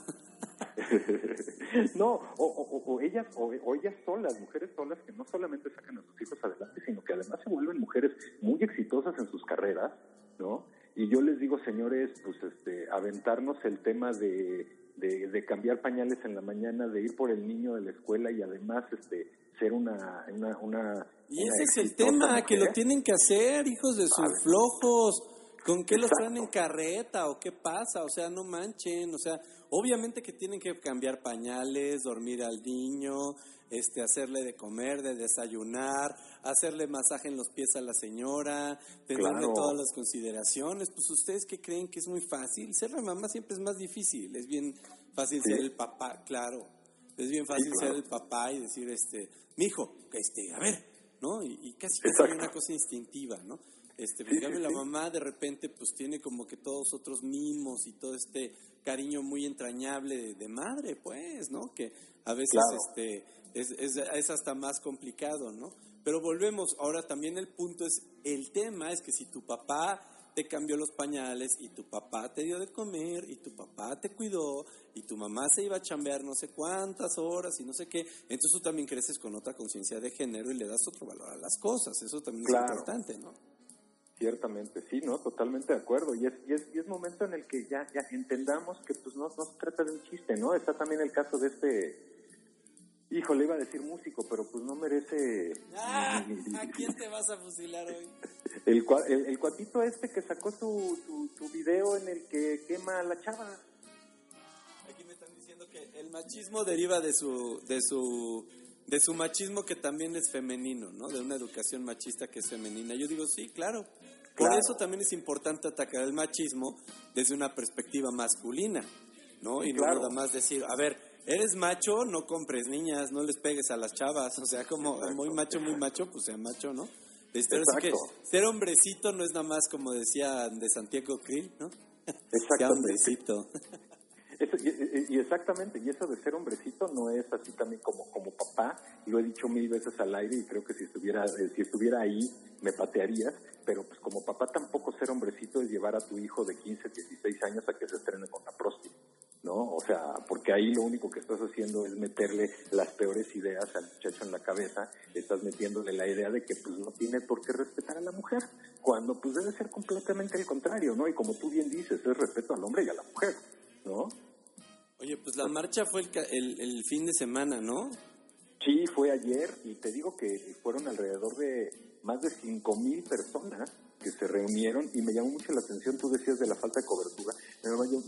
no, 1.96 2.14
o, 2.38 2.44
o- 2.44 2.82
o 2.94 3.00
ellas 3.00 3.26
o, 3.34 3.46
o 3.64 3.74
ellas 3.74 3.94
solas, 4.04 4.38
mujeres 4.40 4.70
solas 4.76 4.98
que 5.04 5.12
no 5.12 5.24
solamente 5.24 5.68
sacan 5.74 5.98
a 5.98 6.02
sus 6.02 6.20
hijos 6.22 6.38
adelante, 6.44 6.80
sino 6.84 7.02
que 7.02 7.12
además 7.14 7.40
se 7.42 7.50
vuelven 7.50 7.78
mujeres 7.80 8.12
muy 8.40 8.62
exitosas 8.62 9.14
en 9.18 9.26
sus 9.26 9.44
carreras, 9.44 9.92
¿no? 10.38 10.66
Y 10.98 11.08
yo 11.08 11.20
les 11.22 11.38
digo, 11.38 11.56
señores, 11.64 12.10
pues 12.24 12.36
este, 12.42 12.90
aventarnos 12.90 13.56
el 13.64 13.78
tema 13.84 14.10
de, 14.10 14.66
de, 14.96 15.28
de 15.28 15.44
cambiar 15.44 15.80
pañales 15.80 16.18
en 16.24 16.34
la 16.34 16.40
mañana, 16.40 16.88
de 16.88 17.02
ir 17.02 17.14
por 17.14 17.30
el 17.30 17.46
niño 17.46 17.74
de 17.74 17.82
la 17.82 17.92
escuela 17.92 18.32
y 18.32 18.42
además 18.42 18.84
este, 18.92 19.30
ser 19.60 19.72
una... 19.72 20.26
una, 20.34 20.58
una 20.58 21.06
Y 21.28 21.44
una 21.44 21.54
ese 21.54 21.62
es 21.62 21.76
el 21.76 21.94
tema, 21.94 22.42
que 22.44 22.56
lo 22.56 22.66
tienen 22.72 23.04
que 23.04 23.12
hacer, 23.12 23.68
hijos 23.68 23.96
de 23.96 24.08
sus 24.08 24.42
flojos. 24.42 25.22
¿Con 25.64 25.84
qué 25.84 25.96
los 25.96 26.10
Exacto. 26.10 26.32
traen 26.32 26.36
en 26.36 26.46
carreta 26.48 27.28
o 27.28 27.38
qué 27.38 27.52
pasa? 27.52 28.02
O 28.02 28.08
sea, 28.08 28.28
no 28.28 28.42
manchen. 28.42 29.14
O 29.14 29.18
sea, 29.18 29.38
obviamente 29.70 30.20
que 30.20 30.32
tienen 30.32 30.58
que 30.58 30.80
cambiar 30.80 31.22
pañales, 31.22 32.02
dormir 32.02 32.42
al 32.42 32.60
niño, 32.60 33.12
este, 33.70 34.02
hacerle 34.02 34.42
de 34.44 34.54
comer, 34.54 35.02
de 35.02 35.14
desayunar, 35.14 36.16
hacerle 36.42 36.86
masaje 36.86 37.28
en 37.28 37.36
los 37.36 37.48
pies 37.50 37.76
a 37.76 37.80
la 37.80 37.92
señora, 37.94 38.78
tenerle 39.06 39.30
Claro. 39.30 39.52
todas 39.54 39.76
las 39.76 39.92
consideraciones. 39.94 40.90
Pues 40.90 41.10
ustedes 41.10 41.44
que 41.46 41.60
creen 41.60 41.88
que 41.88 41.98
es 42.00 42.08
muy 42.08 42.20
fácil. 42.20 42.74
Ser 42.74 42.90
la 42.92 43.02
mamá 43.02 43.28
siempre 43.28 43.54
es 43.54 43.60
más 43.60 43.76
difícil. 43.76 44.34
Es 44.36 44.46
bien 44.46 44.74
fácil 45.14 45.40
Sí. 45.44 45.50
ser 45.52 45.60
el 45.60 45.72
papá, 45.72 46.22
claro. 46.24 46.66
Es 47.16 47.28
bien 47.28 47.44
fácil 47.46 47.72
claro. 47.72 47.94
ser 47.94 48.04
el 48.04 48.08
papá 48.08 48.52
y 48.52 48.60
decir, 48.60 48.88
este, 48.88 49.28
mi 49.56 49.66
hijo, 49.66 49.92
este, 50.12 50.52
a 50.54 50.58
ver, 50.60 50.84
¿no? 51.20 51.42
Y, 51.42 51.58
y 51.62 51.72
casi 51.74 51.98
Exacto. 52.04 52.34
una 52.34 52.50
cosa 52.50 52.72
instintiva, 52.72 53.36
¿no? 53.44 53.58
Este, 53.98 54.24
Sí, 54.24 54.40
la 54.40 54.70
mamá 54.70 55.10
de 55.10 55.18
repente 55.20 55.68
pues 55.68 55.92
tiene 55.94 56.20
como 56.20 56.46
que 56.46 56.56
todos 56.56 56.94
otros 56.94 57.22
mimos 57.22 57.86
y 57.86 57.92
todo 57.94 58.14
este 58.14 58.54
cariño 58.84 59.22
muy 59.22 59.44
entrañable 59.44 60.16
de, 60.16 60.34
de 60.34 60.48
madre, 60.48 60.96
pues, 60.96 61.50
¿no? 61.50 61.74
Que 61.74 61.92
a 62.24 62.32
veces 62.32 62.50
Claro. 62.52 62.78
este 62.88 63.24
es, 63.54 63.70
es, 63.72 63.96
es 64.14 64.30
hasta 64.30 64.54
más 64.54 64.80
complicado, 64.80 65.52
¿no? 65.52 65.72
Pero 66.04 66.20
volvemos, 66.22 66.74
ahora 66.78 67.02
también 67.02 67.36
el 67.38 67.48
punto 67.48 67.84
es, 67.84 68.00
el 68.24 68.50
tema 68.52 68.92
es 68.92 69.02
que 69.02 69.12
si 69.12 69.26
tu 69.26 69.42
papá 69.44 70.00
te 70.34 70.46
cambió 70.46 70.76
los 70.76 70.90
pañales 70.96 71.50
y 71.58 71.70
tu 71.70 71.82
papá 71.90 72.32
te 72.32 72.44
dio 72.44 72.60
de 72.60 72.68
comer 72.70 73.28
y 73.28 73.36
tu 73.42 73.50
papá 73.56 74.00
te 74.00 74.10
cuidó 74.14 74.64
y 74.94 75.02
tu 75.02 75.16
mamá 75.16 75.42
se 75.52 75.64
iba 75.64 75.76
a 75.76 75.82
chambear 75.82 76.22
no 76.22 76.32
sé 76.34 76.48
cuántas 76.50 77.18
horas 77.18 77.58
y 77.58 77.64
no 77.64 77.72
sé 77.74 77.88
qué, 77.88 78.00
entonces 78.28 78.52
tú 78.52 78.60
también 78.60 78.86
creces 78.86 79.18
con 79.18 79.34
otra 79.34 79.54
conciencia 79.54 79.98
de 79.98 80.12
género 80.12 80.52
y 80.52 80.54
le 80.54 80.68
das 80.68 80.80
otro 80.86 81.08
valor 81.08 81.30
a 81.30 81.36
las 81.36 81.58
cosas, 81.58 82.00
eso 82.00 82.20
también 82.20 82.44
Claro. 82.44 82.66
es 82.66 82.70
importante, 82.78 83.18
¿no? 83.18 83.57
Ciertamente, 84.18 84.82
sí, 84.90 85.00
¿no? 85.00 85.18
Totalmente 85.18 85.72
de 85.72 85.78
acuerdo. 85.78 86.14
Y 86.14 86.26
es, 86.26 86.32
y 86.46 86.52
es, 86.52 86.66
y 86.74 86.78
es 86.78 86.86
momento 86.86 87.24
en 87.24 87.34
el 87.34 87.46
que 87.46 87.64
ya, 87.66 87.86
ya 87.94 88.04
entendamos 88.10 88.78
que 88.84 88.94
pues 88.94 89.14
no, 89.14 89.28
no 89.36 89.44
se 89.44 89.58
trata 89.58 89.84
de 89.84 89.92
un 89.92 90.02
chiste, 90.02 90.34
¿no? 90.36 90.54
Está 90.54 90.74
también 90.74 91.00
el 91.00 91.12
caso 91.12 91.38
de 91.38 91.48
este 91.48 92.08
Híjole, 93.10 93.44
iba 93.44 93.54
a 93.54 93.58
decir 93.58 93.80
músico, 93.80 94.26
pero 94.28 94.44
pues 94.44 94.62
no 94.64 94.74
merece... 94.74 95.54
Ah, 95.74 96.18
¿A 96.60 96.70
quién 96.70 96.94
te 96.94 97.08
vas 97.08 97.30
a 97.30 97.38
fusilar 97.38 97.86
hoy? 97.86 98.06
El, 98.66 98.84
el, 99.08 99.26
el 99.26 99.38
cuatito 99.38 99.82
este 99.82 100.10
que 100.10 100.20
sacó 100.20 100.50
su, 100.50 100.98
su, 101.06 101.30
su 101.38 101.48
video 101.52 101.96
en 101.96 102.08
el 102.08 102.26
que 102.28 102.64
quema 102.66 102.98
a 102.98 103.02
la 103.02 103.18
chava. 103.20 103.48
Aquí 104.90 105.04
me 105.04 105.12
están 105.12 105.34
diciendo 105.34 105.66
que 105.70 105.98
el 105.98 106.10
machismo 106.10 106.64
deriva 106.64 107.00
de 107.00 107.14
su, 107.14 107.60
de 107.66 107.80
su, 107.80 108.46
de 108.88 108.98
su 109.00 109.14
machismo 109.14 109.64
que 109.64 109.76
también 109.76 110.16
es 110.16 110.30
femenino, 110.32 110.90
¿no? 110.92 111.08
De 111.08 111.20
una 111.20 111.36
educación 111.36 111.84
machista 111.84 112.26
que 112.26 112.40
es 112.40 112.48
femenina. 112.48 112.94
Yo 112.94 113.06
digo, 113.06 113.26
sí, 113.26 113.48
claro. 113.50 113.84
Por 114.36 114.52
eso 114.54 114.74
también 114.78 115.02
es 115.02 115.12
importante 115.12 115.68
atacar 115.68 116.02
el 116.04 116.12
machismo 116.12 116.78
desde 117.14 117.34
una 117.34 117.54
perspectiva 117.54 118.10
masculina, 118.12 118.82
¿no? 119.42 119.62
Y 119.64 119.72
no 119.72 119.82
Claro. 119.82 120.00
nada 120.00 120.10
más 120.10 120.32
decir, 120.32 120.64
a 120.64 120.74
ver, 120.76 120.96
eres 121.26 121.54
macho, 121.56 122.04
no 122.06 122.24
compres 122.24 122.66
niñas, 122.68 123.10
no 123.12 123.22
les 123.22 123.36
pegues 123.38 123.70
a 123.70 123.76
las 123.76 123.92
chavas. 123.92 124.38
O 124.38 124.46
sea, 124.46 124.64
como 124.64 124.98
muy 125.14 125.28
macho, 125.30 125.60
muy 125.60 125.76
macho, 125.76 126.06
pues 126.10 126.24
sea 126.24 126.36
macho, 126.38 126.72
¿no? 126.72 126.82
Ahora 126.82 127.42
sí 127.74 127.80
que 127.82 127.88
Exacto. 127.88 127.96
ser 128.30 128.44
hombrecito 128.46 129.12
no 129.12 129.22
es 129.22 129.30
nada 129.34 129.46
más 129.46 129.68
como 129.70 129.92
decía 129.92 130.48
de 130.48 130.66
Santiago 130.72 131.18
Krill, 131.18 131.52
¿no? 131.60 131.68
Sea 132.06 132.14
Exactamente. 132.32 132.72
hombrecito. 132.72 133.48
Eso, 134.38 134.56
y, 134.56 135.18
exactamente, 135.18 135.80
y 135.80 135.88
eso 135.88 136.06
de 136.06 136.16
ser 136.22 136.36
hombrecito 136.36 136.88
no 136.94 137.10
es 137.10 137.32
así 137.32 137.50
también 137.52 137.80
como, 137.82 138.08
como 138.12 138.30
papá, 138.30 138.78
lo 139.06 139.18
he 139.18 139.22
dicho 139.24 139.48
mil 139.48 139.68
veces 139.68 139.98
al 139.98 140.14
aire 140.14 140.36
y 140.36 140.44
creo 140.44 140.62
que 140.62 140.74
si 140.74 140.84
estuviera, 140.84 141.24
eh, 141.24 141.50
si 141.56 141.62
estuviera 141.62 142.00
ahí 142.00 142.30
me 142.62 142.72
patearías, 142.72 143.34
pero 143.64 143.82
pues 143.82 143.98
como 143.98 144.24
papá 144.24 144.46
tampoco 144.46 144.92
ser 144.92 145.10
hombrecito 145.10 145.60
es 145.60 145.70
llevar 145.70 145.96
a 145.96 146.00
tu 146.00 146.18
hijo 146.18 146.44
de 146.44 146.56
15, 146.56 146.88
16 146.88 147.42
años 147.42 147.68
a 147.68 147.76
que 147.76 147.88
se 147.88 147.96
estrene 147.96 148.28
con 148.28 148.44
la 148.44 148.52
próstata, 148.52 148.94
¿no? 149.42 149.74
O 149.74 149.80
sea, 149.84 150.14
porque 150.28 150.52
ahí 150.52 150.72
lo 150.72 150.82
único 150.82 151.10
que 151.10 151.18
estás 151.18 151.40
haciendo 151.40 151.84
es 151.84 151.96
meterle 151.96 152.50
las 152.70 152.88
peores 152.90 153.34
ideas 153.34 153.74
al 153.74 153.90
muchacho 153.92 154.24
en 154.24 154.30
la 154.30 154.38
cabeza, 154.38 154.88
estás 155.14 155.42
metiéndole 155.42 155.92
la 155.92 156.06
idea 156.06 156.30
de 156.30 156.44
que 156.44 156.54
pues 156.54 156.78
no 156.78 156.92
tiene 156.92 157.20
por 157.20 157.42
qué 157.42 157.52
respetar 157.52 157.98
a 157.98 158.00
la 158.00 158.12
mujer, 158.12 158.44
cuando 158.80 159.20
pues 159.20 159.34
debe 159.34 159.50
ser 159.50 159.68
completamente 159.68 160.38
el 160.38 160.46
contrario, 160.46 160.94
¿no? 160.94 161.08
Y 161.08 161.12
como 161.12 161.34
tú 161.34 161.50
bien 161.50 161.68
dices, 161.68 162.00
es 162.06 162.16
respeto 162.16 162.54
al 162.54 162.62
hombre 162.62 162.84
y 162.84 162.88
a 162.88 162.94
la 162.94 163.02
mujer, 163.02 163.34
¿no? 163.84 164.08
Oye, 165.08 165.16
pues 165.16 165.36
la 165.36 165.48
marcha 165.48 165.86
fue 165.86 166.02
el, 166.02 166.60
el, 166.60 166.84
fin 166.84 167.06
de 167.06 167.14
semana, 167.14 167.62
¿no? 167.62 167.88
Sí, 168.62 168.84
fue 168.94 169.10
ayer 169.10 169.48
y 169.64 169.76
te 169.76 169.90
digo 169.90 170.14
que 170.14 170.54
fueron 170.62 170.86
alrededor 170.86 171.34
de 171.38 171.70
más 172.02 172.20
de 172.20 172.28
cinco 172.28 172.76
mil 172.76 173.02
personas 173.04 173.72
que 174.02 174.10
se 174.10 174.28
reunieron 174.28 174.90
y 174.92 175.00
me 175.00 175.14
llamó 175.14 175.30
mucho 175.30 175.50
la 175.52 175.60
atención, 175.60 175.96
tú 175.96 176.10
decías 176.10 176.38
de 176.38 176.46
la 176.46 176.56
falta 176.56 176.80
de 176.80 176.86
cobertura, 176.86 177.34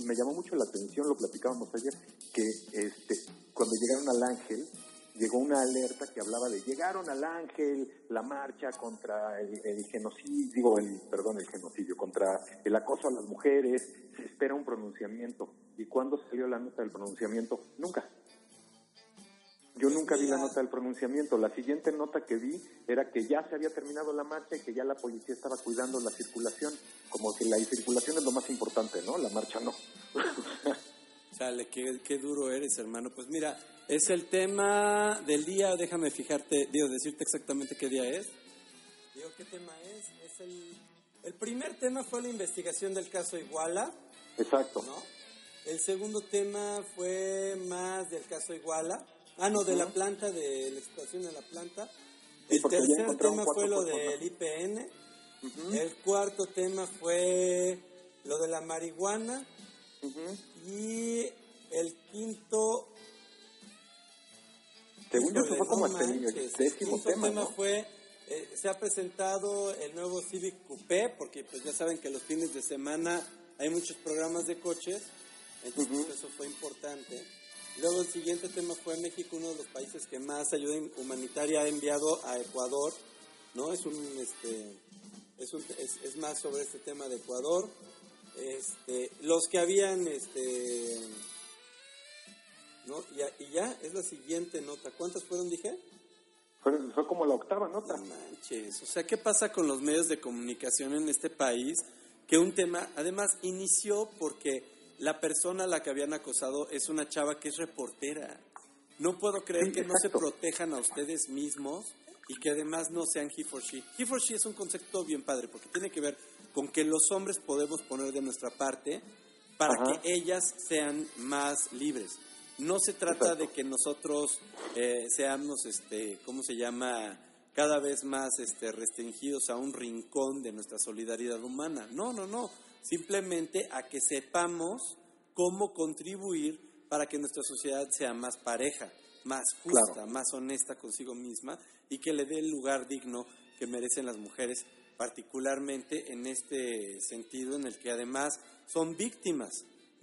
me 0.04 0.14
llamó 0.14 0.34
mucho 0.34 0.54
la 0.56 0.64
atención, 0.64 1.08
lo 1.08 1.16
platicábamos 1.16 1.70
ayer, 1.74 1.94
que 2.34 2.42
este, 2.74 3.14
cuando 3.54 3.74
llegaron 3.80 4.06
al 4.06 4.36
Ángel, 4.36 4.68
llegó 5.14 5.38
una 5.38 5.62
alerta 5.62 6.06
que 6.12 6.20
hablaba 6.20 6.48
de 6.48 6.60
llegaron 6.62 7.08
al 7.08 7.22
Ángel, 7.24 8.04
la 8.08 8.22
marcha 8.22 8.70
contra 8.72 9.40
el, 9.40 9.60
el 9.64 9.84
genocidio, 9.86 10.78
el, 10.78 11.00
perdón, 11.10 11.38
el 11.38 11.46
genocidio, 11.46 11.96
contra 11.96 12.40
el 12.64 12.74
acoso 12.76 13.08
a 13.08 13.12
las 13.12 13.24
mujeres, 13.24 13.88
se 14.16 14.24
espera 14.24 14.54
un 14.54 14.64
pronunciamiento. 14.64 15.52
¿Y 15.76 15.86
cuándo 15.86 16.20
salió 16.28 16.46
la 16.46 16.58
nota 16.58 16.82
del 16.82 16.90
pronunciamiento? 16.90 17.60
Nunca. 17.78 18.08
Yo 19.76 19.88
nunca 19.88 20.14
vi 20.16 20.26
la 20.26 20.36
nota 20.36 20.60
del 20.60 20.68
pronunciamiento. 20.68 21.38
La 21.38 21.54
siguiente 21.54 21.90
nota 21.90 22.26
que 22.26 22.36
vi 22.36 22.62
era 22.86 23.10
que 23.10 23.26
ya 23.26 23.48
se 23.48 23.54
había 23.54 23.72
terminado 23.72 24.12
la 24.12 24.24
marcha 24.24 24.56
y 24.56 24.60
que 24.60 24.74
ya 24.74 24.84
la 24.84 24.94
policía 24.94 25.34
estaba 25.34 25.56
cuidando 25.56 25.98
la 26.00 26.10
circulación. 26.10 26.74
Como 27.08 27.34
que 27.34 27.46
la 27.46 27.56
circulación 27.56 28.18
es 28.18 28.24
lo 28.24 28.30
más 28.30 28.50
importante, 28.50 29.00
¿no? 29.06 29.16
La 29.16 29.30
marcha 29.30 29.58
no. 29.60 29.72
Chale, 31.40 31.68
qué, 31.68 32.00
qué 32.04 32.18
duro 32.18 32.52
eres, 32.52 32.76
hermano. 32.76 33.08
Pues 33.14 33.28
mira, 33.28 33.58
es 33.88 34.10
el 34.10 34.26
tema 34.26 35.22
del 35.26 35.46
día. 35.46 35.74
Déjame 35.74 36.10
fijarte, 36.10 36.68
digo, 36.70 36.86
decirte 36.86 37.24
exactamente 37.24 37.76
qué 37.76 37.88
día 37.88 38.04
es. 38.04 38.26
Digo, 39.14 39.30
¿qué 39.38 39.46
tema 39.46 39.72
es? 39.80 40.04
Es 40.22 40.40
el, 40.40 40.76
el 41.22 41.32
primer 41.32 41.80
tema 41.80 42.04
fue 42.04 42.20
la 42.20 42.28
investigación 42.28 42.92
del 42.92 43.08
caso 43.08 43.38
Iguala, 43.38 43.90
Exacto. 44.36 44.82
¿no? 44.82 45.02
El 45.64 45.80
segundo 45.80 46.20
tema 46.20 46.84
fue 46.94 47.56
más 47.68 48.10
del 48.10 48.26
caso 48.26 48.52
Iguala. 48.52 49.02
Ah, 49.38 49.48
no, 49.48 49.64
de 49.64 49.76
la 49.76 49.86
planta, 49.86 50.30
de 50.30 50.72
la 50.72 50.78
explotación 50.78 51.22
de 51.22 51.32
la 51.32 51.40
planta. 51.40 51.90
Sí, 52.50 52.56
El 52.56 52.62
tercer 52.64 53.16
tema 53.16 53.44
fue 53.54 53.66
lo 53.66 53.82
del 53.82 54.22
IPN. 54.22 54.86
El 55.72 55.94
cuarto 56.04 56.44
tema 56.44 56.86
fue 56.86 57.78
lo 58.24 58.36
de 58.36 58.48
la 58.48 58.60
marihuana. 58.60 59.42
Y 60.66 61.20
el 61.70 61.94
quinto. 62.12 62.88
Según 65.10 65.34
yo, 65.34 65.40
fue 65.48 65.66
como 65.66 65.86
hasta 65.86 66.04
el 66.04 66.20
décimo 66.52 66.96
quinto 66.96 67.08
tema, 67.10 67.30
¿no? 67.30 67.50
fue. 67.50 67.86
eh, 68.28 68.48
se 68.60 68.68
ha 68.68 68.78
presentado 68.78 69.74
el 69.74 69.94
nuevo 69.94 70.20
Civic 70.22 70.66
Coupé, 70.68 71.08
porque 71.18 71.42
pues 71.44 71.64
ya 71.64 71.72
saben 71.72 71.98
que 71.98 72.10
los 72.10 72.22
fines 72.22 72.54
de 72.54 72.62
semana 72.62 73.26
hay 73.58 73.68
muchos 73.70 73.96
programas 73.98 74.46
de 74.46 74.58
coches, 74.60 75.02
entonces 75.64 75.92
pues, 76.06 76.16
eso 76.18 76.28
fue 76.36 76.46
importante. 76.46 77.24
Luego 77.78 78.02
el 78.02 78.08
siguiente 78.08 78.48
tema 78.48 78.74
fue 78.76 78.96
México, 78.98 79.36
uno 79.36 79.48
de 79.50 79.56
los 79.56 79.66
países 79.68 80.06
que 80.06 80.18
más 80.20 80.52
ayuda 80.52 80.76
humanitaria 80.98 81.60
ha 81.62 81.68
enviado 81.68 82.24
a 82.24 82.38
Ecuador, 82.38 82.92
¿no? 83.54 83.72
Es 83.72 83.84
un, 83.84 83.94
este, 84.18 84.76
es, 85.38 85.52
un- 85.52 85.64
es, 85.78 85.96
es 86.04 86.16
más 86.16 86.38
sobre 86.40 86.62
este 86.62 86.78
tema 86.78 87.08
de 87.08 87.16
Ecuador. 87.16 87.68
Este, 88.36 89.10
los 89.22 89.46
que 89.48 89.58
habían, 89.58 90.06
este, 90.08 90.98
¿no? 92.86 93.04
Y, 93.12 93.16
ya- 93.18 93.32
y 93.38 93.50
ya 93.52 93.78
es 93.82 93.94
la 93.94 94.02
siguiente 94.02 94.60
nota. 94.62 94.90
¿Cuántas 94.96 95.24
fueron, 95.24 95.48
dije? 95.48 95.78
Fue, 96.62 96.72
fue 96.94 97.06
como 97.06 97.24
la 97.26 97.34
octava 97.34 97.68
nota. 97.68 97.96
No 97.96 98.04
manches. 98.06 98.82
O 98.82 98.86
sea, 98.86 99.04
¿qué 99.06 99.16
pasa 99.16 99.52
con 99.52 99.66
los 99.66 99.80
medios 99.80 100.08
de 100.08 100.20
comunicación 100.20 100.94
en 100.94 101.08
este 101.08 101.30
país? 101.30 101.78
Que 102.26 102.38
un 102.38 102.54
tema, 102.54 102.88
además, 102.96 103.30
inició 103.42 104.08
porque 104.18 104.62
la 104.98 105.20
persona 105.20 105.64
a 105.64 105.66
la 105.66 105.82
que 105.82 105.90
habían 105.90 106.12
acosado 106.12 106.68
es 106.70 106.88
una 106.88 107.08
chava 107.08 107.38
que 107.40 107.48
es 107.48 107.56
reportera. 107.56 108.38
No 108.98 109.18
puedo 109.18 109.42
creer 109.44 109.66
Sí, 109.66 109.72
que 109.72 109.84
no 109.84 109.94
se 110.00 110.10
protejan 110.10 110.74
a 110.74 110.78
ustedes 110.78 111.28
mismos 111.30 111.86
y 112.28 112.34
que 112.38 112.50
además 112.50 112.90
no 112.90 113.04
sean 113.06 113.30
he 113.34 113.44
for 113.44 113.62
she. 113.62 113.82
He 113.98 114.04
for 114.04 114.20
she 114.20 114.34
es 114.34 114.44
un 114.44 114.52
concepto 114.52 115.04
bien 115.04 115.22
padre 115.22 115.48
porque 115.48 115.68
tiene 115.70 115.90
que 115.90 116.00
ver 116.02 116.16
con 116.52 116.68
que 116.68 116.84
los 116.84 117.10
hombres 117.10 117.38
podemos 117.38 117.82
poner 117.82 118.12
de 118.12 118.22
nuestra 118.22 118.50
parte 118.50 119.00
para 119.56 119.74
Ajá. 119.74 120.00
que 120.00 120.12
ellas 120.14 120.42
sean 120.68 121.06
más 121.18 121.72
libres. 121.72 122.18
No 122.58 122.78
se 122.78 122.92
trata 122.92 123.34
de 123.34 123.48
que 123.48 123.64
nosotros 123.64 124.38
eh, 124.76 125.06
seamos, 125.14 125.64
este, 125.66 126.18
¿cómo 126.26 126.42
se 126.42 126.56
llama? 126.56 127.18
Cada 127.54 127.78
vez 127.80 128.04
más 128.04 128.38
este, 128.38 128.70
restringidos 128.72 129.48
a 129.50 129.56
un 129.56 129.72
rincón 129.72 130.42
de 130.42 130.52
nuestra 130.52 130.78
solidaridad 130.78 131.42
humana. 131.42 131.88
No, 131.92 132.12
no, 132.12 132.26
no. 132.26 132.50
Simplemente 132.82 133.68
a 133.72 133.82
que 133.88 133.98
sepamos 134.00 134.96
cómo 135.34 135.72
contribuir 135.72 136.86
para 136.88 137.06
que 137.06 137.18
nuestra 137.18 137.42
sociedad 137.42 137.86
sea 137.90 138.12
más 138.14 138.36
pareja, 138.38 138.90
más 139.24 139.44
justa, 139.62 139.92
Claro. 139.94 140.10
más 140.10 140.32
honesta 140.32 140.74
consigo 140.76 141.14
misma 141.14 141.58
y 141.88 141.98
que 141.98 142.12
le 142.12 142.24
dé 142.24 142.38
el 142.38 142.50
lugar 142.50 142.86
digno 142.88 143.26
que 143.58 143.66
merecen 143.66 144.06
las 144.06 144.16
mujeres, 144.16 144.64
particularmente 145.00 146.12
en 146.12 146.26
este 146.26 147.00
sentido 147.00 147.56
en 147.56 147.64
el 147.64 147.74
que 147.78 147.90
además 147.90 148.34
son 148.70 148.96
víctimas 148.98 149.50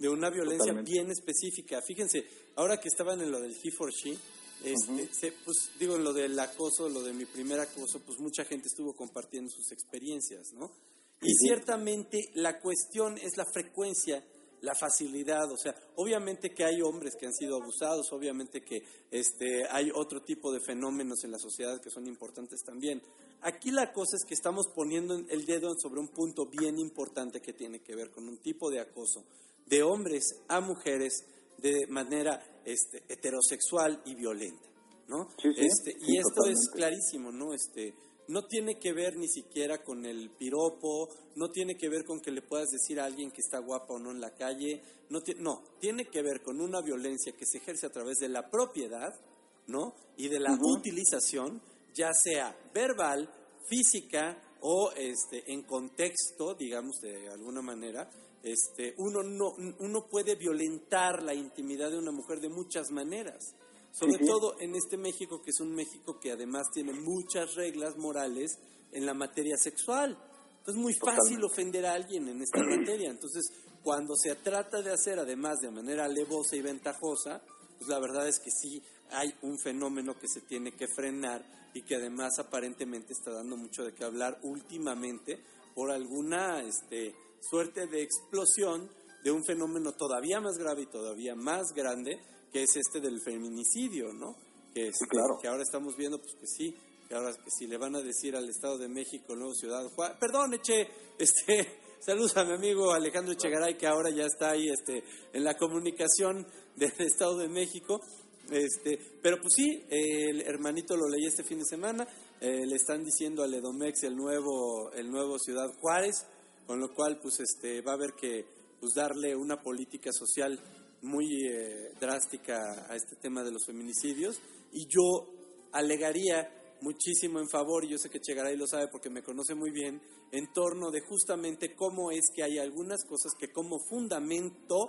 de 0.00 0.08
una 0.08 0.28
violencia 0.28 0.58
Totalmente. 0.74 0.90
bien 0.90 1.10
específica. 1.12 1.80
Fíjense, 1.86 2.24
ahora 2.56 2.80
que 2.80 2.88
estaban 2.88 3.20
en 3.20 3.30
lo 3.30 3.38
del 3.40 3.52
he 3.62 3.70
for 3.70 3.92
she, 3.92 4.18
este, 4.64 5.08
se- 5.14 5.32
pues 5.44 5.70
digo, 5.78 5.94
en 5.94 6.02
lo 6.02 6.12
del 6.12 6.36
acoso, 6.40 6.88
lo 6.88 7.02
de 7.02 7.12
mi 7.12 7.26
primer 7.26 7.60
acoso, 7.60 8.00
pues 8.04 8.18
mucha 8.18 8.44
gente 8.44 8.66
estuvo 8.66 8.92
compartiendo 8.94 9.48
sus 9.50 9.70
experiencias, 9.70 10.52
¿no? 10.54 10.68
Y 11.22 11.32
ciertamente 11.46 12.30
la 12.34 12.60
cuestión 12.60 13.18
es 13.18 13.36
la 13.36 13.44
frecuencia, 13.52 14.24
la 14.62 14.74
facilidad, 14.74 15.50
o 15.50 15.56
sea, 15.56 15.74
obviamente 15.96 16.54
que 16.54 16.64
hay 16.64 16.80
hombres 16.82 17.14
que 17.18 17.26
han 17.26 17.34
sido 17.34 17.56
abusados, 17.56 18.12
obviamente 18.12 18.62
que 18.62 18.82
este, 19.10 19.66
hay 19.70 19.90
otro 19.94 20.22
tipo 20.22 20.52
de 20.52 20.60
fenómenos 20.60 21.24
en 21.24 21.32
la 21.32 21.38
sociedad 21.38 21.80
que 21.80 21.90
son 21.90 22.06
importantes 22.06 22.60
también. 22.64 23.02
Aquí 23.42 23.70
la 23.70 23.92
cosa 23.92 24.16
es 24.16 24.24
que 24.26 24.34
estamos 24.34 24.66
poniendo 24.74 25.14
el 25.14 25.44
dedo 25.44 25.74
sobre 25.78 26.00
un 26.00 26.08
punto 26.08 26.46
bien 26.46 26.78
importante 26.78 27.40
que 27.40 27.52
tiene 27.52 27.80
que 27.80 27.94
ver 27.94 28.10
con 28.10 28.28
un 28.28 28.38
tipo 28.38 28.70
de 28.70 28.80
acoso 28.80 29.24
de 29.66 29.82
hombres 29.82 30.24
a 30.48 30.60
mujeres 30.60 31.24
de 31.58 31.86
manera 31.88 32.40
este, 32.64 33.04
heterosexual 33.08 34.02
y 34.06 34.14
violenta, 34.14 34.68
¿no? 35.08 35.28
Sí, 35.40 35.52
sí, 35.54 35.66
Este, 35.66 35.92
sí, 35.92 36.12
y 36.12 36.16
esto 36.16 36.46
es 36.48 36.68
clarísimo, 36.72 37.30
¿no? 37.30 37.52
Este, 37.52 37.94
no 38.28 38.46
tiene 38.46 38.78
que 38.78 38.92
ver 38.92 39.16
ni 39.16 39.28
siquiera 39.28 39.82
con 39.82 40.04
el 40.04 40.30
piropo, 40.30 41.08
no 41.36 41.50
tiene 41.50 41.76
que 41.76 41.88
ver 41.88 42.04
con 42.04 42.20
que 42.20 42.30
le 42.30 42.42
puedas 42.42 42.68
decir 42.70 43.00
a 43.00 43.04
alguien 43.04 43.30
que 43.30 43.40
está 43.40 43.58
guapa 43.58 43.94
o 43.94 43.98
no 43.98 44.10
en 44.10 44.20
la 44.20 44.34
calle, 44.34 44.82
no, 45.10 45.20
no, 45.38 45.62
tiene 45.80 46.06
que 46.06 46.22
ver 46.22 46.42
con 46.42 46.60
una 46.60 46.80
violencia 46.80 47.32
que 47.32 47.46
se 47.46 47.58
ejerce 47.58 47.86
a 47.86 47.90
través 47.92 48.18
de 48.18 48.28
la 48.28 48.50
propiedad, 48.50 49.14
¿no? 49.66 49.94
Y 50.16 50.28
de 50.28 50.40
la 50.40 50.58
utilización, 50.60 51.60
ya 51.94 52.12
sea 52.12 52.56
verbal, 52.74 53.30
física 53.66 54.42
o 54.60 54.92
este, 54.92 55.52
en 55.52 55.62
contexto, 55.62 56.54
digamos 56.54 57.00
de 57.00 57.28
alguna 57.28 57.62
manera, 57.62 58.10
este, 58.42 58.94
uno, 58.98 59.22
no, 59.22 59.52
uno 59.78 60.06
puede 60.10 60.36
violentar 60.36 61.22
la 61.22 61.34
intimidad 61.34 61.90
de 61.90 61.98
una 61.98 62.12
mujer 62.12 62.40
de 62.40 62.48
muchas 62.48 62.90
maneras. 62.90 63.54
Sobre 63.92 64.12
Sí, 64.12 64.18
sí. 64.20 64.26
todo 64.26 64.56
en 64.60 64.74
este 64.74 64.96
México, 64.96 65.42
que 65.42 65.50
es 65.50 65.60
un 65.60 65.74
México 65.74 66.18
que 66.20 66.32
además 66.32 66.68
tiene 66.72 66.92
muchas 66.92 67.54
reglas 67.54 67.96
morales 67.96 68.58
en 68.92 69.06
la 69.06 69.14
materia 69.14 69.56
sexual. 69.56 70.16
Entonces 70.58 70.74
es 70.74 70.82
muy 70.82 70.94
fácil 70.94 71.42
ofender 71.44 71.86
a 71.86 71.94
alguien 71.94 72.28
en 72.28 72.42
esta 72.42 72.62
materia. 72.64 73.10
Entonces, 73.10 73.50
cuando 73.82 74.14
se 74.16 74.34
trata 74.36 74.82
de 74.82 74.92
hacer, 74.92 75.18
además 75.18 75.58
de 75.60 75.70
manera 75.70 76.04
alevosa 76.04 76.56
y 76.56 76.62
ventajosa, 76.62 77.42
pues 77.78 77.88
la 77.88 77.98
verdad 77.98 78.28
es 78.28 78.38
que 78.40 78.50
sí 78.50 78.82
hay 79.10 79.32
un 79.42 79.58
fenómeno 79.58 80.18
que 80.18 80.28
se 80.28 80.42
tiene 80.42 80.72
que 80.72 80.86
frenar 80.88 81.44
y 81.74 81.82
que 81.82 81.96
además 81.96 82.38
aparentemente 82.38 83.12
está 83.12 83.30
dando 83.32 83.56
mucho 83.56 83.84
de 83.84 83.94
qué 83.94 84.04
hablar 84.04 84.38
últimamente 84.42 85.38
por 85.74 85.90
alguna 85.90 86.62
este, 86.62 87.14
suerte 87.40 87.86
de 87.86 88.02
explosión 88.02 88.90
de 89.22 89.30
un 89.30 89.44
fenómeno 89.44 89.92
todavía 89.92 90.40
más 90.40 90.56
grave 90.58 90.82
y 90.82 90.86
todavía 90.86 91.34
más 91.34 91.72
grande, 91.74 92.20
que 92.52 92.62
es 92.62 92.76
este 92.76 93.00
del 93.00 93.20
feminicidio, 93.20 94.12
¿no? 94.12 94.36
Que, 94.74 94.88
este, 94.88 95.06
claro. 95.06 95.38
que 95.40 95.48
ahora 95.48 95.62
estamos 95.62 95.96
viendo, 95.96 96.18
pues 96.18 96.34
que 96.34 96.46
sí, 96.46 96.76
que 97.08 97.14
ahora 97.14 97.32
que 97.32 97.50
si 97.50 97.66
le 97.66 97.78
van 97.78 97.96
a 97.96 98.02
decir 98.02 98.36
al 98.36 98.48
Estado 98.48 98.78
de 98.78 98.88
México, 98.88 99.34
nuevo 99.34 99.54
Ciudad 99.54 99.84
Juárez, 99.90 100.16
perdón, 100.20 100.54
Eche, 100.54 100.88
este, 101.18 101.80
saludos 102.00 102.36
a 102.36 102.44
mi 102.44 102.52
amigo 102.52 102.92
Alejandro 102.92 103.32
Echegaray, 103.32 103.76
que 103.76 103.86
ahora 103.86 104.10
ya 104.10 104.24
está 104.24 104.50
ahí 104.50 104.68
este, 104.68 105.02
en 105.32 105.44
la 105.44 105.54
comunicación 105.54 106.46
del 106.76 106.92
Estado 106.98 107.38
de 107.38 107.48
México, 107.48 108.00
este, 108.50 108.98
pero 109.22 109.36
pues 109.40 109.54
sí, 109.54 109.84
eh, 109.90 110.30
el 110.30 110.40
hermanito 110.42 110.96
lo 110.96 111.08
leí 111.08 111.26
este 111.26 111.44
fin 111.44 111.58
de 111.58 111.64
semana, 111.64 112.06
eh, 112.40 112.64
le 112.66 112.76
están 112.76 113.04
diciendo 113.04 113.42
al 113.42 113.52
Edomex 113.52 114.04
el 114.04 114.16
nuevo, 114.16 114.90
el 114.92 115.10
nuevo 115.10 115.38
Ciudad 115.38 115.68
Juárez, 115.80 116.26
con 116.66 116.80
lo 116.80 116.94
cual 116.94 117.18
pues 117.20 117.40
este, 117.40 117.82
va 117.82 117.92
a 117.92 117.94
haber 117.94 118.12
que 118.12 118.46
pues, 118.80 118.94
darle 118.94 119.34
una 119.36 119.60
política 119.60 120.10
social 120.12 120.58
muy 121.02 121.46
eh, 121.46 121.92
drástica 122.00 122.86
a 122.88 122.96
este 122.96 123.16
tema 123.16 123.42
de 123.42 123.52
los 123.52 123.64
feminicidios 123.66 124.40
y 124.72 124.86
yo 124.86 125.32
alegaría 125.72 126.50
muchísimo 126.80 127.40
en 127.40 127.48
favor, 127.48 127.84
y 127.84 127.88
yo 127.88 127.98
sé 127.98 128.08
que 128.08 128.20
Chegaray 128.20 128.56
lo 128.56 128.66
sabe 128.66 128.88
porque 128.88 129.10
me 129.10 129.22
conoce 129.22 129.54
muy 129.54 129.70
bien, 129.70 130.00
en 130.30 130.52
torno 130.52 130.90
de 130.90 131.00
justamente 131.00 131.74
cómo 131.74 132.10
es 132.10 132.26
que 132.34 132.42
hay 132.42 132.58
algunas 132.58 133.04
cosas 133.04 133.32
que 133.38 133.50
como 133.50 133.78
fundamento 133.88 134.86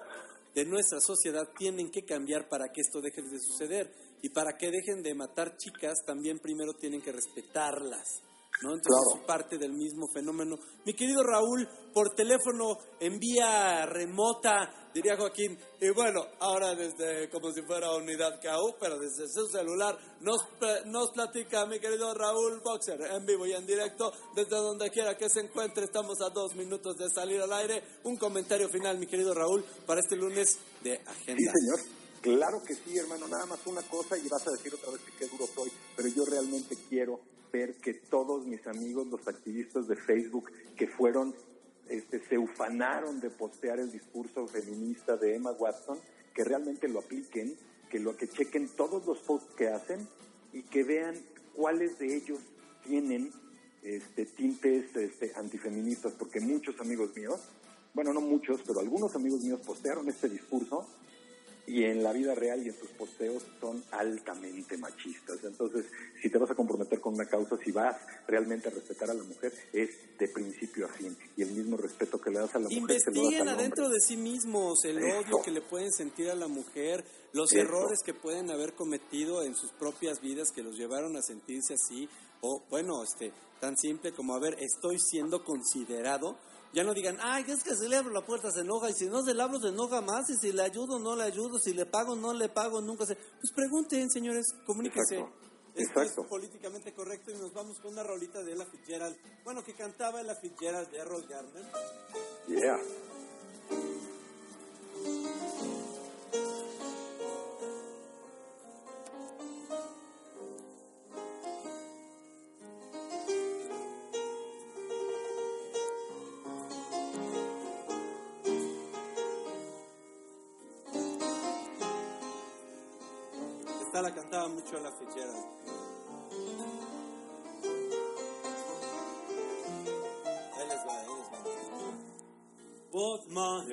de 0.54 0.66
nuestra 0.66 1.00
sociedad 1.00 1.50
tienen 1.58 1.90
que 1.90 2.04
cambiar 2.04 2.50
para 2.50 2.70
que 2.72 2.82
esto 2.82 3.02
deje 3.02 3.22
de 3.22 3.40
suceder. 3.40 3.94
Y 4.22 4.30
para 4.30 4.58
que 4.58 4.72
dejen 4.72 5.02
de 5.02 5.16
matar 5.16 5.56
chicas, 5.58 6.04
también 6.06 6.40
primero 6.40 6.74
tienen 6.74 7.02
que 7.02 7.12
respetarlas. 7.12 8.22
¿No? 8.62 8.74
Entonces 8.74 9.04
Claro. 9.06 9.22
es 9.22 9.26
parte 9.28 9.58
del 9.58 9.74
mismo 9.74 10.08
fenómeno. 10.14 10.58
Mi 10.86 10.94
querido 10.94 11.24
Raúl, 11.24 11.68
por 11.94 12.14
teléfono, 12.16 12.78
en 13.00 13.20
vía 13.20 13.86
remota, 13.86 14.90
diría 14.94 15.16
Joaquín, 15.18 15.58
y 15.80 15.90
bueno, 15.92 16.26
ahora 16.40 16.76
desde 16.76 17.30
como 17.30 17.52
si 17.52 17.62
fuera 17.62 17.94
unidad 17.96 18.40
KU, 18.42 18.76
pero 18.80 18.98
desde 19.00 19.28
su 19.30 19.48
celular, 19.48 19.98
nos, 20.22 20.38
nos 20.86 21.12
platica 21.12 21.66
mi 21.66 21.80
querido 21.80 22.14
Raúl 22.14 22.60
Boxer, 22.64 23.00
en 23.02 23.26
vivo 23.26 23.46
y 23.46 23.54
en 23.54 23.66
directo, 23.66 24.12
desde 24.36 24.56
donde 24.56 24.90
quiera 24.90 25.16
que 25.18 25.30
se 25.30 25.42
encuentre, 25.42 25.86
estamos 25.86 26.20
a 26.22 26.30
dos 26.30 26.56
minutos 26.56 26.96
de 26.98 27.10
salir 27.10 27.40
al 27.42 27.54
aire. 27.54 27.84
Un 28.04 28.18
comentario 28.18 28.68
final, 28.70 28.98
mi 28.98 29.08
querido 29.08 29.34
Raúl, 29.34 29.64
para 29.86 30.02
este 30.02 30.16
lunes 30.16 30.58
de 30.84 30.98
Sí, 30.98 31.04
agenda. 31.06 31.52
señor. 31.54 31.80
Claro 32.22 32.62
que 32.68 32.76
sí, 32.76 32.98
hermano. 32.98 33.28
Nada 33.30 33.46
más 33.46 33.60
una 33.66 33.82
cosa 33.84 34.18
y 34.18 34.28
vas 34.28 34.46
a 34.46 34.52
decir 34.52 34.74
otra 34.76 34.92
vez 34.92 35.02
que 35.04 35.12
qué 35.18 35.28
duro 35.28 35.46
soy, 35.56 35.72
pero 35.96 36.10
yo 36.10 36.26
realmente 36.26 36.76
quiero 36.90 37.20
ver 37.52 37.76
que 37.76 37.94
todos 37.94 38.46
mis 38.46 38.66
amigos, 38.68 39.08
los 39.08 39.28
activistas 39.28 39.88
de 39.88 39.96
Facebook 39.96 40.52
que 40.76 40.88
fueron, 40.88 41.36
este, 41.88 42.20
se 42.28 42.38
ufanaron 42.38 43.20
de 43.20 43.30
postear 43.30 43.80
el 43.80 43.92
discurso 43.92 44.48
feminista 44.48 45.18
de 45.18 45.36
Emma 45.36 45.52
Watson, 45.52 46.00
que 46.34 46.44
realmente 46.44 46.88
lo 46.88 47.00
apliquen, 47.00 47.56
que 47.90 48.00
lo 48.00 48.16
que 48.16 48.28
chequen 48.28 48.70
todos 48.70 49.06
los 49.06 49.20
posts 49.20 49.54
que 49.56 49.68
hacen 49.68 50.08
y 50.54 50.62
que 50.64 50.84
vean 50.84 51.16
cuáles 51.56 51.98
de 52.00 52.16
ellos 52.16 52.40
tienen 52.86 53.32
este, 53.84 54.26
tintes 54.26 54.96
este, 54.96 55.32
antifeministas, 55.36 56.14
porque 56.14 56.40
muchos 56.40 56.80
amigos 56.80 57.16
míos, 57.16 57.40
bueno, 57.94 58.14
no 58.14 58.22
muchos, 58.22 58.62
pero 58.66 58.80
algunos 58.80 59.16
amigos 59.16 59.42
míos 59.42 59.62
postearon 59.66 60.08
este 60.08 60.30
discurso 60.30 60.88
y 61.70 61.84
en 61.86 62.02
la 62.04 62.12
vida 62.12 62.34
real 62.36 62.66
y 62.66 62.70
en 62.70 62.76
sus 62.80 62.90
posteos 62.90 63.44
son 63.62 63.84
altamente 63.92 64.76
machistas. 64.78 65.38
Entonces, 65.44 65.86
si 66.22 66.30
te 66.30 66.38
vas 66.38 66.50
a 66.50 66.56
comprometer 66.56 67.00
con 67.00 67.14
una 67.14 67.26
causa, 67.26 67.58
si 67.64 67.72
vas 67.72 67.96
realmente 68.28 68.68
a 68.70 68.72
respetar 68.72 69.10
a 69.12 69.14
la 69.14 69.24
mujer, 69.24 69.54
es 69.72 69.90
de 70.18 70.28
principio 70.30 70.88
a 70.88 70.90
fin. 70.90 71.16
Y 71.38 71.44
el 71.44 71.52
mismo 71.52 71.78
respeto 71.78 72.20
que 72.20 72.32
le 72.32 72.40
das 72.40 72.56
a 72.56 72.60
la 72.60 72.70
mujer, 72.70 72.82
lo 72.82 72.88
das 72.88 73.08
Investiguen 73.08 73.42
al 73.42 73.48
hombre. 73.50 73.64
adentro 73.64 73.90
de 73.90 74.00
sí 74.00 74.18
mismos 74.18 74.84
el 74.86 74.98
Eso. 74.98 75.20
odio 75.20 75.42
que 75.44 75.52
le 75.52 75.62
pueden 75.62 75.92
sentir 75.92 76.30
a 76.30 76.36
la 76.36 76.48
mujer, 76.48 77.06
los 77.34 77.52
Eso. 77.54 77.62
errores 77.62 78.00
que 78.04 78.14
pueden 78.14 78.50
haber 78.50 78.74
cometido 78.74 79.44
en 79.44 79.56
sus 79.56 79.72
propias 79.74 80.20
vidas 80.22 80.50
que 80.54 80.64
los 80.64 80.76
llevaron 80.76 81.16
a 81.16 81.22
sentirse 81.22 81.76
así, 81.76 82.10
o 82.42 82.64
bueno, 82.70 83.04
este, 83.04 83.32
tan 83.60 83.78
simple 83.78 84.12
como, 84.14 84.34
a 84.34 84.40
ver, 84.40 84.56
estoy 84.60 84.98
siendo 85.00 85.44
considerado. 85.44 86.38
Ya 86.74 86.84
no 86.84 86.94
digan, 86.94 87.18
ay, 87.22 87.46
es 87.48 87.64
que 87.64 87.76
si 87.76 87.88
le 87.88 87.98
abro 87.98 88.12
la 88.12 88.26
puerta 88.26 88.52
se 88.52 88.62
enoja, 88.62 88.90
y 88.90 88.94
si 88.94 89.08
no 89.08 89.24
se 89.24 89.34
la 89.34 89.46
abro 89.46 89.60
se 89.60 89.70
enoja 89.70 90.02
más, 90.02 90.30
y 90.30 90.36
si 90.38 90.52
le 90.52 90.62
ayudo 90.62 91.00
no 91.00 91.16
le 91.16 91.24
ayudo, 91.24 91.58
si 91.58 91.74
le 91.74 91.86
pago 91.86 92.16
no 92.16 92.34
le 92.34 92.50
pago, 92.50 92.80
nunca 92.82 93.06
se... 93.06 93.16
Pues 93.16 93.52
pregunten, 93.56 94.10
señores, 94.12 94.54
comuníquense. 94.66 95.16
Exacto. 95.16 95.50
Esto 95.76 96.02
Exacto. 96.02 96.22
es 96.24 96.28
políticamente 96.28 96.94
correcto 96.94 97.32
y 97.32 97.36
nos 97.36 97.54
vamos 97.54 97.80
con 97.80 97.94
una 97.94 98.04
rolita 98.04 98.44
de 98.44 98.54
Ella 98.54 98.66
Fitzgerald. 98.66 99.18
Bueno, 99.44 99.64
que 99.64 99.74
cantaba 99.74 100.22
Ella 100.22 100.36
Fitzgerald 100.36 100.90
de 100.90 100.98
Errol 100.98 101.26
Garner. 101.28 101.66
Yeah. 102.48 102.80
Ella 124.72 124.92
Fitzgerald. 124.92 125.46
Ahí 130.56 130.68
les. 130.68 130.86
Both 132.92 133.28
my 133.30 133.64